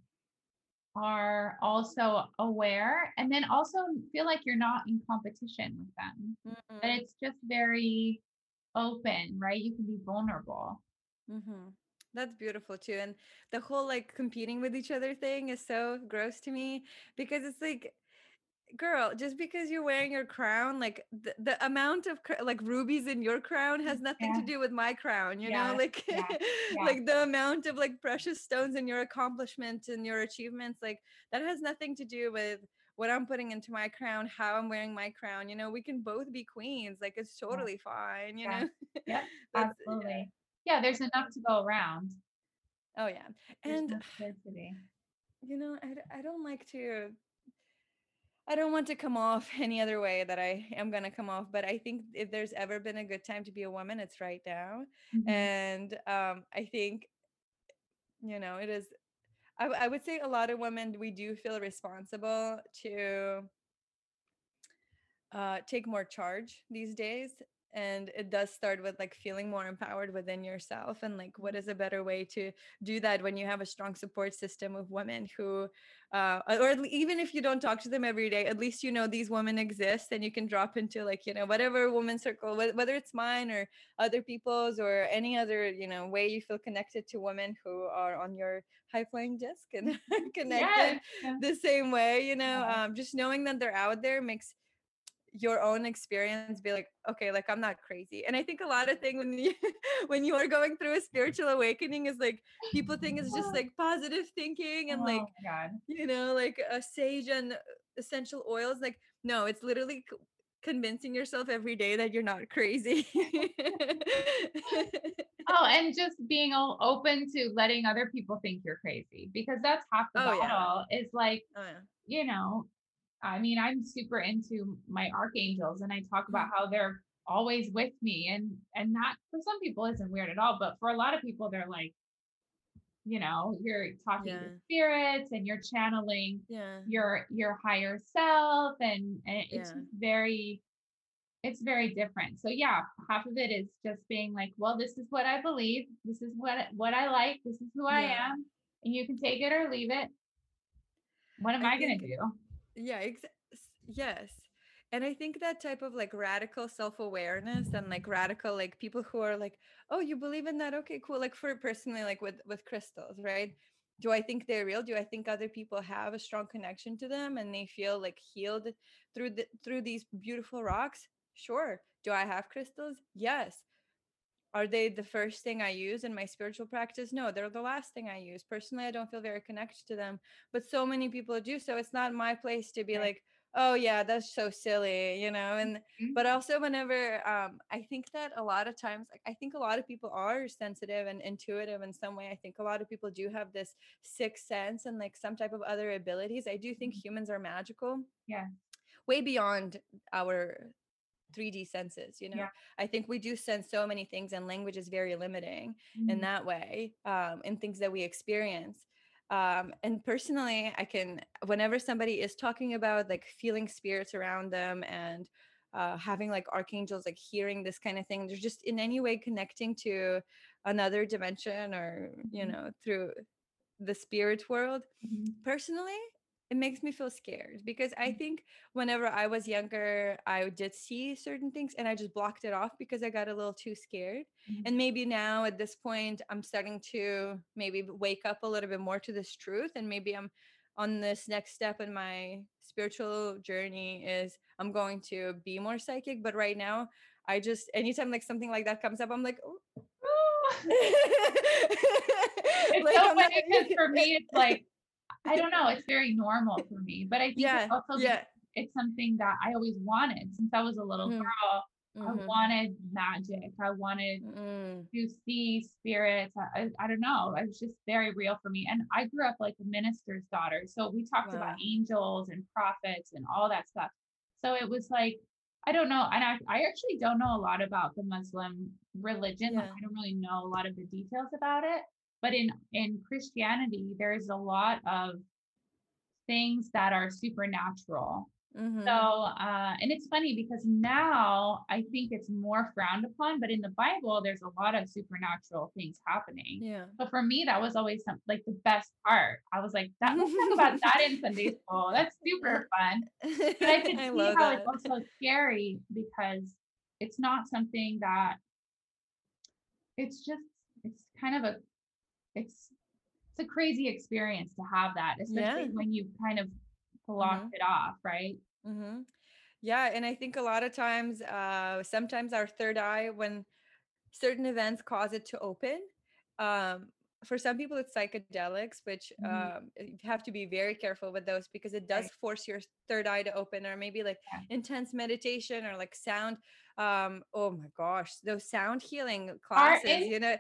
are 0.95 1.57
also 1.63 2.25
aware 2.39 3.13
and 3.17 3.33
then 3.33 3.45
also 3.45 3.79
feel 4.13 4.27
like 4.27 4.41
you're 4.45 4.57
not 4.57 4.83
in 4.87 5.01
competition 5.09 5.77
with 5.79 5.95
them. 5.97 6.37
That 6.83 6.91
Mhm. 6.91 7.01
it's 7.01 7.15
just 7.23 7.39
very 7.45 8.21
open, 8.75 9.39
right? 9.39 9.61
You 9.61 9.75
can 9.75 9.87
be 9.87 9.99
vulnerable. 10.05 10.83
Mm-hmm. 11.31 11.69
That's 12.15 12.35
beautiful 12.35 12.77
too. 12.77 12.95
And 12.95 13.15
the 13.53 13.61
whole 13.61 13.87
like 13.87 14.15
competing 14.15 14.61
with 14.61 14.77
each 14.77 14.91
other 14.91 15.15
thing 15.15 15.49
is 15.49 15.65
so 15.65 15.99
gross 16.07 16.41
to 16.41 16.51
me 16.51 16.85
because 17.17 17.43
it's 17.45 17.61
like, 17.63 17.95
girl, 18.77 19.13
just 19.15 19.37
because 19.37 19.71
you're 19.71 19.83
wearing 19.85 20.13
your 20.13 20.25
crown, 20.25 20.81
like 20.81 21.07
the, 21.13 21.35
the 21.39 21.65
amount 21.65 22.07
of 22.07 22.23
cr- 22.23 22.43
like 22.43 22.61
rubies 22.61 23.07
in 23.07 23.23
your 23.23 23.41
crown 23.41 23.81
has 23.83 24.01
nothing 24.01 24.33
to 24.35 24.43
do 24.43 24.59
with 24.59 24.71
my 24.73 24.93
crown, 24.95 25.41
you 25.41 25.51
Yeah, 25.51 25.51
know, 25.51 25.75
like 25.77 26.05
yeah, 26.09 26.27
yeah. 26.69 26.87
like 26.87 27.07
the 27.07 27.23
amount 27.23 27.67
of 27.67 27.77
like 27.77 28.01
precious 28.01 28.41
stones 28.43 28.77
in 28.77 28.87
your 28.87 29.01
accomplishments 29.01 29.89
and 29.89 30.05
your 30.07 30.21
achievements, 30.23 30.81
like 30.83 31.01
that 31.33 31.43
has 31.43 31.61
nothing 31.61 31.95
to 31.97 32.05
do 32.05 32.33
with 32.33 32.61
what 32.97 33.11
I'm 33.11 33.27
putting 33.27 33.53
into 33.53 33.73
my 33.73 33.89
crown, 33.89 34.27
how 34.27 34.55
I'm 34.57 34.69
wearing 34.69 34.95
my 34.95 35.11
crown. 35.11 35.49
You 35.49 35.57
know, 35.57 35.71
we 35.71 35.83
can 35.83 36.03
both 36.03 36.31
be 36.33 36.45
queens. 36.45 37.01
Like 37.01 37.15
it's 37.17 37.39
totally 37.39 37.79
fine, 37.79 38.39
you 38.39 38.49
Yeah. 38.49 38.61
know. 38.61 38.69
Yeah. 39.07 39.27
absolutely. 39.55 40.31
Yeah, 40.65 40.81
there's 40.81 41.01
enough 41.01 41.31
to 41.33 41.41
go 41.47 41.63
around. 41.65 42.11
Oh 42.97 43.07
yeah. 43.07 43.29
And 43.65 44.03
you 45.43 45.57
know 45.57 45.77
I, 45.83 46.19
I 46.19 46.23
don't 46.23 46.43
like 46.45 46.67
to 46.69 47.11
i 48.49 48.55
don't 48.55 48.73
want 48.73 48.87
to 48.87 48.95
come 48.95 49.17
off 49.17 49.49
any 49.61 49.81
other 49.81 50.01
way 50.01 50.25
that 50.25 50.39
i 50.39 50.67
am 50.77 50.91
going 50.91 51.03
to 51.03 51.11
come 51.11 51.31
off 51.31 51.47
but 51.53 51.65
i 51.65 51.79
think 51.79 52.03
if 52.15 52.31
there's 52.31 52.53
ever 52.55 52.81
been 52.81 52.99
a 52.99 53.05
good 53.05 53.25
time 53.25 53.45
to 53.45 53.53
be 53.53 53.63
a 53.63 53.71
woman 53.71 54.01
it's 54.01 54.21
right 54.21 54.43
now 54.47 54.83
Mhm. 55.15 55.29
and 55.29 55.95
um 56.07 56.45
i 56.55 56.65
think 56.71 57.07
you 58.21 58.39
know 58.39 58.57
it 58.57 58.69
is, 58.69 58.87
I, 59.59 59.67
I 59.67 59.89
would 59.89 60.05
say 60.05 60.21
a 60.21 60.29
lot 60.29 60.51
of 60.51 60.59
women 60.59 60.97
we 60.99 61.11
do 61.11 61.35
feel 61.37 61.61
responsible 61.61 62.61
to 62.83 63.43
uh, 65.33 65.59
take 65.67 65.87
more 65.87 66.05
charge 66.05 66.63
these 66.71 66.95
days 66.95 67.33
and 67.75 68.11
it 68.17 68.31
does 68.31 68.53
start 68.53 68.83
with 68.83 68.97
like 68.99 69.15
feeling 69.15 69.49
more 69.51 69.67
empowered 69.67 70.13
within 70.13 70.45
yourself 70.45 70.99
and 71.03 71.17
like 71.17 71.33
what 71.39 71.55
is 71.55 71.69
a 71.69 71.75
better 71.75 72.05
way 72.05 72.25
to 72.25 72.51
do 72.83 73.01
that 73.01 73.23
when 73.23 73.37
you 73.37 73.47
have 73.47 73.61
a 73.61 73.67
strong 73.67 73.95
support 73.95 74.35
system 74.35 74.77
of 74.77 74.91
women 74.91 75.27
who 75.37 75.67
uh, 76.13 76.41
or 76.49 76.73
even 76.87 77.19
if 77.19 77.33
you 77.33 77.41
don't 77.41 77.61
talk 77.61 77.81
to 77.83 77.89
them 77.89 78.05
every 78.05 78.29
day 78.29 78.45
at 78.45 78.59
least 78.59 78.83
you 78.83 78.93
know 78.93 79.07
these 79.07 79.31
women 79.31 79.59
exist 79.59 80.09
and 80.13 80.23
you 80.23 80.31
can 80.31 80.47
drop 80.47 80.77
into 80.77 81.05
like 81.05 81.25
you 81.27 81.33
know 81.35 81.47
whatever 81.47 81.91
woman 81.91 82.19
circle 82.19 82.55
wh- 82.55 82.77
whether 82.77 82.95
it's 82.95 83.15
mine 83.15 83.51
or 83.51 83.69
other 83.99 84.21
people's 84.23 84.79
or 84.79 85.07
any 85.11 85.37
other 85.39 85.69
you 85.69 85.87
know 85.87 86.07
way 86.07 86.29
you 86.29 86.41
feel 86.41 86.59
connected 86.59 87.07
to 87.09 87.21
women 87.21 87.55
who 87.65 87.85
are 87.85 88.17
on 88.23 88.37
your 88.37 88.63
high 88.93 89.05
flying 89.11 89.39
disc 89.39 89.69
and 89.73 89.99
connected 90.35 91.01
yeah. 91.25 91.37
the 91.41 91.55
same 91.55 91.91
way 91.91 92.21
you 92.27 92.37
know 92.37 92.61
Yeah. 92.61 92.85
um, 92.85 92.95
just 92.95 93.15
knowing 93.15 93.45
that 93.45 93.59
they're 93.59 93.75
out 93.75 94.03
there 94.03 94.21
makes 94.21 94.55
your 95.33 95.63
own 95.63 95.87
experience 95.87 96.61
be 96.61 96.73
like 96.73 96.89
okay 97.09 97.33
like 97.33 97.47
i'm 97.49 97.61
not 97.61 97.77
crazy 97.87 98.25
and 98.27 98.37
i 98.37 98.43
think 98.43 98.61
a 98.61 98.67
lot 98.67 98.91
of 98.91 98.99
thing 98.99 99.17
when 99.17 99.39
you 99.39 99.53
when 100.09 100.25
you 100.25 100.35
are 100.35 100.47
going 100.47 100.77
through 100.77 100.93
a 100.93 100.97
mm-hmm. 100.97 101.05
spiritual 101.05 101.49
awakening 101.49 102.07
is 102.07 102.17
like 102.19 102.43
people 102.71 102.97
think 102.97 103.19
it's 103.19 103.33
just 103.33 103.53
like 103.55 103.71
positive 103.79 104.27
thinking 104.35 104.91
and 104.91 105.01
oh 105.01 105.05
like 105.05 105.23
god. 105.45 105.71
you 105.87 106.07
know 106.07 106.35
like 106.35 106.61
a 106.71 106.83
sage 106.83 107.29
and 107.29 107.53
uh, 107.53 107.57
essential 107.99 108.45
oils 108.49 108.79
like 108.81 108.99
no 109.25 109.47
it's 109.47 109.63
literally 109.63 110.05
c- 110.09 110.17
convincing 110.63 111.15
yourself 111.15 111.49
every 111.49 111.77
day 111.77 111.97
that 111.97 112.13
you're 112.13 112.23
not 112.23 112.49
crazy 112.49 113.07
Oh, 115.49 115.67
and 115.69 115.95
just 115.97 116.17
being 116.29 116.53
all 116.53 116.79
open 116.81 117.31
to 117.33 117.51
letting 117.55 117.85
other 117.87 118.11
people 118.13 118.39
think 118.43 118.63
you're 118.65 118.77
crazy 118.77 119.29
because 119.33 119.59
that's 119.63 119.85
half 119.93 120.07
the 120.15 120.29
Oh, 120.29 120.33
yeah. 120.35 120.49
battle. 120.49 120.85
Is 120.91 121.09
like, 121.13 121.43
oh, 121.57 121.63
yeah. 122.07 122.19
you 122.21 122.27
know, 122.27 122.67
I 123.23 123.39
mean, 123.39 123.59
I'm 123.59 123.85
super 123.85 124.19
into 124.21 124.77
my 124.89 125.11
archangels 125.15 125.81
and 125.81 125.93
I 125.93 126.03
talk 126.11 126.29
about 126.29 126.47
mm. 126.47 126.51
how 126.57 126.67
they're 126.67 127.03
always 127.27 127.71
with 127.73 127.93
me 128.03 128.29
and 128.35 128.51
and 128.75 128.95
that 128.97 129.15
for 129.31 129.39
some 129.45 129.61
people 129.61 129.87
isn't 129.87 130.11
weird 130.11 130.29
at 130.31 130.39
all, 130.39 130.57
but 130.59 130.75
for 130.81 130.91
a 130.91 130.97
lot 130.97 131.15
of 131.15 131.21
people 131.21 131.49
they're 131.51 131.69
like, 131.69 131.93
you 133.05 133.21
know, 133.21 133.57
you're 133.63 133.91
talking 134.05 134.35
Yeah. 134.35 134.41
to 134.41 134.59
spirits 134.65 135.31
and 135.33 135.47
you're 135.47 135.61
channeling 135.61 136.41
yeah. 136.49 136.81
your 136.87 137.27
your 137.31 137.59
higher 137.65 137.99
self 138.13 138.77
and, 138.81 139.21
and 139.27 139.45
it's 139.51 139.71
Yeah. 139.71 139.83
very 139.99 140.61
it's 141.45 141.61
very 141.61 141.95
different. 141.95 142.41
So 142.41 142.49
yeah 142.49 142.81
half 143.09 143.27
of 143.27 143.37
it 143.37 143.51
is 143.51 143.69
just 143.85 144.01
being 144.09 144.33
like 144.35 144.53
well 144.57 144.77
this 144.79 144.97
is 144.99 145.07
what 145.11 145.27
i 145.27 145.41
believe 145.41 145.87
this 146.05 146.23
is 146.23 146.33
what 146.37 146.69
what 146.75 146.95
i 146.95 147.11
like 147.11 147.41
this 147.45 147.61
is 147.61 147.69
who 147.75 147.87
i 147.87 148.01
am 148.01 148.45
and 148.85 148.95
you 148.95 149.07
can 149.07 149.19
take 149.19 149.41
it 149.41 149.53
or 149.53 149.71
leave 149.71 149.91
it. 149.91 150.09
What 151.41 151.55
am 151.55 151.65
I 151.65 151.75
i, 151.75 151.81
gonna 151.81 151.99
do 151.99 152.33
yeah 152.77 152.99
ex- 153.01 153.23
yes. 153.87 154.31
And 154.93 155.05
i 155.05 155.15
think 155.15 155.41
that 155.41 155.61
type 155.63 155.83
of 155.83 155.95
like 155.95 156.13
radical 156.13 156.69
self-awareness 156.69 157.73
and 157.73 157.89
like 157.89 158.07
radical 158.07 158.55
like 158.55 158.79
people 158.79 159.03
who 159.03 159.21
are 159.21 159.37
like 159.37 159.59
oh 159.91 160.01
you 160.01 160.17
believe 160.17 160.47
in 160.47 160.59
that? 160.59 160.75
Okay 160.75 161.01
cool. 161.05 161.21
Like 161.21 161.35
for 161.35 161.55
personally 161.57 162.05
like 162.05 162.21
with 162.23 162.37
with 162.47 162.65
crystals 162.65 163.17
right? 163.19 163.53
Do 164.01 164.11
i 164.13 164.21
think 164.21 164.47
they're 164.47 164.67
real? 164.67 164.83
Do 164.83 164.97
i 164.97 165.05
think 165.05 165.29
other 165.29 165.49
people 165.49 165.81
have 165.81 166.15
a 166.15 166.19
strong 166.19 166.47
connection 166.51 166.97
to 166.99 167.09
them 167.09 167.39
and 167.39 167.55
they 167.55 167.67
feel 167.67 168.01
like 168.01 168.19
healed 168.35 168.69
through 169.15 169.31
the 169.31 169.47
through 169.65 169.83
these 169.83 170.05
beautiful 170.21 170.63
rocks? 170.63 171.09
Sure. 171.35 171.81
Do 172.05 172.13
i 172.13 172.25
have 172.25 172.49
crystals? 172.51 172.97
Yes 173.15 173.63
are 174.55 174.67
they 174.67 174.89
the 174.89 175.05
first 175.05 175.43
thing 175.43 175.63
I 175.63 175.71
use 175.71 176.05
in 176.05 176.15
my 176.15 176.27
spiritual 176.27 176.67
practice? 176.67 177.13
No, 177.13 177.31
they're 177.31 177.49
the 177.49 177.61
last 177.61 177.95
thing 177.95 178.09
I 178.09 178.19
use. 178.19 178.43
Personally, 178.43 178.85
I 178.85 178.91
don't 178.91 179.11
feel 179.11 179.21
very 179.21 179.41
connected 179.41 179.87
to 179.89 179.97
them, 179.97 180.21
but 180.53 180.69
so 180.69 180.85
many 180.85 181.09
people 181.09 181.41
do. 181.41 181.59
So 181.59 181.77
it's 181.77 181.93
not 181.93 182.15
my 182.15 182.35
place 182.35 182.73
to 182.73 182.85
be 182.85 182.97
right. 182.97 183.07
like, 183.07 183.23
oh 183.55 183.75
yeah 183.75 184.03
that's 184.03 184.35
so 184.35 184.49
silly 184.49 185.23
you 185.23 185.31
know 185.31 185.59
and 185.59 185.77
mm-hmm. 185.77 186.15
but 186.15 186.27
also 186.27 186.59
whenever 186.59 187.17
um 187.29 187.59
i 187.71 187.83
think 187.83 188.07
that 188.13 188.33
a 188.37 188.43
lot 188.43 188.67
of 188.67 188.81
times 188.81 189.09
like 189.11 189.21
i 189.27 189.35
think 189.35 189.55
a 189.55 189.59
lot 189.59 189.79
of 189.79 189.87
people 189.87 190.11
are 190.13 190.49
sensitive 190.49 191.07
and 191.07 191.21
intuitive 191.21 191.83
in 191.83 191.93
some 191.93 192.17
way 192.17 192.31
i 192.31 192.39
think 192.43 192.57
a 192.59 192.63
lot 192.63 192.81
of 192.81 192.89
people 192.89 193.11
do 193.11 193.29
have 193.29 193.53
this 193.53 193.75
sixth 194.03 194.47
sense 194.47 194.87
and 194.87 194.99
like 194.99 195.17
some 195.17 195.37
type 195.37 195.53
of 195.53 195.61
other 195.63 195.93
abilities 195.93 196.47
i 196.49 196.57
do 196.57 196.75
think 196.75 196.95
mm-hmm. 196.95 197.09
humans 197.09 197.29
are 197.29 197.39
magical 197.39 198.01
yeah 198.27 198.47
way 199.07 199.21
beyond 199.21 199.79
our 200.13 200.57
3D 201.33 201.69
senses, 201.69 202.21
you 202.21 202.29
know. 202.29 202.37
Yeah. 202.37 202.49
I 202.79 202.87
think 202.87 203.09
we 203.09 203.19
do 203.19 203.37
sense 203.37 203.69
so 203.71 203.87
many 203.87 204.05
things 204.05 204.33
and 204.33 204.47
language 204.47 204.77
is 204.77 204.89
very 204.89 205.17
limiting 205.17 205.75
mm-hmm. 205.99 206.11
in 206.11 206.21
that 206.21 206.45
way, 206.45 206.93
um, 207.05 207.41
in 207.45 207.57
things 207.57 207.79
that 207.79 207.91
we 207.91 208.03
experience 208.03 208.79
um, 209.33 209.73
and 209.83 210.05
personally 210.05 210.73
i 210.77 210.85
can 210.85 211.21
whenever 211.47 211.79
somebody 211.79 212.21
is 212.21 212.37
talking 212.37 212.75
about 212.75 213.09
like 213.09 213.25
feeling 213.39 213.67
spirits 213.67 214.15
around 214.15 214.53
them 214.53 214.85
and 214.85 215.29
uh, 215.75 215.97
having 215.97 216.31
like 216.31 216.45
archangels 216.53 217.07
like 217.07 217.19
hearing 217.19 217.63
this 217.63 217.79
kind 217.79 217.99
of 217.99 218.07
thing 218.07 218.27
they're 218.27 218.37
just 218.37 218.63
in 218.65 218.79
any 218.79 219.01
way 219.01 219.17
connecting 219.17 219.75
to 219.75 220.21
another 220.67 221.07
dimension 221.07 221.75
or 221.75 222.11
you 222.31 222.43
mm-hmm. 222.43 222.53
know 222.53 222.71
through 222.85 223.11
the 223.81 223.95
spirit 223.95 224.45
world 224.49 224.83
mm-hmm. 225.05 225.33
personally 225.45 225.99
it 226.53 226.59
makes 226.59 226.83
me 226.83 226.93
feel 226.93 227.09
scared 227.09 227.63
because 227.65 227.95
I 227.97 228.09
mm. 228.09 228.19
think 228.19 228.45
whenever 228.75 229.07
I 229.07 229.27
was 229.27 229.49
younger, 229.49 230.19
I 230.27 230.51
did 230.51 230.75
see 230.75 231.15
certain 231.15 231.51
things 231.51 231.73
and 231.79 231.89
I 231.89 231.95
just 231.95 232.13
blocked 232.13 232.45
it 232.45 232.53
off 232.53 232.73
because 232.79 233.03
I 233.03 233.09
got 233.09 233.29
a 233.29 233.35
little 233.35 233.55
too 233.55 233.75
scared. 233.75 234.25
Mm-hmm. 234.51 234.63
And 234.67 234.77
maybe 234.77 235.07
now 235.07 235.47
at 235.47 235.57
this 235.57 235.77
point, 235.77 236.21
I'm 236.29 236.43
starting 236.43 236.79
to 236.93 237.39
maybe 237.57 237.89
wake 237.89 238.21
up 238.27 238.41
a 238.43 238.47
little 238.47 238.69
bit 238.69 238.81
more 238.81 239.01
to 239.01 239.15
this 239.15 239.35
truth. 239.35 239.71
And 239.77 239.89
maybe 239.89 240.15
I'm 240.15 240.31
on 240.77 241.01
this 241.01 241.27
next 241.27 241.55
step 241.55 241.81
in 241.81 241.95
my 241.95 242.41
spiritual 242.61 243.39
journey 243.41 244.05
is 244.05 244.37
I'm 244.59 244.73
going 244.73 245.01
to 245.09 245.37
be 245.47 245.59
more 245.59 245.79
psychic. 245.79 246.23
But 246.23 246.35
right 246.35 246.59
now, 246.59 246.91
I 247.27 247.41
just, 247.41 247.71
anytime 247.73 248.11
like 248.11 248.25
something 248.25 248.51
like 248.51 248.67
that 248.67 248.83
comes 248.83 249.01
up, 249.01 249.09
I'm 249.11 249.23
like, 249.23 249.39
oh. 249.43 249.79
it's 252.75 252.85
like, 252.85 252.95
so 252.95 253.15
funny 253.15 253.43
because 253.49 253.73
for 253.75 253.89
me, 253.89 254.19
it's 254.21 254.33
like, 254.35 254.67
I 255.27 255.37
don't 255.37 255.51
know. 255.51 255.69
It's 255.69 255.85
very 255.87 256.15
normal 256.15 256.59
for 256.69 256.81
me, 256.81 257.07
but 257.09 257.21
I 257.21 257.29
think 257.29 257.41
yeah, 257.41 257.63
it's 257.63 257.73
also 257.73 258.03
yeah. 258.03 258.23
it's 258.55 258.73
something 258.75 259.17
that 259.19 259.35
I 259.45 259.55
always 259.55 259.75
wanted 259.79 260.35
since 260.35 260.51
I 260.53 260.63
was 260.63 260.77
a 260.77 260.85
little 260.85 261.09
mm. 261.09 261.19
girl. 261.19 261.65
Mm-hmm. 261.97 262.21
I 262.21 262.25
wanted 262.25 262.77
magic. 262.91 263.53
I 263.63 263.71
wanted 263.71 264.23
mm. 264.25 264.85
to 264.95 265.09
see 265.27 265.63
spirits. 265.79 266.33
I, 266.57 266.69
I, 266.81 266.89
don't 266.89 267.01
know. 267.01 267.35
It 267.37 267.49
was 267.49 267.59
just 267.59 267.75
very 267.87 268.13
real 268.15 268.39
for 268.43 268.49
me. 268.49 268.67
And 268.71 268.83
I 268.95 269.05
grew 269.05 269.29
up 269.29 269.37
like 269.39 269.57
a 269.61 269.65
minister's 269.67 270.25
daughter. 270.33 270.63
So 270.67 270.89
we 270.89 271.05
talked 271.05 271.33
wow. 271.35 271.37
about 271.37 271.57
angels 271.63 272.31
and 272.31 272.45
prophets 272.57 273.11
and 273.13 273.27
all 273.35 273.51
that 273.51 273.69
stuff. 273.69 273.91
So 274.43 274.55
it 274.55 274.71
was 274.71 274.89
like, 274.91 275.19
I 275.67 275.73
don't 275.73 275.91
know. 275.91 276.09
And 276.11 276.25
I, 276.25 276.39
I 276.49 276.63
actually 276.63 276.99
don't 276.99 277.19
know 277.19 277.37
a 277.37 277.41
lot 277.41 277.63
about 277.63 277.95
the 277.95 278.05
Muslim 278.05 278.71
religion. 278.99 279.51
Yeah. 279.53 279.61
Like, 279.61 279.71
I 279.71 279.81
don't 279.83 279.95
really 279.95 280.15
know 280.15 280.47
a 280.47 280.49
lot 280.49 280.67
of 280.67 280.75
the 280.75 280.85
details 280.85 281.29
about 281.37 281.65
it. 281.65 281.83
But 282.23 282.35
in 282.35 282.51
in 282.73 283.01
Christianity, 283.07 283.95
there's 283.99 284.29
a 284.29 284.37
lot 284.37 284.81
of 284.87 285.17
things 286.27 286.71
that 286.73 286.93
are 286.93 287.11
supernatural. 287.11 288.31
Mm-hmm. 288.59 288.85
So, 288.85 288.91
uh, 288.91 289.75
and 289.81 289.91
it's 289.91 290.07
funny 290.09 290.35
because 290.37 290.65
now 290.67 291.65
I 291.71 291.85
think 291.91 292.13
it's 292.13 292.29
more 292.29 292.71
frowned 292.75 293.05
upon, 293.05 293.41
but 293.41 293.51
in 293.51 293.61
the 293.61 293.71
Bible, 293.71 294.21
there's 294.23 294.43
a 294.43 294.61
lot 294.61 294.75
of 294.75 294.89
supernatural 294.89 295.73
things 295.75 295.99
happening. 296.07 296.61
Yeah. 296.63 296.85
But 296.99 297.09
for 297.11 297.23
me, 297.23 297.45
that 297.47 297.61
was 297.61 297.77
always 297.77 298.03
some, 298.05 298.21
like 298.29 298.43
the 298.47 298.59
best 298.65 298.91
part. 299.07 299.39
I 299.55 299.61
was 299.61 299.73
like, 299.73 299.91
that, 300.01 300.19
let's 300.19 300.33
talk 300.33 300.53
about 300.53 300.81
that 300.83 301.01
in 301.07 301.21
Sunday 301.23 301.55
school. 301.63 301.91
That's 301.93 302.15
super 302.27 302.69
fun. 302.79 303.05
But 303.59 303.69
I 303.69 303.81
could 303.81 303.99
I 303.99 304.11
see 304.11 304.35
how 304.37 304.51
that. 304.51 304.59
it's 304.59 304.67
also 304.67 305.03
scary 305.17 305.81
because 305.93 306.55
it's 307.01 307.19
not 307.19 307.49
something 307.49 307.99
that 308.03 308.35
it's 309.97 310.19
just, 310.25 310.43
it's 310.85 311.05
kind 311.21 311.37
of 311.37 311.45
a 311.45 311.57
it's 312.35 312.71
it's 313.31 313.47
a 313.47 313.51
crazy 313.51 313.89
experience 313.89 314.53
to 314.57 314.63
have 314.73 314.93
that, 314.95 315.17
especially 315.23 315.63
yeah. 315.63 315.69
when 315.73 315.93
you 315.93 316.07
kind 316.23 316.39
of 316.39 316.49
blocked 317.09 317.47
mm-hmm. 317.47 317.55
it 317.55 317.63
off, 317.63 317.95
right? 318.05 318.37
Mm-hmm. 318.67 319.01
Yeah, 319.63 319.91
and 319.95 320.05
I 320.05 320.15
think 320.15 320.37
a 320.37 320.43
lot 320.43 320.63
of 320.63 320.75
times, 320.75 321.23
uh, 321.23 321.83
sometimes 321.83 322.33
our 322.33 322.47
third 322.47 322.77
eye, 322.77 323.11
when 323.15 323.45
certain 324.11 324.45
events 324.45 324.83
cause 324.83 325.13
it 325.13 325.25
to 325.27 325.39
open, 325.39 325.81
um, 326.39 326.89
for 327.25 327.39
some 327.39 327.57
people 327.57 327.77
it's 327.77 327.95
psychedelics 327.95 328.81
which 328.85 329.13
mm-hmm. 329.23 329.57
um, 329.57 329.71
you 329.79 329.97
have 330.03 330.23
to 330.25 330.33
be 330.33 330.47
very 330.47 330.75
careful 330.75 331.13
with 331.13 331.25
those 331.25 331.49
because 331.53 331.75
it 331.75 331.89
does 331.89 332.05
right. 332.05 332.13
force 332.21 332.49
your 332.49 332.61
third 332.89 333.07
eye 333.07 333.23
to 333.23 333.33
open 333.35 333.67
or 333.67 333.77
maybe 333.77 334.03
like 334.03 334.19
yeah. 334.33 334.55
intense 334.55 334.93
meditation 334.93 335.65
or 335.65 335.77
like 335.77 335.95
sound 335.95 336.37
um 336.79 337.23
oh 337.35 337.51
my 337.51 337.67
gosh 337.77 338.15
those 338.25 338.45
sound 338.49 338.83
healing 338.83 339.31
classes 339.47 340.07
you 340.07 340.19
know 340.19 340.37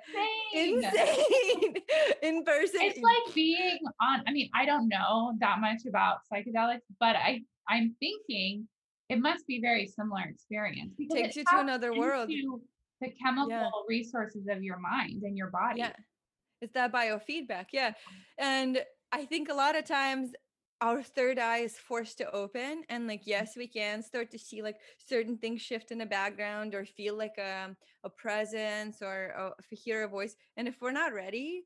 insane. 0.54 1.74
in 2.22 2.42
person 2.44 2.80
it's 2.80 3.00
like 3.00 3.34
being 3.34 3.78
on 4.00 4.22
i 4.26 4.32
mean 4.32 4.48
i 4.54 4.64
don't 4.64 4.88
know 4.88 5.34
that 5.40 5.60
much 5.60 5.80
about 5.86 6.18
psychedelics 6.32 6.80
but 6.98 7.16
i 7.16 7.40
i'm 7.68 7.94
thinking 8.00 8.66
it 9.12 9.20
must 9.20 9.46
be 9.46 9.60
very 9.60 9.86
similar 9.86 10.22
experience 10.22 10.94
because 10.96 11.14
takes 11.14 11.36
you 11.36 11.44
to 11.44 11.60
another 11.60 11.92
world. 11.92 12.30
the 13.00 13.12
chemical 13.22 13.50
yeah. 13.50 13.68
resources 13.86 14.46
of 14.48 14.62
your 14.62 14.78
mind 14.78 15.22
and 15.22 15.36
your 15.36 15.50
body. 15.50 15.80
Yeah. 15.80 15.92
It's 16.62 16.72
that 16.74 16.92
biofeedback 16.92 17.66
yeah. 17.72 17.92
And 18.38 18.82
i 19.10 19.24
think 19.26 19.50
a 19.50 19.54
lot 19.54 19.76
of 19.76 19.84
times 19.84 20.30
our 20.82 21.00
third 21.00 21.38
eye 21.38 21.58
is 21.58 21.78
forced 21.78 22.18
to 22.18 22.30
open 22.32 22.82
and 22.88 23.06
like 23.06 23.22
mm. 23.22 23.28
yes 23.28 23.56
we 23.56 23.68
can 23.68 24.02
start 24.02 24.30
to 24.32 24.38
see 24.38 24.62
like 24.62 24.76
certain 24.98 25.38
things 25.38 25.62
shift 25.62 25.92
in 25.92 25.98
the 25.98 26.06
background 26.06 26.74
or 26.74 26.84
feel 26.84 27.16
like 27.16 27.38
a, 27.38 27.64
um, 27.64 27.76
a 28.04 28.10
presence 28.10 29.00
or 29.00 29.54
a, 29.70 29.74
hear 29.74 30.02
a 30.02 30.08
voice 30.08 30.34
and 30.56 30.66
if 30.66 30.74
we're 30.80 30.90
not 30.92 31.14
ready 31.14 31.64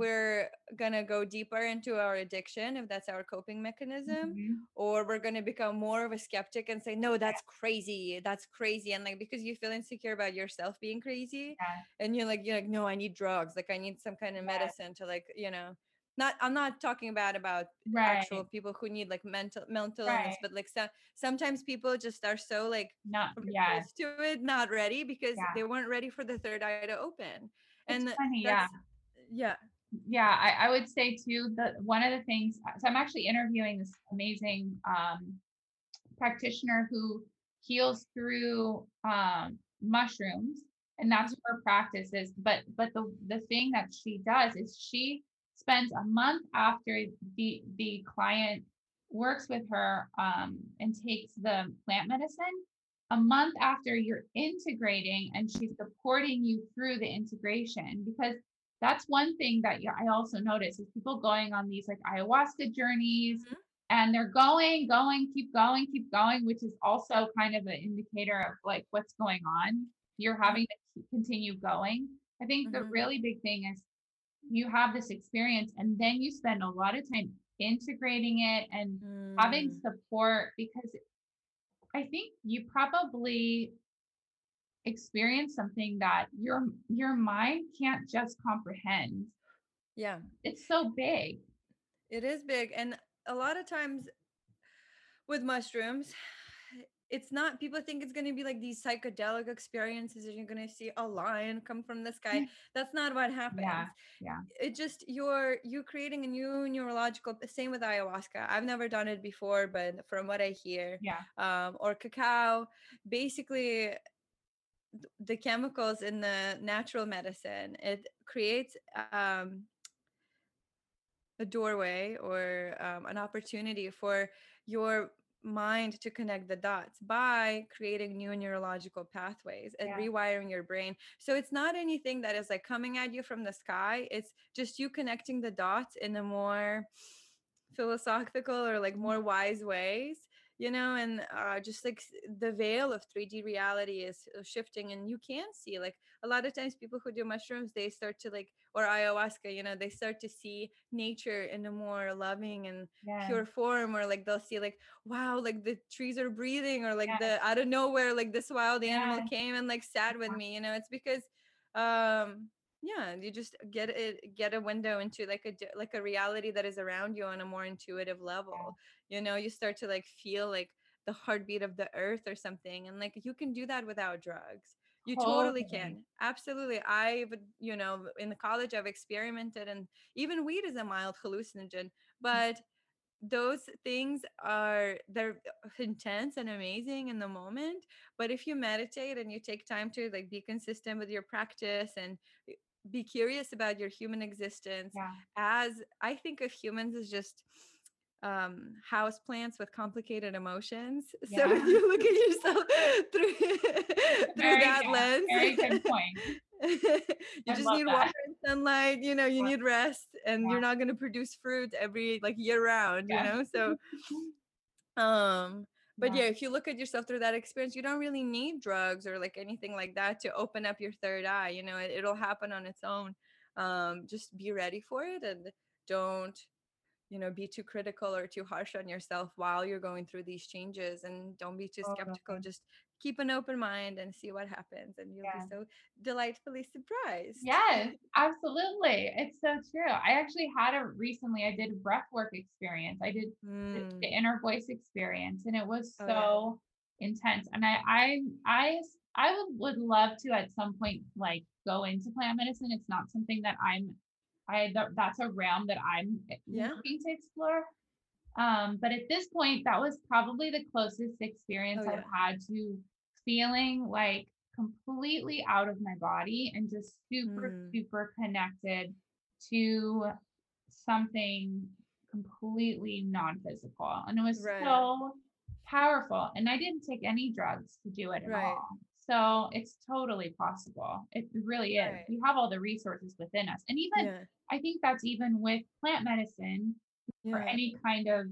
we're 0.00 0.48
gonna 0.76 1.04
go 1.04 1.24
deeper 1.24 1.58
into 1.58 1.94
our 1.94 2.16
addiction 2.16 2.76
if 2.76 2.88
that's 2.88 3.08
our 3.08 3.22
coping 3.22 3.62
mechanism 3.62 4.34
mm-hmm. 4.34 4.52
or 4.74 5.06
we're 5.06 5.20
gonna 5.20 5.40
become 5.40 5.76
more 5.76 6.04
of 6.04 6.10
a 6.10 6.18
skeptic 6.18 6.68
and 6.68 6.82
say 6.82 6.96
no 6.96 7.16
that's 7.16 7.40
crazy 7.46 8.20
that's 8.24 8.46
crazy 8.46 8.94
and 8.94 9.04
like 9.04 9.20
because 9.20 9.42
you 9.42 9.54
feel 9.54 9.70
insecure 9.70 10.12
about 10.12 10.34
yourself 10.34 10.74
being 10.80 11.00
crazy 11.00 11.56
yeah. 11.60 12.04
and 12.04 12.16
you're 12.16 12.26
like 12.26 12.40
you're 12.42 12.56
like 12.56 12.68
no 12.68 12.84
i 12.84 12.96
need 12.96 13.14
drugs 13.14 13.54
like 13.54 13.70
i 13.70 13.78
need 13.78 14.00
some 14.00 14.16
kind 14.16 14.36
of 14.36 14.44
medicine 14.44 14.92
to 14.92 15.06
like 15.06 15.26
you 15.36 15.52
know 15.52 15.76
not 16.20 16.34
i'm 16.40 16.54
not 16.54 16.80
talking 16.80 17.08
about 17.08 17.34
about 17.34 17.66
right. 17.92 18.18
actual 18.18 18.44
people 18.44 18.74
who 18.78 18.88
need 18.96 19.08
like 19.08 19.24
mental 19.24 19.62
mental 19.68 20.06
right. 20.06 20.20
illness 20.20 20.36
but 20.42 20.52
like 20.52 20.68
so, 20.68 20.86
sometimes 21.14 21.62
people 21.62 21.96
just 21.96 22.24
are 22.24 22.36
so 22.36 22.68
like 22.68 22.90
not 23.08 23.30
yeah 23.44 23.80
to 23.98 24.06
it 24.30 24.42
not 24.42 24.70
ready 24.70 25.02
because 25.02 25.36
yeah. 25.36 25.52
they 25.54 25.64
weren't 25.64 25.88
ready 25.88 26.10
for 26.10 26.24
the 26.30 26.38
third 26.38 26.62
eye 26.62 26.86
to 26.86 26.98
open 26.98 27.38
and 27.88 28.02
funny, 28.10 28.42
yeah 28.44 28.66
yeah 29.32 29.56
yeah 30.06 30.36
I, 30.46 30.66
I 30.66 30.70
would 30.70 30.88
say 30.88 31.16
too 31.16 31.52
that 31.56 31.72
one 31.82 32.02
of 32.02 32.12
the 32.16 32.24
things 32.24 32.60
so 32.78 32.88
i'm 32.88 32.96
actually 32.96 33.26
interviewing 33.26 33.78
this 33.78 33.92
amazing 34.12 34.76
um 34.86 35.34
practitioner 36.18 36.86
who 36.90 37.24
heals 37.62 38.06
through 38.14 38.86
um 39.04 39.58
mushrooms 39.82 40.60
and 40.98 41.10
that's 41.10 41.32
mm-hmm. 41.32 41.54
her 41.54 41.62
practice 41.62 42.10
is 42.12 42.32
but 42.36 42.60
but 42.76 42.90
the 42.94 43.10
the 43.26 43.40
thing 43.48 43.70
that 43.72 43.88
she 43.92 44.20
does 44.24 44.54
is 44.54 44.78
she 44.78 45.24
spends 45.60 45.92
a 45.92 46.04
month 46.04 46.46
after 46.54 47.04
the 47.36 47.62
the 47.76 48.02
client 48.12 48.62
works 49.10 49.46
with 49.48 49.62
her 49.70 50.08
um, 50.18 50.58
and 50.80 50.94
takes 51.06 51.32
the 51.34 51.72
plant 51.84 52.08
medicine 52.08 52.56
a 53.10 53.16
month 53.16 53.54
after 53.60 53.94
you're 53.94 54.24
integrating 54.34 55.30
and 55.34 55.50
she's 55.50 55.76
supporting 55.76 56.44
you 56.44 56.62
through 56.74 56.98
the 56.98 57.06
integration 57.06 58.04
because 58.06 58.36
that's 58.80 59.04
one 59.08 59.36
thing 59.36 59.60
that 59.62 59.80
I 60.00 60.06
also 60.08 60.38
notice 60.38 60.78
is 60.78 60.88
people 60.94 61.16
going 61.16 61.52
on 61.52 61.68
these 61.68 61.86
like 61.88 61.98
ayahuasca 62.10 62.72
journeys 62.74 63.42
mm-hmm. 63.42 63.54
and 63.90 64.14
they're 64.14 64.28
going, 64.28 64.88
going, 64.88 65.28
keep 65.34 65.52
going, 65.52 65.86
keep 65.92 66.10
going, 66.10 66.46
which 66.46 66.62
is 66.62 66.72
also 66.82 67.28
kind 67.36 67.54
of 67.56 67.66
an 67.66 67.72
indicator 67.72 68.40
of 68.40 68.54
like 68.64 68.86
what's 68.90 69.12
going 69.20 69.40
on. 69.66 69.86
You're 70.16 70.34
mm-hmm. 70.34 70.42
having 70.42 70.66
to 70.96 71.02
continue 71.10 71.56
going. 71.58 72.08
I 72.40 72.46
think 72.46 72.68
mm-hmm. 72.68 72.76
the 72.76 72.84
really 72.84 73.18
big 73.18 73.42
thing 73.42 73.70
is 73.74 73.82
you 74.50 74.68
have 74.68 74.92
this 74.92 75.10
experience 75.10 75.72
and 75.78 75.96
then 75.98 76.20
you 76.20 76.30
spend 76.30 76.62
a 76.62 76.68
lot 76.68 76.96
of 76.96 77.04
time 77.10 77.30
integrating 77.58 78.40
it 78.40 78.66
and 78.72 78.98
mm. 78.98 79.34
having 79.38 79.76
support 79.80 80.50
because 80.56 80.90
I 81.94 82.02
think 82.04 82.32
you 82.44 82.64
probably 82.70 83.72
experience 84.86 85.54
something 85.54 85.98
that 86.00 86.26
your 86.38 86.68
your 86.88 87.14
mind 87.14 87.66
can't 87.80 88.08
just 88.08 88.36
comprehend. 88.46 89.26
Yeah. 89.96 90.18
It's 90.44 90.66
so 90.66 90.92
big. 90.96 91.40
It 92.10 92.24
is 92.24 92.44
big. 92.44 92.70
And 92.74 92.96
a 93.28 93.34
lot 93.34 93.58
of 93.58 93.66
times 93.66 94.04
with 95.28 95.42
mushrooms, 95.42 96.12
it's 97.10 97.32
not 97.32 97.58
people 97.58 97.80
think 97.80 98.02
it's 98.02 98.12
going 98.12 98.26
to 98.26 98.32
be 98.32 98.44
like 98.44 98.60
these 98.60 98.82
psychedelic 98.82 99.48
experiences 99.48 100.24
and 100.26 100.34
you're 100.36 100.46
going 100.46 100.66
to 100.66 100.72
see 100.72 100.90
a 100.96 101.06
lion 101.06 101.60
come 101.66 101.82
from 101.82 102.04
the 102.04 102.12
sky 102.12 102.46
that's 102.74 102.94
not 102.94 103.14
what 103.14 103.32
happens 103.32 103.62
Yeah. 103.62 103.86
Yeah. 104.20 104.40
it 104.60 104.74
just 104.74 105.04
you're 105.08 105.56
you're 105.64 105.82
creating 105.82 106.24
a 106.24 106.28
new 106.28 106.68
neurological 106.68 107.34
same 107.48 107.70
with 107.70 107.82
ayahuasca 107.82 108.46
i've 108.48 108.64
never 108.64 108.88
done 108.88 109.08
it 109.08 109.22
before 109.22 109.66
but 109.66 110.06
from 110.08 110.26
what 110.26 110.40
i 110.40 110.50
hear 110.50 110.98
Yeah. 111.02 111.20
um, 111.38 111.76
or 111.80 111.94
cacao 111.94 112.66
basically 113.08 113.90
the 115.20 115.36
chemicals 115.36 116.02
in 116.02 116.20
the 116.20 116.58
natural 116.60 117.06
medicine 117.06 117.76
it 117.82 118.06
creates 118.24 118.76
um, 119.12 119.62
a 121.38 121.44
doorway 121.44 122.16
or 122.20 122.74
um, 122.80 123.06
an 123.06 123.16
opportunity 123.16 123.90
for 123.90 124.28
your 124.66 125.12
mind 125.42 126.00
to 126.00 126.10
connect 126.10 126.48
the 126.48 126.56
dots 126.56 126.98
by 127.00 127.66
creating 127.74 128.16
new 128.16 128.34
neurological 128.36 129.04
pathways 129.04 129.74
and 129.78 129.88
Yeah. 129.88 129.98
rewiring 129.98 130.50
your 130.50 130.62
brain. 130.62 130.96
So 131.18 131.34
it's 131.34 131.52
not 131.52 131.74
anything 131.76 132.20
that 132.22 132.34
is 132.36 132.50
like 132.50 132.64
coming 132.64 132.98
at 132.98 133.14
you 133.14 133.22
from 133.22 133.44
the 133.44 133.52
sky 133.52 134.08
it's 134.10 134.32
just 134.54 134.78
you 134.78 134.88
connecting 134.88 135.40
the 135.40 135.50
dots 135.50 135.96
in 135.96 136.16
a 136.16 136.22
more 136.22 136.86
philosophical 137.74 138.66
or 138.66 138.78
like 138.78 138.96
more 138.96 139.16
mm-hmm. 139.16 139.26
wise 139.26 139.64
ways 139.64 140.18
you 140.60 140.70
know 140.70 140.96
and 140.96 141.22
uh, 141.36 141.58
just 141.60 141.84
like 141.84 142.02
the 142.38 142.52
veil 142.52 142.92
of 142.92 143.02
3d 143.12 143.42
reality 143.42 144.00
is 144.00 144.28
uh, 144.38 144.42
shifting 144.44 144.92
and 144.92 145.08
you 145.08 145.18
can 145.26 145.46
see 145.54 145.80
like 145.80 145.96
a 146.22 146.28
lot 146.28 146.46
of 146.46 146.54
times 146.54 146.74
people 146.76 147.00
who 147.02 147.12
do 147.12 147.24
mushrooms 147.24 147.72
they 147.72 147.88
start 147.88 148.18
to 148.20 148.30
like 148.30 148.52
or 148.74 148.84
ayahuasca 148.84 149.54
you 149.54 149.62
know 149.64 149.74
they 149.74 149.88
start 149.90 150.20
to 150.20 150.28
see 150.28 150.70
nature 150.92 151.44
in 151.44 151.66
a 151.66 151.72
more 151.72 152.14
loving 152.14 152.66
and 152.68 152.88
Yeah. 153.02 153.24
pure 153.26 153.46
form 153.46 153.96
or 153.96 154.06
like 154.06 154.24
they'll 154.26 154.40
see 154.40 154.60
like 154.60 154.78
wow 155.04 155.40
like 155.40 155.64
the 155.64 155.76
trees 155.90 156.18
are 156.18 156.30
breathing 156.30 156.84
or 156.84 156.94
like 156.94 157.10
Yes. 157.10 157.20
the 157.20 157.38
out 157.46 157.58
of 157.58 157.66
nowhere 157.68 158.14
like 158.14 158.32
this 158.32 158.50
wild 158.50 158.84
animal 158.84 159.20
Yes. 159.20 159.28
came 159.28 159.54
and 159.54 159.68
like 159.68 159.84
sat 159.84 160.18
with 160.18 160.32
me 160.32 160.54
you 160.54 160.60
know 160.60 160.74
it's 160.74 160.88
because 160.90 161.22
um 161.74 162.48
yeah 162.82 163.14
you 163.14 163.30
just 163.30 163.56
get 163.70 163.90
it 163.90 164.34
get 164.36 164.54
a 164.54 164.60
window 164.60 165.00
into 165.00 165.26
like 165.26 165.42
a 165.44 165.54
like 165.76 165.90
a 165.94 166.02
reality 166.02 166.50
that 166.50 166.64
is 166.64 166.78
around 166.78 167.16
you 167.16 167.24
on 167.24 167.40
a 167.40 167.44
more 167.44 167.64
intuitive 167.64 168.20
level. 168.20 168.76
You 169.08 169.20
know 169.20 169.36
you 169.36 169.50
start 169.50 169.76
to 169.78 169.86
like 169.86 170.04
feel 170.22 170.48
like 170.48 170.70
the 171.06 171.12
heartbeat 171.12 171.62
of 171.62 171.76
the 171.76 171.88
earth 171.94 172.22
or 172.26 172.34
something 172.34 172.88
and 172.88 172.98
like 172.98 173.20
you 173.24 173.34
can 173.34 173.52
do 173.52 173.66
that 173.66 173.86
without 173.86 174.22
drugs. 174.22 174.76
You 175.06 175.16
oh, 175.18 175.24
totally 175.24 175.62
Totally. 175.62 175.80
can. 175.80 176.02
Absolutely. 176.20 176.80
I 176.86 177.24
would 177.30 177.40
you 177.58 177.76
know 177.76 178.06
in 178.18 178.28
the 178.28 178.34
college 178.36 178.74
i've 178.74 178.86
experimented 178.86 179.68
and 179.68 179.86
even 180.14 180.44
weed 180.44 180.64
is 180.66 180.76
a 180.76 180.84
mild 180.84 181.16
hallucinogen 181.24 181.86
mm. 181.86 181.90
but 182.20 182.56
those 183.22 183.60
things 183.84 184.22
are 184.42 184.96
they're 185.08 185.36
intense 185.78 186.38
and 186.38 186.48
amazing 186.48 187.08
in 187.08 187.18
the 187.18 187.28
moment 187.28 187.84
but 188.16 188.30
if 188.30 188.46
you 188.46 188.56
meditate 188.56 189.18
and 189.18 189.30
you 189.30 189.38
take 189.38 189.66
time 189.66 189.90
to 189.90 190.08
like 190.12 190.30
be 190.30 190.40
consistent 190.40 190.98
with 190.98 191.10
your 191.10 191.22
practice 191.22 191.90
and 191.98 192.16
be 192.90 193.04
curious 193.04 193.52
about 193.52 193.78
your 193.78 193.88
human 193.88 194.22
existence 194.22 194.94
Yeah. 194.96 195.10
as 195.36 195.72
i 196.00 196.14
think 196.14 196.40
of 196.40 196.50
humans 196.50 196.94
as 196.96 197.10
just 197.10 197.42
um 198.22 198.74
house 198.88 199.18
plants 199.18 199.58
with 199.58 199.70
complicated 199.72 200.34
emotions 200.34 201.06
so 201.24 201.50
if 201.52 201.64
you 201.66 201.88
look 201.88 202.00
at 202.00 202.16
yourself 202.24 202.64
through 203.12 203.34
through 204.34 204.34
Very 204.36 204.60
that 204.60 204.82
good. 204.82 204.90
lens 204.92 205.26
Very 205.28 205.56
good 205.56 205.82
point. 205.84 206.18
you 206.62 207.52
I 207.52 207.54
just 207.54 207.70
need 207.72 207.86
that. 207.86 207.94
water 207.94 208.12
and 208.26 208.36
sunlight 208.46 208.98
you 209.02 209.14
know 209.14 209.26
you 209.26 209.42
Yeah. 209.42 209.50
need 209.50 209.62
rest 209.62 210.08
and 210.26 210.42
Yeah. 210.42 210.50
you're 210.50 210.60
not 210.60 210.76
going 210.76 210.88
to 210.88 210.94
produce 210.94 211.38
fruit 211.42 211.72
every 211.74 212.20
like 212.22 212.34
year 212.38 212.62
round 212.64 213.08
you 213.08 213.22
know 213.22 213.42
so 213.54 213.76
um 214.96 215.66
but 216.00 216.14
Yeah. 216.14 216.22
yeah 216.22 216.28
if 216.28 216.42
you 216.42 216.50
look 216.50 216.66
at 216.68 216.78
yourself 216.78 217.06
through 217.06 217.20
that 217.20 217.34
experience 217.34 217.76
you 217.76 217.82
don't 217.82 218.00
really 218.00 218.24
need 218.24 218.60
drugs 218.60 219.06
or 219.06 219.18
like 219.18 219.36
anything 219.38 219.74
like 219.76 219.94
that 219.94 220.20
to 220.20 220.32
open 220.34 220.66
up 220.66 220.80
your 220.80 220.92
third 220.92 221.24
eye 221.24 221.50
you 221.50 221.62
know 221.62 221.76
it, 221.76 221.90
it'll 221.90 222.14
happen 222.14 222.52
on 222.52 222.66
its 222.66 222.82
own 222.84 223.14
um 223.56 224.06
just 224.08 224.36
be 224.36 224.52
ready 224.52 224.80
for 224.80 225.04
it 225.04 225.22
and 225.22 225.52
don't 225.88 226.46
you 227.10 227.18
know 227.18 227.30
be 227.30 227.46
too 227.46 227.64
critical 227.64 228.14
or 228.14 228.26
too 228.26 228.44
harsh 228.44 228.74
on 228.76 228.88
yourself 228.88 229.30
while 229.36 229.64
you're 229.64 229.80
going 229.80 230.06
through 230.06 230.22
these 230.24 230.46
changes 230.46 231.04
and 231.04 231.36
don't 231.38 231.58
be 231.58 231.68
too 231.68 231.82
skeptical 231.84 232.38
just 232.40 232.62
keep 233.00 233.18
an 233.18 233.30
open 233.30 233.58
mind 233.58 233.98
and 233.98 234.14
see 234.14 234.30
what 234.32 234.48
happens 234.48 234.98
and 234.98 235.14
you'll 235.14 235.24
Yeah. 235.24 235.40
be 235.40 235.48
so 235.50 235.64
delightfully 236.02 236.62
surprised 236.62 237.38
Yes, 237.42 237.94
absolutely. 238.16 239.10
It's 239.16 239.40
so 239.40 239.54
true. 239.70 239.90
I 239.90 240.12
actually 240.20 240.50
had 240.56 240.74
a 240.74 240.84
recently, 240.86 241.44
I 241.44 241.56
did 241.56 241.72
a 241.72 241.76
breath 241.76 242.04
work 242.12 242.30
experience. 242.32 243.00
I 243.02 243.12
did 243.12 243.24
the, 243.72 243.80
Mm, 243.80 244.00
the 244.00 244.08
inner 244.08 244.38
voice 244.42 244.66
experience 244.68 245.46
and 245.46 245.56
it 245.56 245.66
was 245.66 245.94
Oh, 246.00 246.06
yeah. 246.06 246.12
so 246.12 246.60
intense. 247.00 247.48
And 247.52 247.64
I, 247.64 247.78
I, 247.86 248.80
I, 249.16 249.32
would, 249.32 249.58
would 249.58 249.78
love 249.78 250.18
to 250.24 250.32
at 250.32 250.52
some 250.54 250.74
point 250.74 251.02
like 251.16 251.44
go 251.66 251.84
into 251.84 252.10
plant 252.10 252.36
medicine. 252.36 252.68
It's 252.72 252.88
not 252.88 253.10
something 253.10 253.40
that 253.42 253.56
I'm, 253.64 253.94
I, 254.48 254.66
th- 254.66 254.94
that's 254.96 255.20
a 255.20 255.28
realm 255.28 255.66
that 255.68 255.78
I'm 255.78 256.20
eh, 256.30 256.36
Yeah. 256.46 256.72
looking 256.74 256.98
to 257.04 257.10
explore. 257.12 257.64
Um, 258.38 258.78
but 258.80 258.92
at 258.92 259.08
this 259.08 259.28
point, 259.28 259.64
that 259.64 259.80
was 259.80 259.98
probably 260.08 260.50
the 260.50 260.64
closest 260.72 261.20
experience 261.20 261.82
Oh, 261.86 261.90
I've 261.90 262.04
had 262.14 262.40
to 262.48 262.78
feeling 263.30 263.86
like 263.88 264.26
completely 264.56 265.44
out 265.48 265.68
of 265.68 265.76
my 265.80 265.94
body 266.00 266.50
and 266.54 266.68
just 266.68 266.96
super, 267.08 267.46
Mm. 267.50 267.70
super 267.72 268.12
connected 268.18 268.92
to 269.50 270.10
something 270.68 271.68
completely 272.10 273.02
non-physical. 273.02 273.92
And 274.08 274.18
it 274.18 274.22
was 274.22 274.44
Right. 274.44 274.64
so 274.64 275.14
powerful. 275.64 276.32
And 276.34 276.48
I 276.48 276.56
didn't 276.58 276.82
take 276.82 277.04
any 277.04 277.30
drugs 277.32 277.78
to 277.84 277.90
do 277.90 278.10
it 278.10 278.24
at 278.24 278.30
Right. 278.30 278.44
all. 278.44 278.68
So 278.98 279.48
it's 279.52 279.76
totally 279.86 280.30
possible. 280.30 281.06
It 281.12 281.28
really 281.32 281.76
is. 281.76 281.92
Right. 281.92 282.04
We 282.08 282.20
have 282.24 282.36
all 282.36 282.50
the 282.50 282.58
resources 282.60 283.14
within 283.16 283.48
us. 283.48 283.62
And 283.68 283.78
even 283.78 284.04
yeah 284.06 284.24
I 284.52 284.58
think 284.58 284.82
that's 284.82 285.04
even 285.04 285.40
with 285.40 285.62
plant 285.80 286.02
medicine 286.04 286.74
or 287.24 287.38
any 287.40 287.76
kind 287.86 288.08
of 288.08 288.26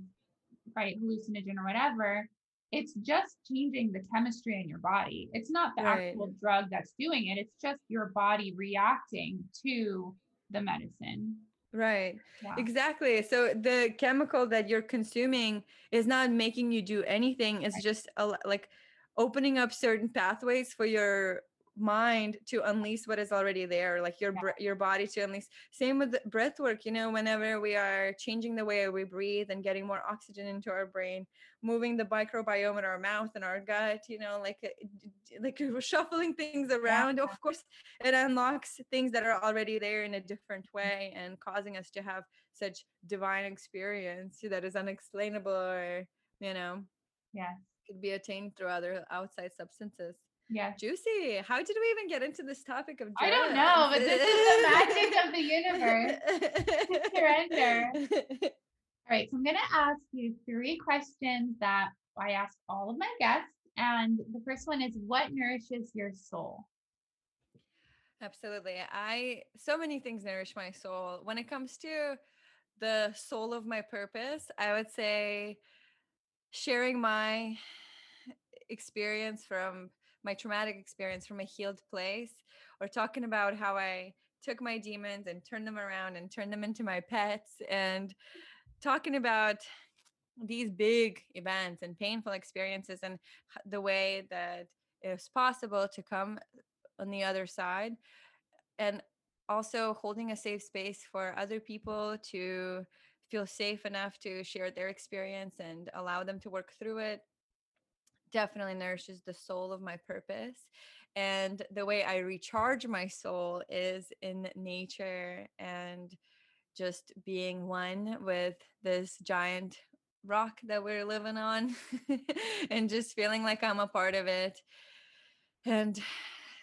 right 0.74 1.00
hallucinogen 1.00 1.56
or 1.56 1.64
whatever 1.64 2.28
it's 2.70 2.92
just 2.94 3.36
changing 3.50 3.92
the 3.92 4.00
chemistry 4.14 4.60
in 4.60 4.68
your 4.68 4.78
body. 4.78 5.28
It's 5.32 5.50
not 5.50 5.72
the 5.76 5.82
Right. 5.84 6.08
actual 6.08 6.34
drug 6.40 6.66
that's 6.70 6.92
doing 6.98 7.28
it 7.28 7.38
it's 7.38 7.54
just 7.60 7.80
your 7.88 8.06
body 8.14 8.54
reacting 8.56 9.44
to 9.66 10.14
the 10.50 10.60
medicine. 10.60 11.36
Right. 11.72 12.18
Yeah. 12.42 12.54
Exactly. 12.56 13.22
So 13.22 13.52
the 13.54 13.94
chemical 13.98 14.46
that 14.46 14.68
you're 14.68 14.82
consuming 14.82 15.62
is 15.92 16.06
not 16.06 16.30
making 16.30 16.72
you 16.72 16.82
do 16.82 17.02
anything 17.04 17.62
it's 17.62 17.76
Right. 17.76 17.84
just 17.84 18.08
a, 18.16 18.34
like 18.44 18.68
opening 19.16 19.58
up 19.58 19.72
certain 19.72 20.08
pathways 20.08 20.72
for 20.72 20.86
your 20.86 21.42
mind 21.78 22.36
to 22.46 22.62
unleash 22.62 23.06
what 23.06 23.18
is 23.18 23.32
already 23.32 23.64
there 23.66 24.02
like 24.02 24.20
your 24.20 24.34
Yeah. 24.34 24.52
your 24.58 24.74
body 24.74 25.06
to 25.06 25.20
unleash. 25.20 25.46
Same 25.70 25.98
with 25.98 26.16
breath 26.26 26.58
work 26.58 26.84
you 26.84 26.92
know 26.92 27.10
whenever 27.10 27.60
we 27.60 27.76
are 27.76 28.12
changing 28.18 28.56
the 28.56 28.64
way 28.64 28.88
we 28.88 29.04
breathe 29.04 29.50
and 29.50 29.62
getting 29.62 29.86
more 29.86 30.02
oxygen 30.10 30.46
into 30.46 30.70
our 30.70 30.86
brain 30.86 31.26
moving 31.62 31.96
the 31.96 32.04
microbiome 32.04 32.78
in 32.78 32.84
our 32.84 32.98
mouth 32.98 33.30
and 33.34 33.44
our 33.44 33.60
gut 33.60 34.02
you 34.08 34.18
know 34.18 34.40
like 34.42 34.58
eh, 34.62 34.68
d- 34.98 35.38
like 35.42 35.58
shuffling 35.80 36.34
things 36.34 36.70
around 36.72 37.18
of 37.18 37.30
course 37.40 37.62
it 38.04 38.14
unlocks 38.14 38.80
things 38.90 39.10
that 39.12 39.24
are 39.24 39.42
already 39.42 39.78
there 39.78 40.04
in 40.04 40.14
a 40.14 40.20
different 40.20 40.66
way 40.72 41.12
and 41.16 41.38
causing 41.40 41.76
us 41.76 41.90
to 41.90 42.00
have 42.02 42.22
such 42.52 42.84
divine 43.06 43.44
experience 43.44 44.38
that 44.48 44.64
is 44.64 44.76
unexplainable 44.76 45.52
or 45.52 46.04
you 46.40 46.54
know 46.54 46.82
yeah 47.32 47.54
could 47.86 48.00
be 48.00 48.10
attained 48.10 48.54
through 48.56 48.68
other 48.68 49.04
outside 49.10 49.50
substances 49.56 50.16
yes 50.50 50.80
juicy 50.80 51.42
how 51.46 51.58
did 51.58 51.76
we 51.80 51.90
even 51.90 52.08
get 52.08 52.22
into 52.22 52.42
this 52.42 52.62
topic 52.62 53.00
of 53.00 53.08
I 53.20 53.30
don't 53.30 53.54
know, 53.54 53.88
but 53.92 54.00
this 54.00 54.22
is 54.22 54.46
the 54.48 54.62
magic 54.68 55.14
of 55.24 55.32
the 55.34 55.40
universe 55.40 56.12
Surrender. 57.14 57.92
all 57.94 59.10
right 59.10 59.28
so 59.30 59.36
i'm 59.36 59.44
going 59.44 59.56
to 59.56 59.76
ask 59.76 60.00
you 60.12 60.34
three 60.46 60.78
questions 60.78 61.56
that 61.60 61.88
i 62.20 62.30
ask 62.30 62.56
all 62.68 62.90
of 62.90 62.98
my 62.98 63.10
guests 63.20 63.50
and 63.76 64.18
the 64.32 64.40
first 64.44 64.66
one 64.66 64.82
is 64.82 64.92
what 65.06 65.32
nourishes 65.32 65.90
your 65.94 66.12
soul 66.12 66.64
Absolutely. 68.20 68.76
I 68.90 69.42
so 69.56 69.78
many 69.78 70.00
things 70.00 70.24
nourish 70.24 70.56
my 70.56 70.72
soul. 70.72 71.20
When 71.22 71.38
it 71.38 71.48
comes 71.48 71.76
to 71.78 72.16
the 72.80 73.12
soul 73.14 73.54
of 73.54 73.64
my 73.64 73.80
purpose, 73.80 74.50
I 74.58 74.72
would 74.72 74.90
say 74.90 75.58
sharing 76.50 77.00
my 77.00 77.56
experience 78.70 79.44
from 79.44 79.90
my 80.24 80.34
traumatic 80.34 80.76
experience 80.76 81.26
from 81.26 81.40
a 81.40 81.44
healed 81.44 81.80
place 81.90 82.32
or 82.80 82.88
talking 82.88 83.24
about 83.24 83.56
how 83.56 83.76
I 83.76 84.14
took 84.42 84.60
my 84.60 84.78
demons 84.78 85.26
and 85.26 85.42
turned 85.44 85.66
them 85.66 85.78
around 85.78 86.16
and 86.16 86.30
turned 86.30 86.52
them 86.52 86.64
into 86.64 86.84
my 86.84 87.00
pets 87.00 87.60
and 87.68 88.14
talking 88.82 89.16
about 89.16 89.56
these 90.40 90.70
big 90.70 91.20
events 91.34 91.82
and 91.82 91.98
painful 91.98 92.32
experiences 92.32 93.00
and 93.02 93.18
the 93.66 93.80
way 93.80 94.26
that 94.30 94.66
it's 95.02 95.28
possible 95.28 95.88
to 95.92 96.02
come 96.02 96.38
on 97.00 97.10
the 97.10 97.24
other 97.24 97.46
side 97.46 97.92
and 98.78 99.02
also 99.48 99.94
holding 99.94 100.30
a 100.30 100.36
safe 100.36 100.62
space 100.62 101.00
for 101.10 101.34
other 101.36 101.58
people 101.58 102.16
to 102.30 102.84
feel 103.30 103.46
safe 103.46 103.84
enough 103.84 104.18
to 104.18 104.44
share 104.44 104.70
their 104.70 104.88
experience 104.88 105.56
and 105.58 105.90
allow 105.94 106.22
them 106.22 106.38
to 106.40 106.50
work 106.50 106.72
through 106.78 106.98
it 106.98 107.20
definitely 108.32 108.74
nourishes 108.74 109.22
the 109.22 109.34
soul 109.34 109.72
of 109.72 109.80
my 109.80 109.96
purpose 110.06 110.66
and 111.16 111.62
the 111.72 111.84
way 111.84 112.04
i 112.04 112.18
recharge 112.18 112.86
my 112.86 113.06
soul 113.06 113.62
is 113.68 114.12
in 114.22 114.48
nature 114.54 115.46
and 115.58 116.16
just 116.76 117.12
being 117.24 117.66
one 117.66 118.18
with 118.20 118.56
this 118.82 119.16
giant 119.22 119.78
rock 120.24 120.60
that 120.66 120.82
we're 120.82 121.04
living 121.04 121.36
on 121.36 121.74
and 122.70 122.88
just 122.88 123.14
feeling 123.14 123.42
like 123.42 123.62
i'm 123.62 123.80
a 123.80 123.86
part 123.86 124.14
of 124.14 124.26
it 124.26 124.60
and 125.64 126.00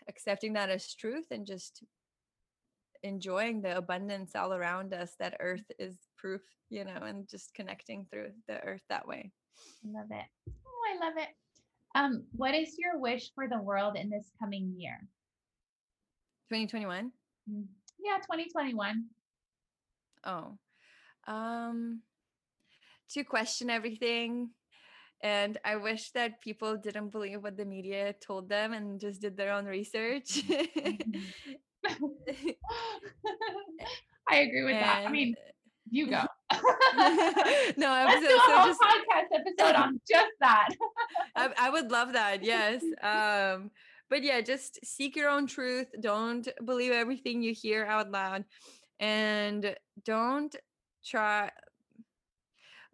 accepting 0.07 0.53
that 0.53 0.69
as 0.69 0.93
truth 0.93 1.25
and 1.31 1.45
just 1.45 1.83
enjoying 3.03 3.61
the 3.61 3.77
abundance 3.77 4.35
all 4.35 4.53
around 4.53 4.93
us 4.93 5.15
that 5.19 5.37
earth 5.39 5.69
is 5.79 5.95
proof 6.17 6.41
you 6.69 6.83
know 6.83 7.03
and 7.03 7.27
just 7.29 7.53
connecting 7.53 8.05
through 8.11 8.31
the 8.47 8.59
earth 8.63 8.81
that 8.89 9.07
way 9.07 9.31
I 9.85 9.99
love 9.99 10.11
it. 10.11 10.25
Oh, 10.49 10.81
I 10.93 11.05
love 11.05 11.13
it. 11.17 11.29
Um, 11.95 12.25
what 12.35 12.53
is 12.53 12.75
your 12.77 12.99
wish 12.99 13.31
for 13.33 13.47
the 13.47 13.57
world 13.57 13.95
in 13.95 14.09
this 14.09 14.29
coming 14.39 14.73
year? 14.77 14.99
2021 16.51 17.11
Mm, 17.49 17.65
Yeah, 17.99 18.17
2021. 18.17 19.05
oh 20.25 20.57
um 21.27 22.01
to 23.09 23.23
question 23.23 23.69
everything 23.69 24.49
and 25.21 25.59
i 25.63 25.75
wish 25.75 26.09
that 26.11 26.41
people 26.41 26.75
didn't 26.75 27.09
believe 27.09 27.43
what 27.43 27.55
the 27.55 27.65
media 27.65 28.13
told 28.19 28.49
them 28.49 28.73
and 28.73 28.99
just 28.99 29.21
did 29.21 29.37
their 29.37 29.53
own 29.53 29.65
research 29.65 30.43
I 34.27 34.37
agree 34.37 34.63
with 34.63 34.73
that. 34.73 35.03
I 35.05 35.11
mean, 35.11 35.35
you 35.89 36.07
go. 36.07 36.23
no 37.77 37.89
i 37.91 38.05
Let's 38.05 38.21
do 38.21 38.27
a 38.27 38.39
so 38.39 38.57
whole 38.57 38.67
just 38.67 38.81
podcast 38.81 39.39
episode 39.39 39.75
on 39.75 40.01
just 40.09 40.31
that. 40.39 40.69
I, 41.35 41.49
I 41.57 41.69
would 41.69 41.91
love 41.91 42.13
that 42.13 42.43
yes. 42.43 42.83
Um 43.01 43.71
but 44.09 44.23
yeah 44.23 44.41
just 44.41 44.79
seek 44.85 45.15
your 45.15 45.29
own 45.29 45.47
truth. 45.47 45.87
Don't 45.99 46.47
believe 46.63 46.91
everything 46.91 47.41
you 47.41 47.53
hear 47.53 47.85
out 47.85 48.11
loud. 48.11 48.45
And 48.99 49.75
don't 50.03 50.55
try 51.03 51.51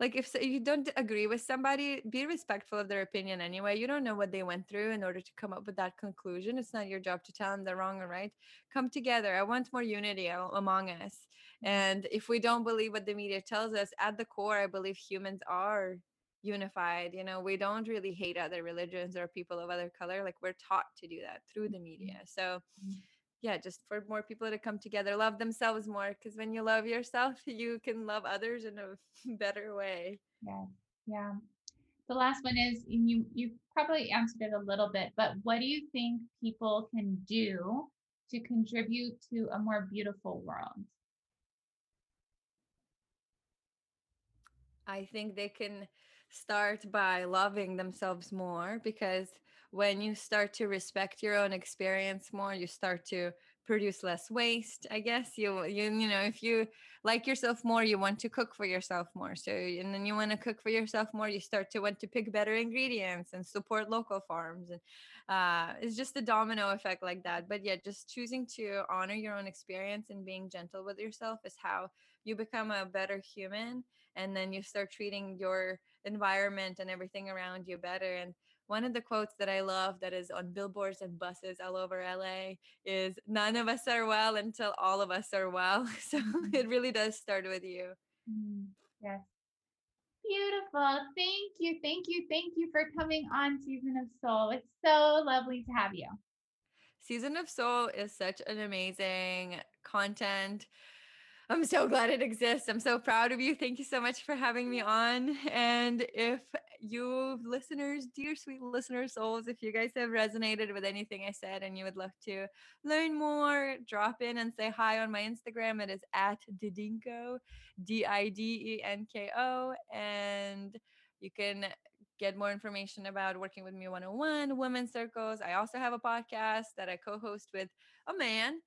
like 0.01 0.15
if, 0.15 0.35
you 0.41 0.59
don't 0.59 0.89
agree 0.97 1.27
with 1.27 1.41
somebody 1.41 2.01
be 2.09 2.25
respectful 2.25 2.79
of 2.79 2.89
their 2.89 3.03
opinion 3.03 3.39
anyway 3.39 3.77
you 3.77 3.87
don't 3.87 4.03
know 4.03 4.15
what 4.15 4.31
they 4.31 4.43
went 4.43 4.67
through 4.67 4.91
in 4.91 5.03
order 5.03 5.21
to 5.21 5.31
come 5.37 5.53
up 5.53 5.65
with 5.65 5.75
that 5.77 5.95
conclusion 5.97 6.57
it's 6.57 6.73
not 6.73 6.87
your 6.87 6.99
job 6.99 7.23
to 7.23 7.31
tell 7.31 7.51
them 7.51 7.63
they're 7.63 7.77
wrong 7.77 8.01
or 8.01 8.07
right 8.07 8.33
come 8.73 8.89
together 8.89 9.35
i 9.35 9.43
want 9.43 9.71
more 9.71 9.83
unity 9.83 10.27
among 10.27 10.89
us 10.89 11.27
and 11.63 12.07
if 12.11 12.27
we 12.27 12.39
don't 12.39 12.63
believe 12.63 12.91
what 12.91 13.05
the 13.05 13.13
media 13.13 13.39
tells 13.39 13.73
us 13.75 13.89
at 13.99 14.17
the 14.17 14.25
core 14.25 14.57
i 14.57 14.67
believe 14.67 14.97
humans 14.97 15.41
are 15.47 15.97
unified 16.41 17.11
you 17.13 17.23
know 17.23 17.39
we 17.39 17.55
don't 17.55 17.87
really 17.87 18.13
hate 18.13 18.37
other 18.37 18.63
religions 18.63 19.15
or 19.15 19.27
people 19.27 19.59
of 19.59 19.69
other 19.69 19.91
color 19.97 20.23
like 20.23 20.41
we're 20.41 20.55
taught 20.67 20.85
to 20.97 21.07
do 21.07 21.19
that 21.21 21.41
through 21.53 21.69
the 21.69 21.79
media 21.79 22.15
so 22.25 22.59
Mhm. 22.83 23.10
Yeah 23.41 23.57
just 23.57 23.81
for 23.87 24.03
more 24.07 24.23
people 24.23 24.49
to 24.49 24.57
come 24.57 24.77
together 24.79 25.15
love 25.15 25.37
themselves 25.39 25.87
more 25.87 26.15
because 26.17 26.37
when 26.37 26.53
you 26.53 26.61
love 26.61 26.85
yourself 26.85 27.35
you 27.45 27.79
can 27.83 28.05
love 28.05 28.23
others 28.25 28.65
in 28.65 28.77
a 28.79 28.97
better 29.37 29.75
way 29.75 30.19
Yeah. 30.41 30.65
Yeah. 31.07 31.33
The 32.07 32.15
last 32.15 32.43
one 32.43 32.57
is 32.57 32.83
and 32.85 33.09
you 33.09 33.25
you 33.33 33.51
probably 33.73 34.11
answered 34.11 34.41
it 34.41 34.53
a 34.53 34.59
little 34.59 34.89
bit, 34.91 35.13
but 35.15 35.33
what 35.43 35.59
do 35.59 35.65
you 35.65 35.87
think 35.91 36.21
people 36.41 36.89
can 36.93 37.15
do 37.27 37.89
to 38.29 38.39
contribute 38.41 39.21
to 39.29 39.47
a 39.53 39.59
more 39.59 39.87
beautiful 39.91 40.41
world? 40.41 40.85
I 44.87 45.05
think 45.11 45.35
they 45.35 45.49
can 45.49 45.87
start 46.29 46.91
by 46.91 47.25
loving 47.25 47.77
themselves 47.77 48.31
more 48.31 48.79
because 48.83 49.29
when 49.71 50.01
you 50.01 50.15
start 50.15 50.53
to 50.53 50.67
respect 50.67 51.23
your 51.23 51.35
own 51.35 51.53
experience 51.53 52.31
more, 52.33 52.53
you 52.53 52.67
start 52.67 53.05
to 53.07 53.31
produce 53.65 54.03
less 54.03 54.29
waste. 54.29 54.85
I 54.91 54.99
guess 54.99 55.37
you 55.37 55.63
you 55.63 55.83
you 55.83 56.09
know 56.09 56.21
if 56.21 56.43
you 56.43 56.67
like 57.03 57.25
yourself 57.25 57.63
more, 57.63 57.83
you 57.83 57.97
want 57.97 58.19
to 58.19 58.29
cook 58.29 58.53
for 58.53 58.65
yourself 58.65 59.07
more. 59.15 59.35
So 59.35 59.51
and 59.51 59.93
then 59.93 60.05
you 60.05 60.13
want 60.13 60.31
to 60.31 60.37
cook 60.37 60.61
for 60.61 60.69
yourself 60.69 61.07
more, 61.13 61.29
you 61.29 61.39
start 61.39 61.71
to 61.71 61.79
want 61.79 61.99
to 61.99 62.07
pick 62.07 62.31
better 62.33 62.53
ingredients 62.53 63.31
and 63.33 63.45
support 63.45 63.89
local 63.89 64.19
farms 64.27 64.69
and 64.69 64.81
uh 65.29 65.73
it's 65.81 65.95
just 65.95 66.17
a 66.17 66.21
domino 66.21 66.71
effect 66.71 67.01
like 67.01 67.23
that. 67.23 67.47
But 67.47 67.63
yeah, 67.63 67.77
just 67.83 68.09
choosing 68.09 68.45
to 68.57 68.83
honor 68.89 69.13
your 69.13 69.37
own 69.37 69.47
experience 69.47 70.07
and 70.09 70.25
being 70.25 70.49
gentle 70.49 70.83
with 70.83 70.99
yourself 70.99 71.39
is 71.45 71.55
how 71.61 71.89
you 72.25 72.35
become 72.35 72.71
a 72.71 72.85
better 72.85 73.21
human 73.33 73.83
and 74.17 74.35
then 74.35 74.51
you 74.51 74.61
start 74.61 74.91
treating 74.91 75.37
your 75.39 75.79
environment 76.03 76.79
and 76.79 76.89
everything 76.89 77.29
around 77.29 77.67
you 77.67 77.77
better 77.77 78.15
and 78.15 78.33
one 78.71 78.85
of 78.85 78.93
the 78.93 79.01
quotes 79.01 79.33
that 79.37 79.49
I 79.49 79.59
love 79.59 79.95
that 79.99 80.13
is 80.13 80.31
on 80.31 80.53
billboards 80.53 81.01
and 81.01 81.19
buses 81.19 81.57
all 81.61 81.75
over 81.75 82.01
LA 82.01 82.53
is 82.85 83.19
none 83.27 83.57
of 83.57 83.67
us 83.67 83.81
are 83.85 84.05
well 84.05 84.37
until 84.37 84.73
all 84.77 85.01
of 85.01 85.11
us 85.11 85.27
are 85.33 85.49
well. 85.49 85.85
So 85.99 86.21
it 86.53 86.69
really 86.69 86.93
does 86.93 87.17
start 87.17 87.43
with 87.45 87.65
you. 87.65 87.91
Mm, 88.31 88.67
Yes. 89.03 89.19
Beautiful. 90.23 90.99
Thank 91.17 91.51
you. 91.59 91.79
Thank 91.83 92.05
you. 92.07 92.27
Thank 92.29 92.53
you 92.55 92.69
for 92.71 92.83
coming 92.97 93.27
on 93.35 93.59
Season 93.61 93.95
of 94.01 94.07
Soul. 94.23 94.51
It's 94.51 94.69
so 94.85 95.21
lovely 95.25 95.63
to 95.63 95.71
have 95.73 95.93
you. 95.93 96.07
Season 97.01 97.35
of 97.35 97.49
Soul 97.49 97.87
is 97.87 98.15
such 98.15 98.41
an 98.47 98.59
amazing 98.59 99.59
content. 99.83 100.67
I'm 101.51 101.65
so 101.65 101.85
glad 101.85 102.09
it 102.09 102.21
exists. 102.21 102.69
I'm 102.69 102.79
so 102.79 102.97
proud 102.97 103.33
of 103.33 103.41
you. 103.41 103.55
Thank 103.55 103.77
you 103.77 103.83
so 103.83 103.99
much 103.99 104.23
for 104.23 104.35
having 104.35 104.69
me 104.69 104.79
on. 104.79 105.35
And 105.51 106.05
if 106.13 106.39
you 106.79 107.41
listeners, 107.43 108.05
dear 108.05 108.37
sweet 108.37 108.61
listener 108.61 109.05
souls, 109.09 109.49
if 109.49 109.61
you 109.61 109.73
guys 109.73 109.91
have 109.97 110.11
resonated 110.11 110.73
with 110.73 110.85
anything 110.85 111.25
I 111.27 111.31
said 111.31 111.61
and 111.61 111.77
you 111.77 111.83
would 111.83 111.97
love 111.97 112.11
to 112.23 112.47
learn 112.85 113.19
more, 113.19 113.75
drop 113.85 114.21
in 114.21 114.37
and 114.37 114.53
say 114.57 114.69
hi 114.69 114.99
on 114.99 115.11
my 115.11 115.23
Instagram. 115.23 115.83
It 115.83 115.89
is 115.89 115.99
at 116.13 116.39
Didenko, 116.63 117.39
D 117.83 118.05
I 118.05 118.29
D 118.29 118.77
E 118.77 118.83
N 118.85 119.05
K 119.11 119.29
O. 119.37 119.73
And 119.93 120.79
you 121.19 121.31
can 121.31 121.65
get 122.21 122.37
more 122.37 122.51
information 122.51 123.07
about 123.07 123.37
working 123.37 123.63
with 123.63 123.73
me 123.73 123.87
101 123.87 124.57
women's 124.57 124.93
circles 124.93 125.41
i 125.41 125.53
also 125.53 125.77
have 125.77 125.93
a 125.93 125.99
podcast 125.99 126.69
that 126.77 126.87
i 126.87 126.95
co-host 126.95 127.49
with 127.53 127.69
a 128.07 128.13
man 128.17 128.59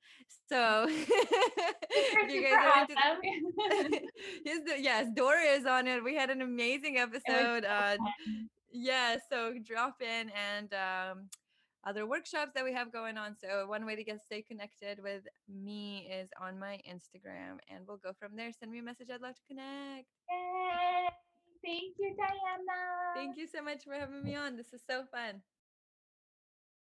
so 0.49 0.87
if 0.91 2.33
you 2.33 2.43
guys 2.43 2.59
are 2.65 2.81
into 2.83 4.01
yes, 4.45 4.61
yes, 4.79 5.07
Dora 5.15 5.43
is 5.43 5.67
on 5.67 5.87
it. 5.87 6.03
We 6.03 6.15
had 6.15 6.31
an 6.31 6.43
amazing 6.43 6.99
episode. 6.99 7.65
so 7.65 7.69
Uh, 7.69 7.97
yeah, 8.73 9.17
so 9.31 9.55
drop 9.65 10.03
in 10.03 10.31
and 10.31 10.75
um, 10.75 11.29
other 11.87 12.07
workshops 12.07 12.53
that 12.55 12.65
we 12.65 12.73
have 12.73 12.93
going 12.93 13.17
on. 13.17 13.37
So 13.41 13.67
one 13.67 13.87
way 13.87 13.97
to 13.97 14.05
get 14.05 14.21
stay 14.23 14.43
connected 14.43 15.03
with 15.03 15.23
me 15.49 16.09
is 16.11 16.29
on 16.41 16.59
my 16.59 16.81
Instagram, 16.89 17.59
and 17.71 17.87
we'll 17.87 17.99
go 17.99 18.13
from 18.19 18.37
there. 18.37 18.51
Send 18.53 18.73
me 18.73 18.81
a 18.81 18.83
message. 18.83 19.09
I'd 19.13 19.21
love 19.21 19.35
to 19.35 19.43
connect. 19.49 20.07
Yay. 20.31 21.09
Thank 21.65 21.97
you, 21.99 22.15
Diana. 22.17 23.15
Thank 23.15 23.37
you 23.37 23.47
so 23.47 23.62
much 23.62 23.85
for 23.85 23.95
having 23.95 24.23
me 24.23 24.35
on. 24.37 24.57
This 24.57 24.73
is 24.73 24.83
so 24.89 25.05
fun. 25.11 25.43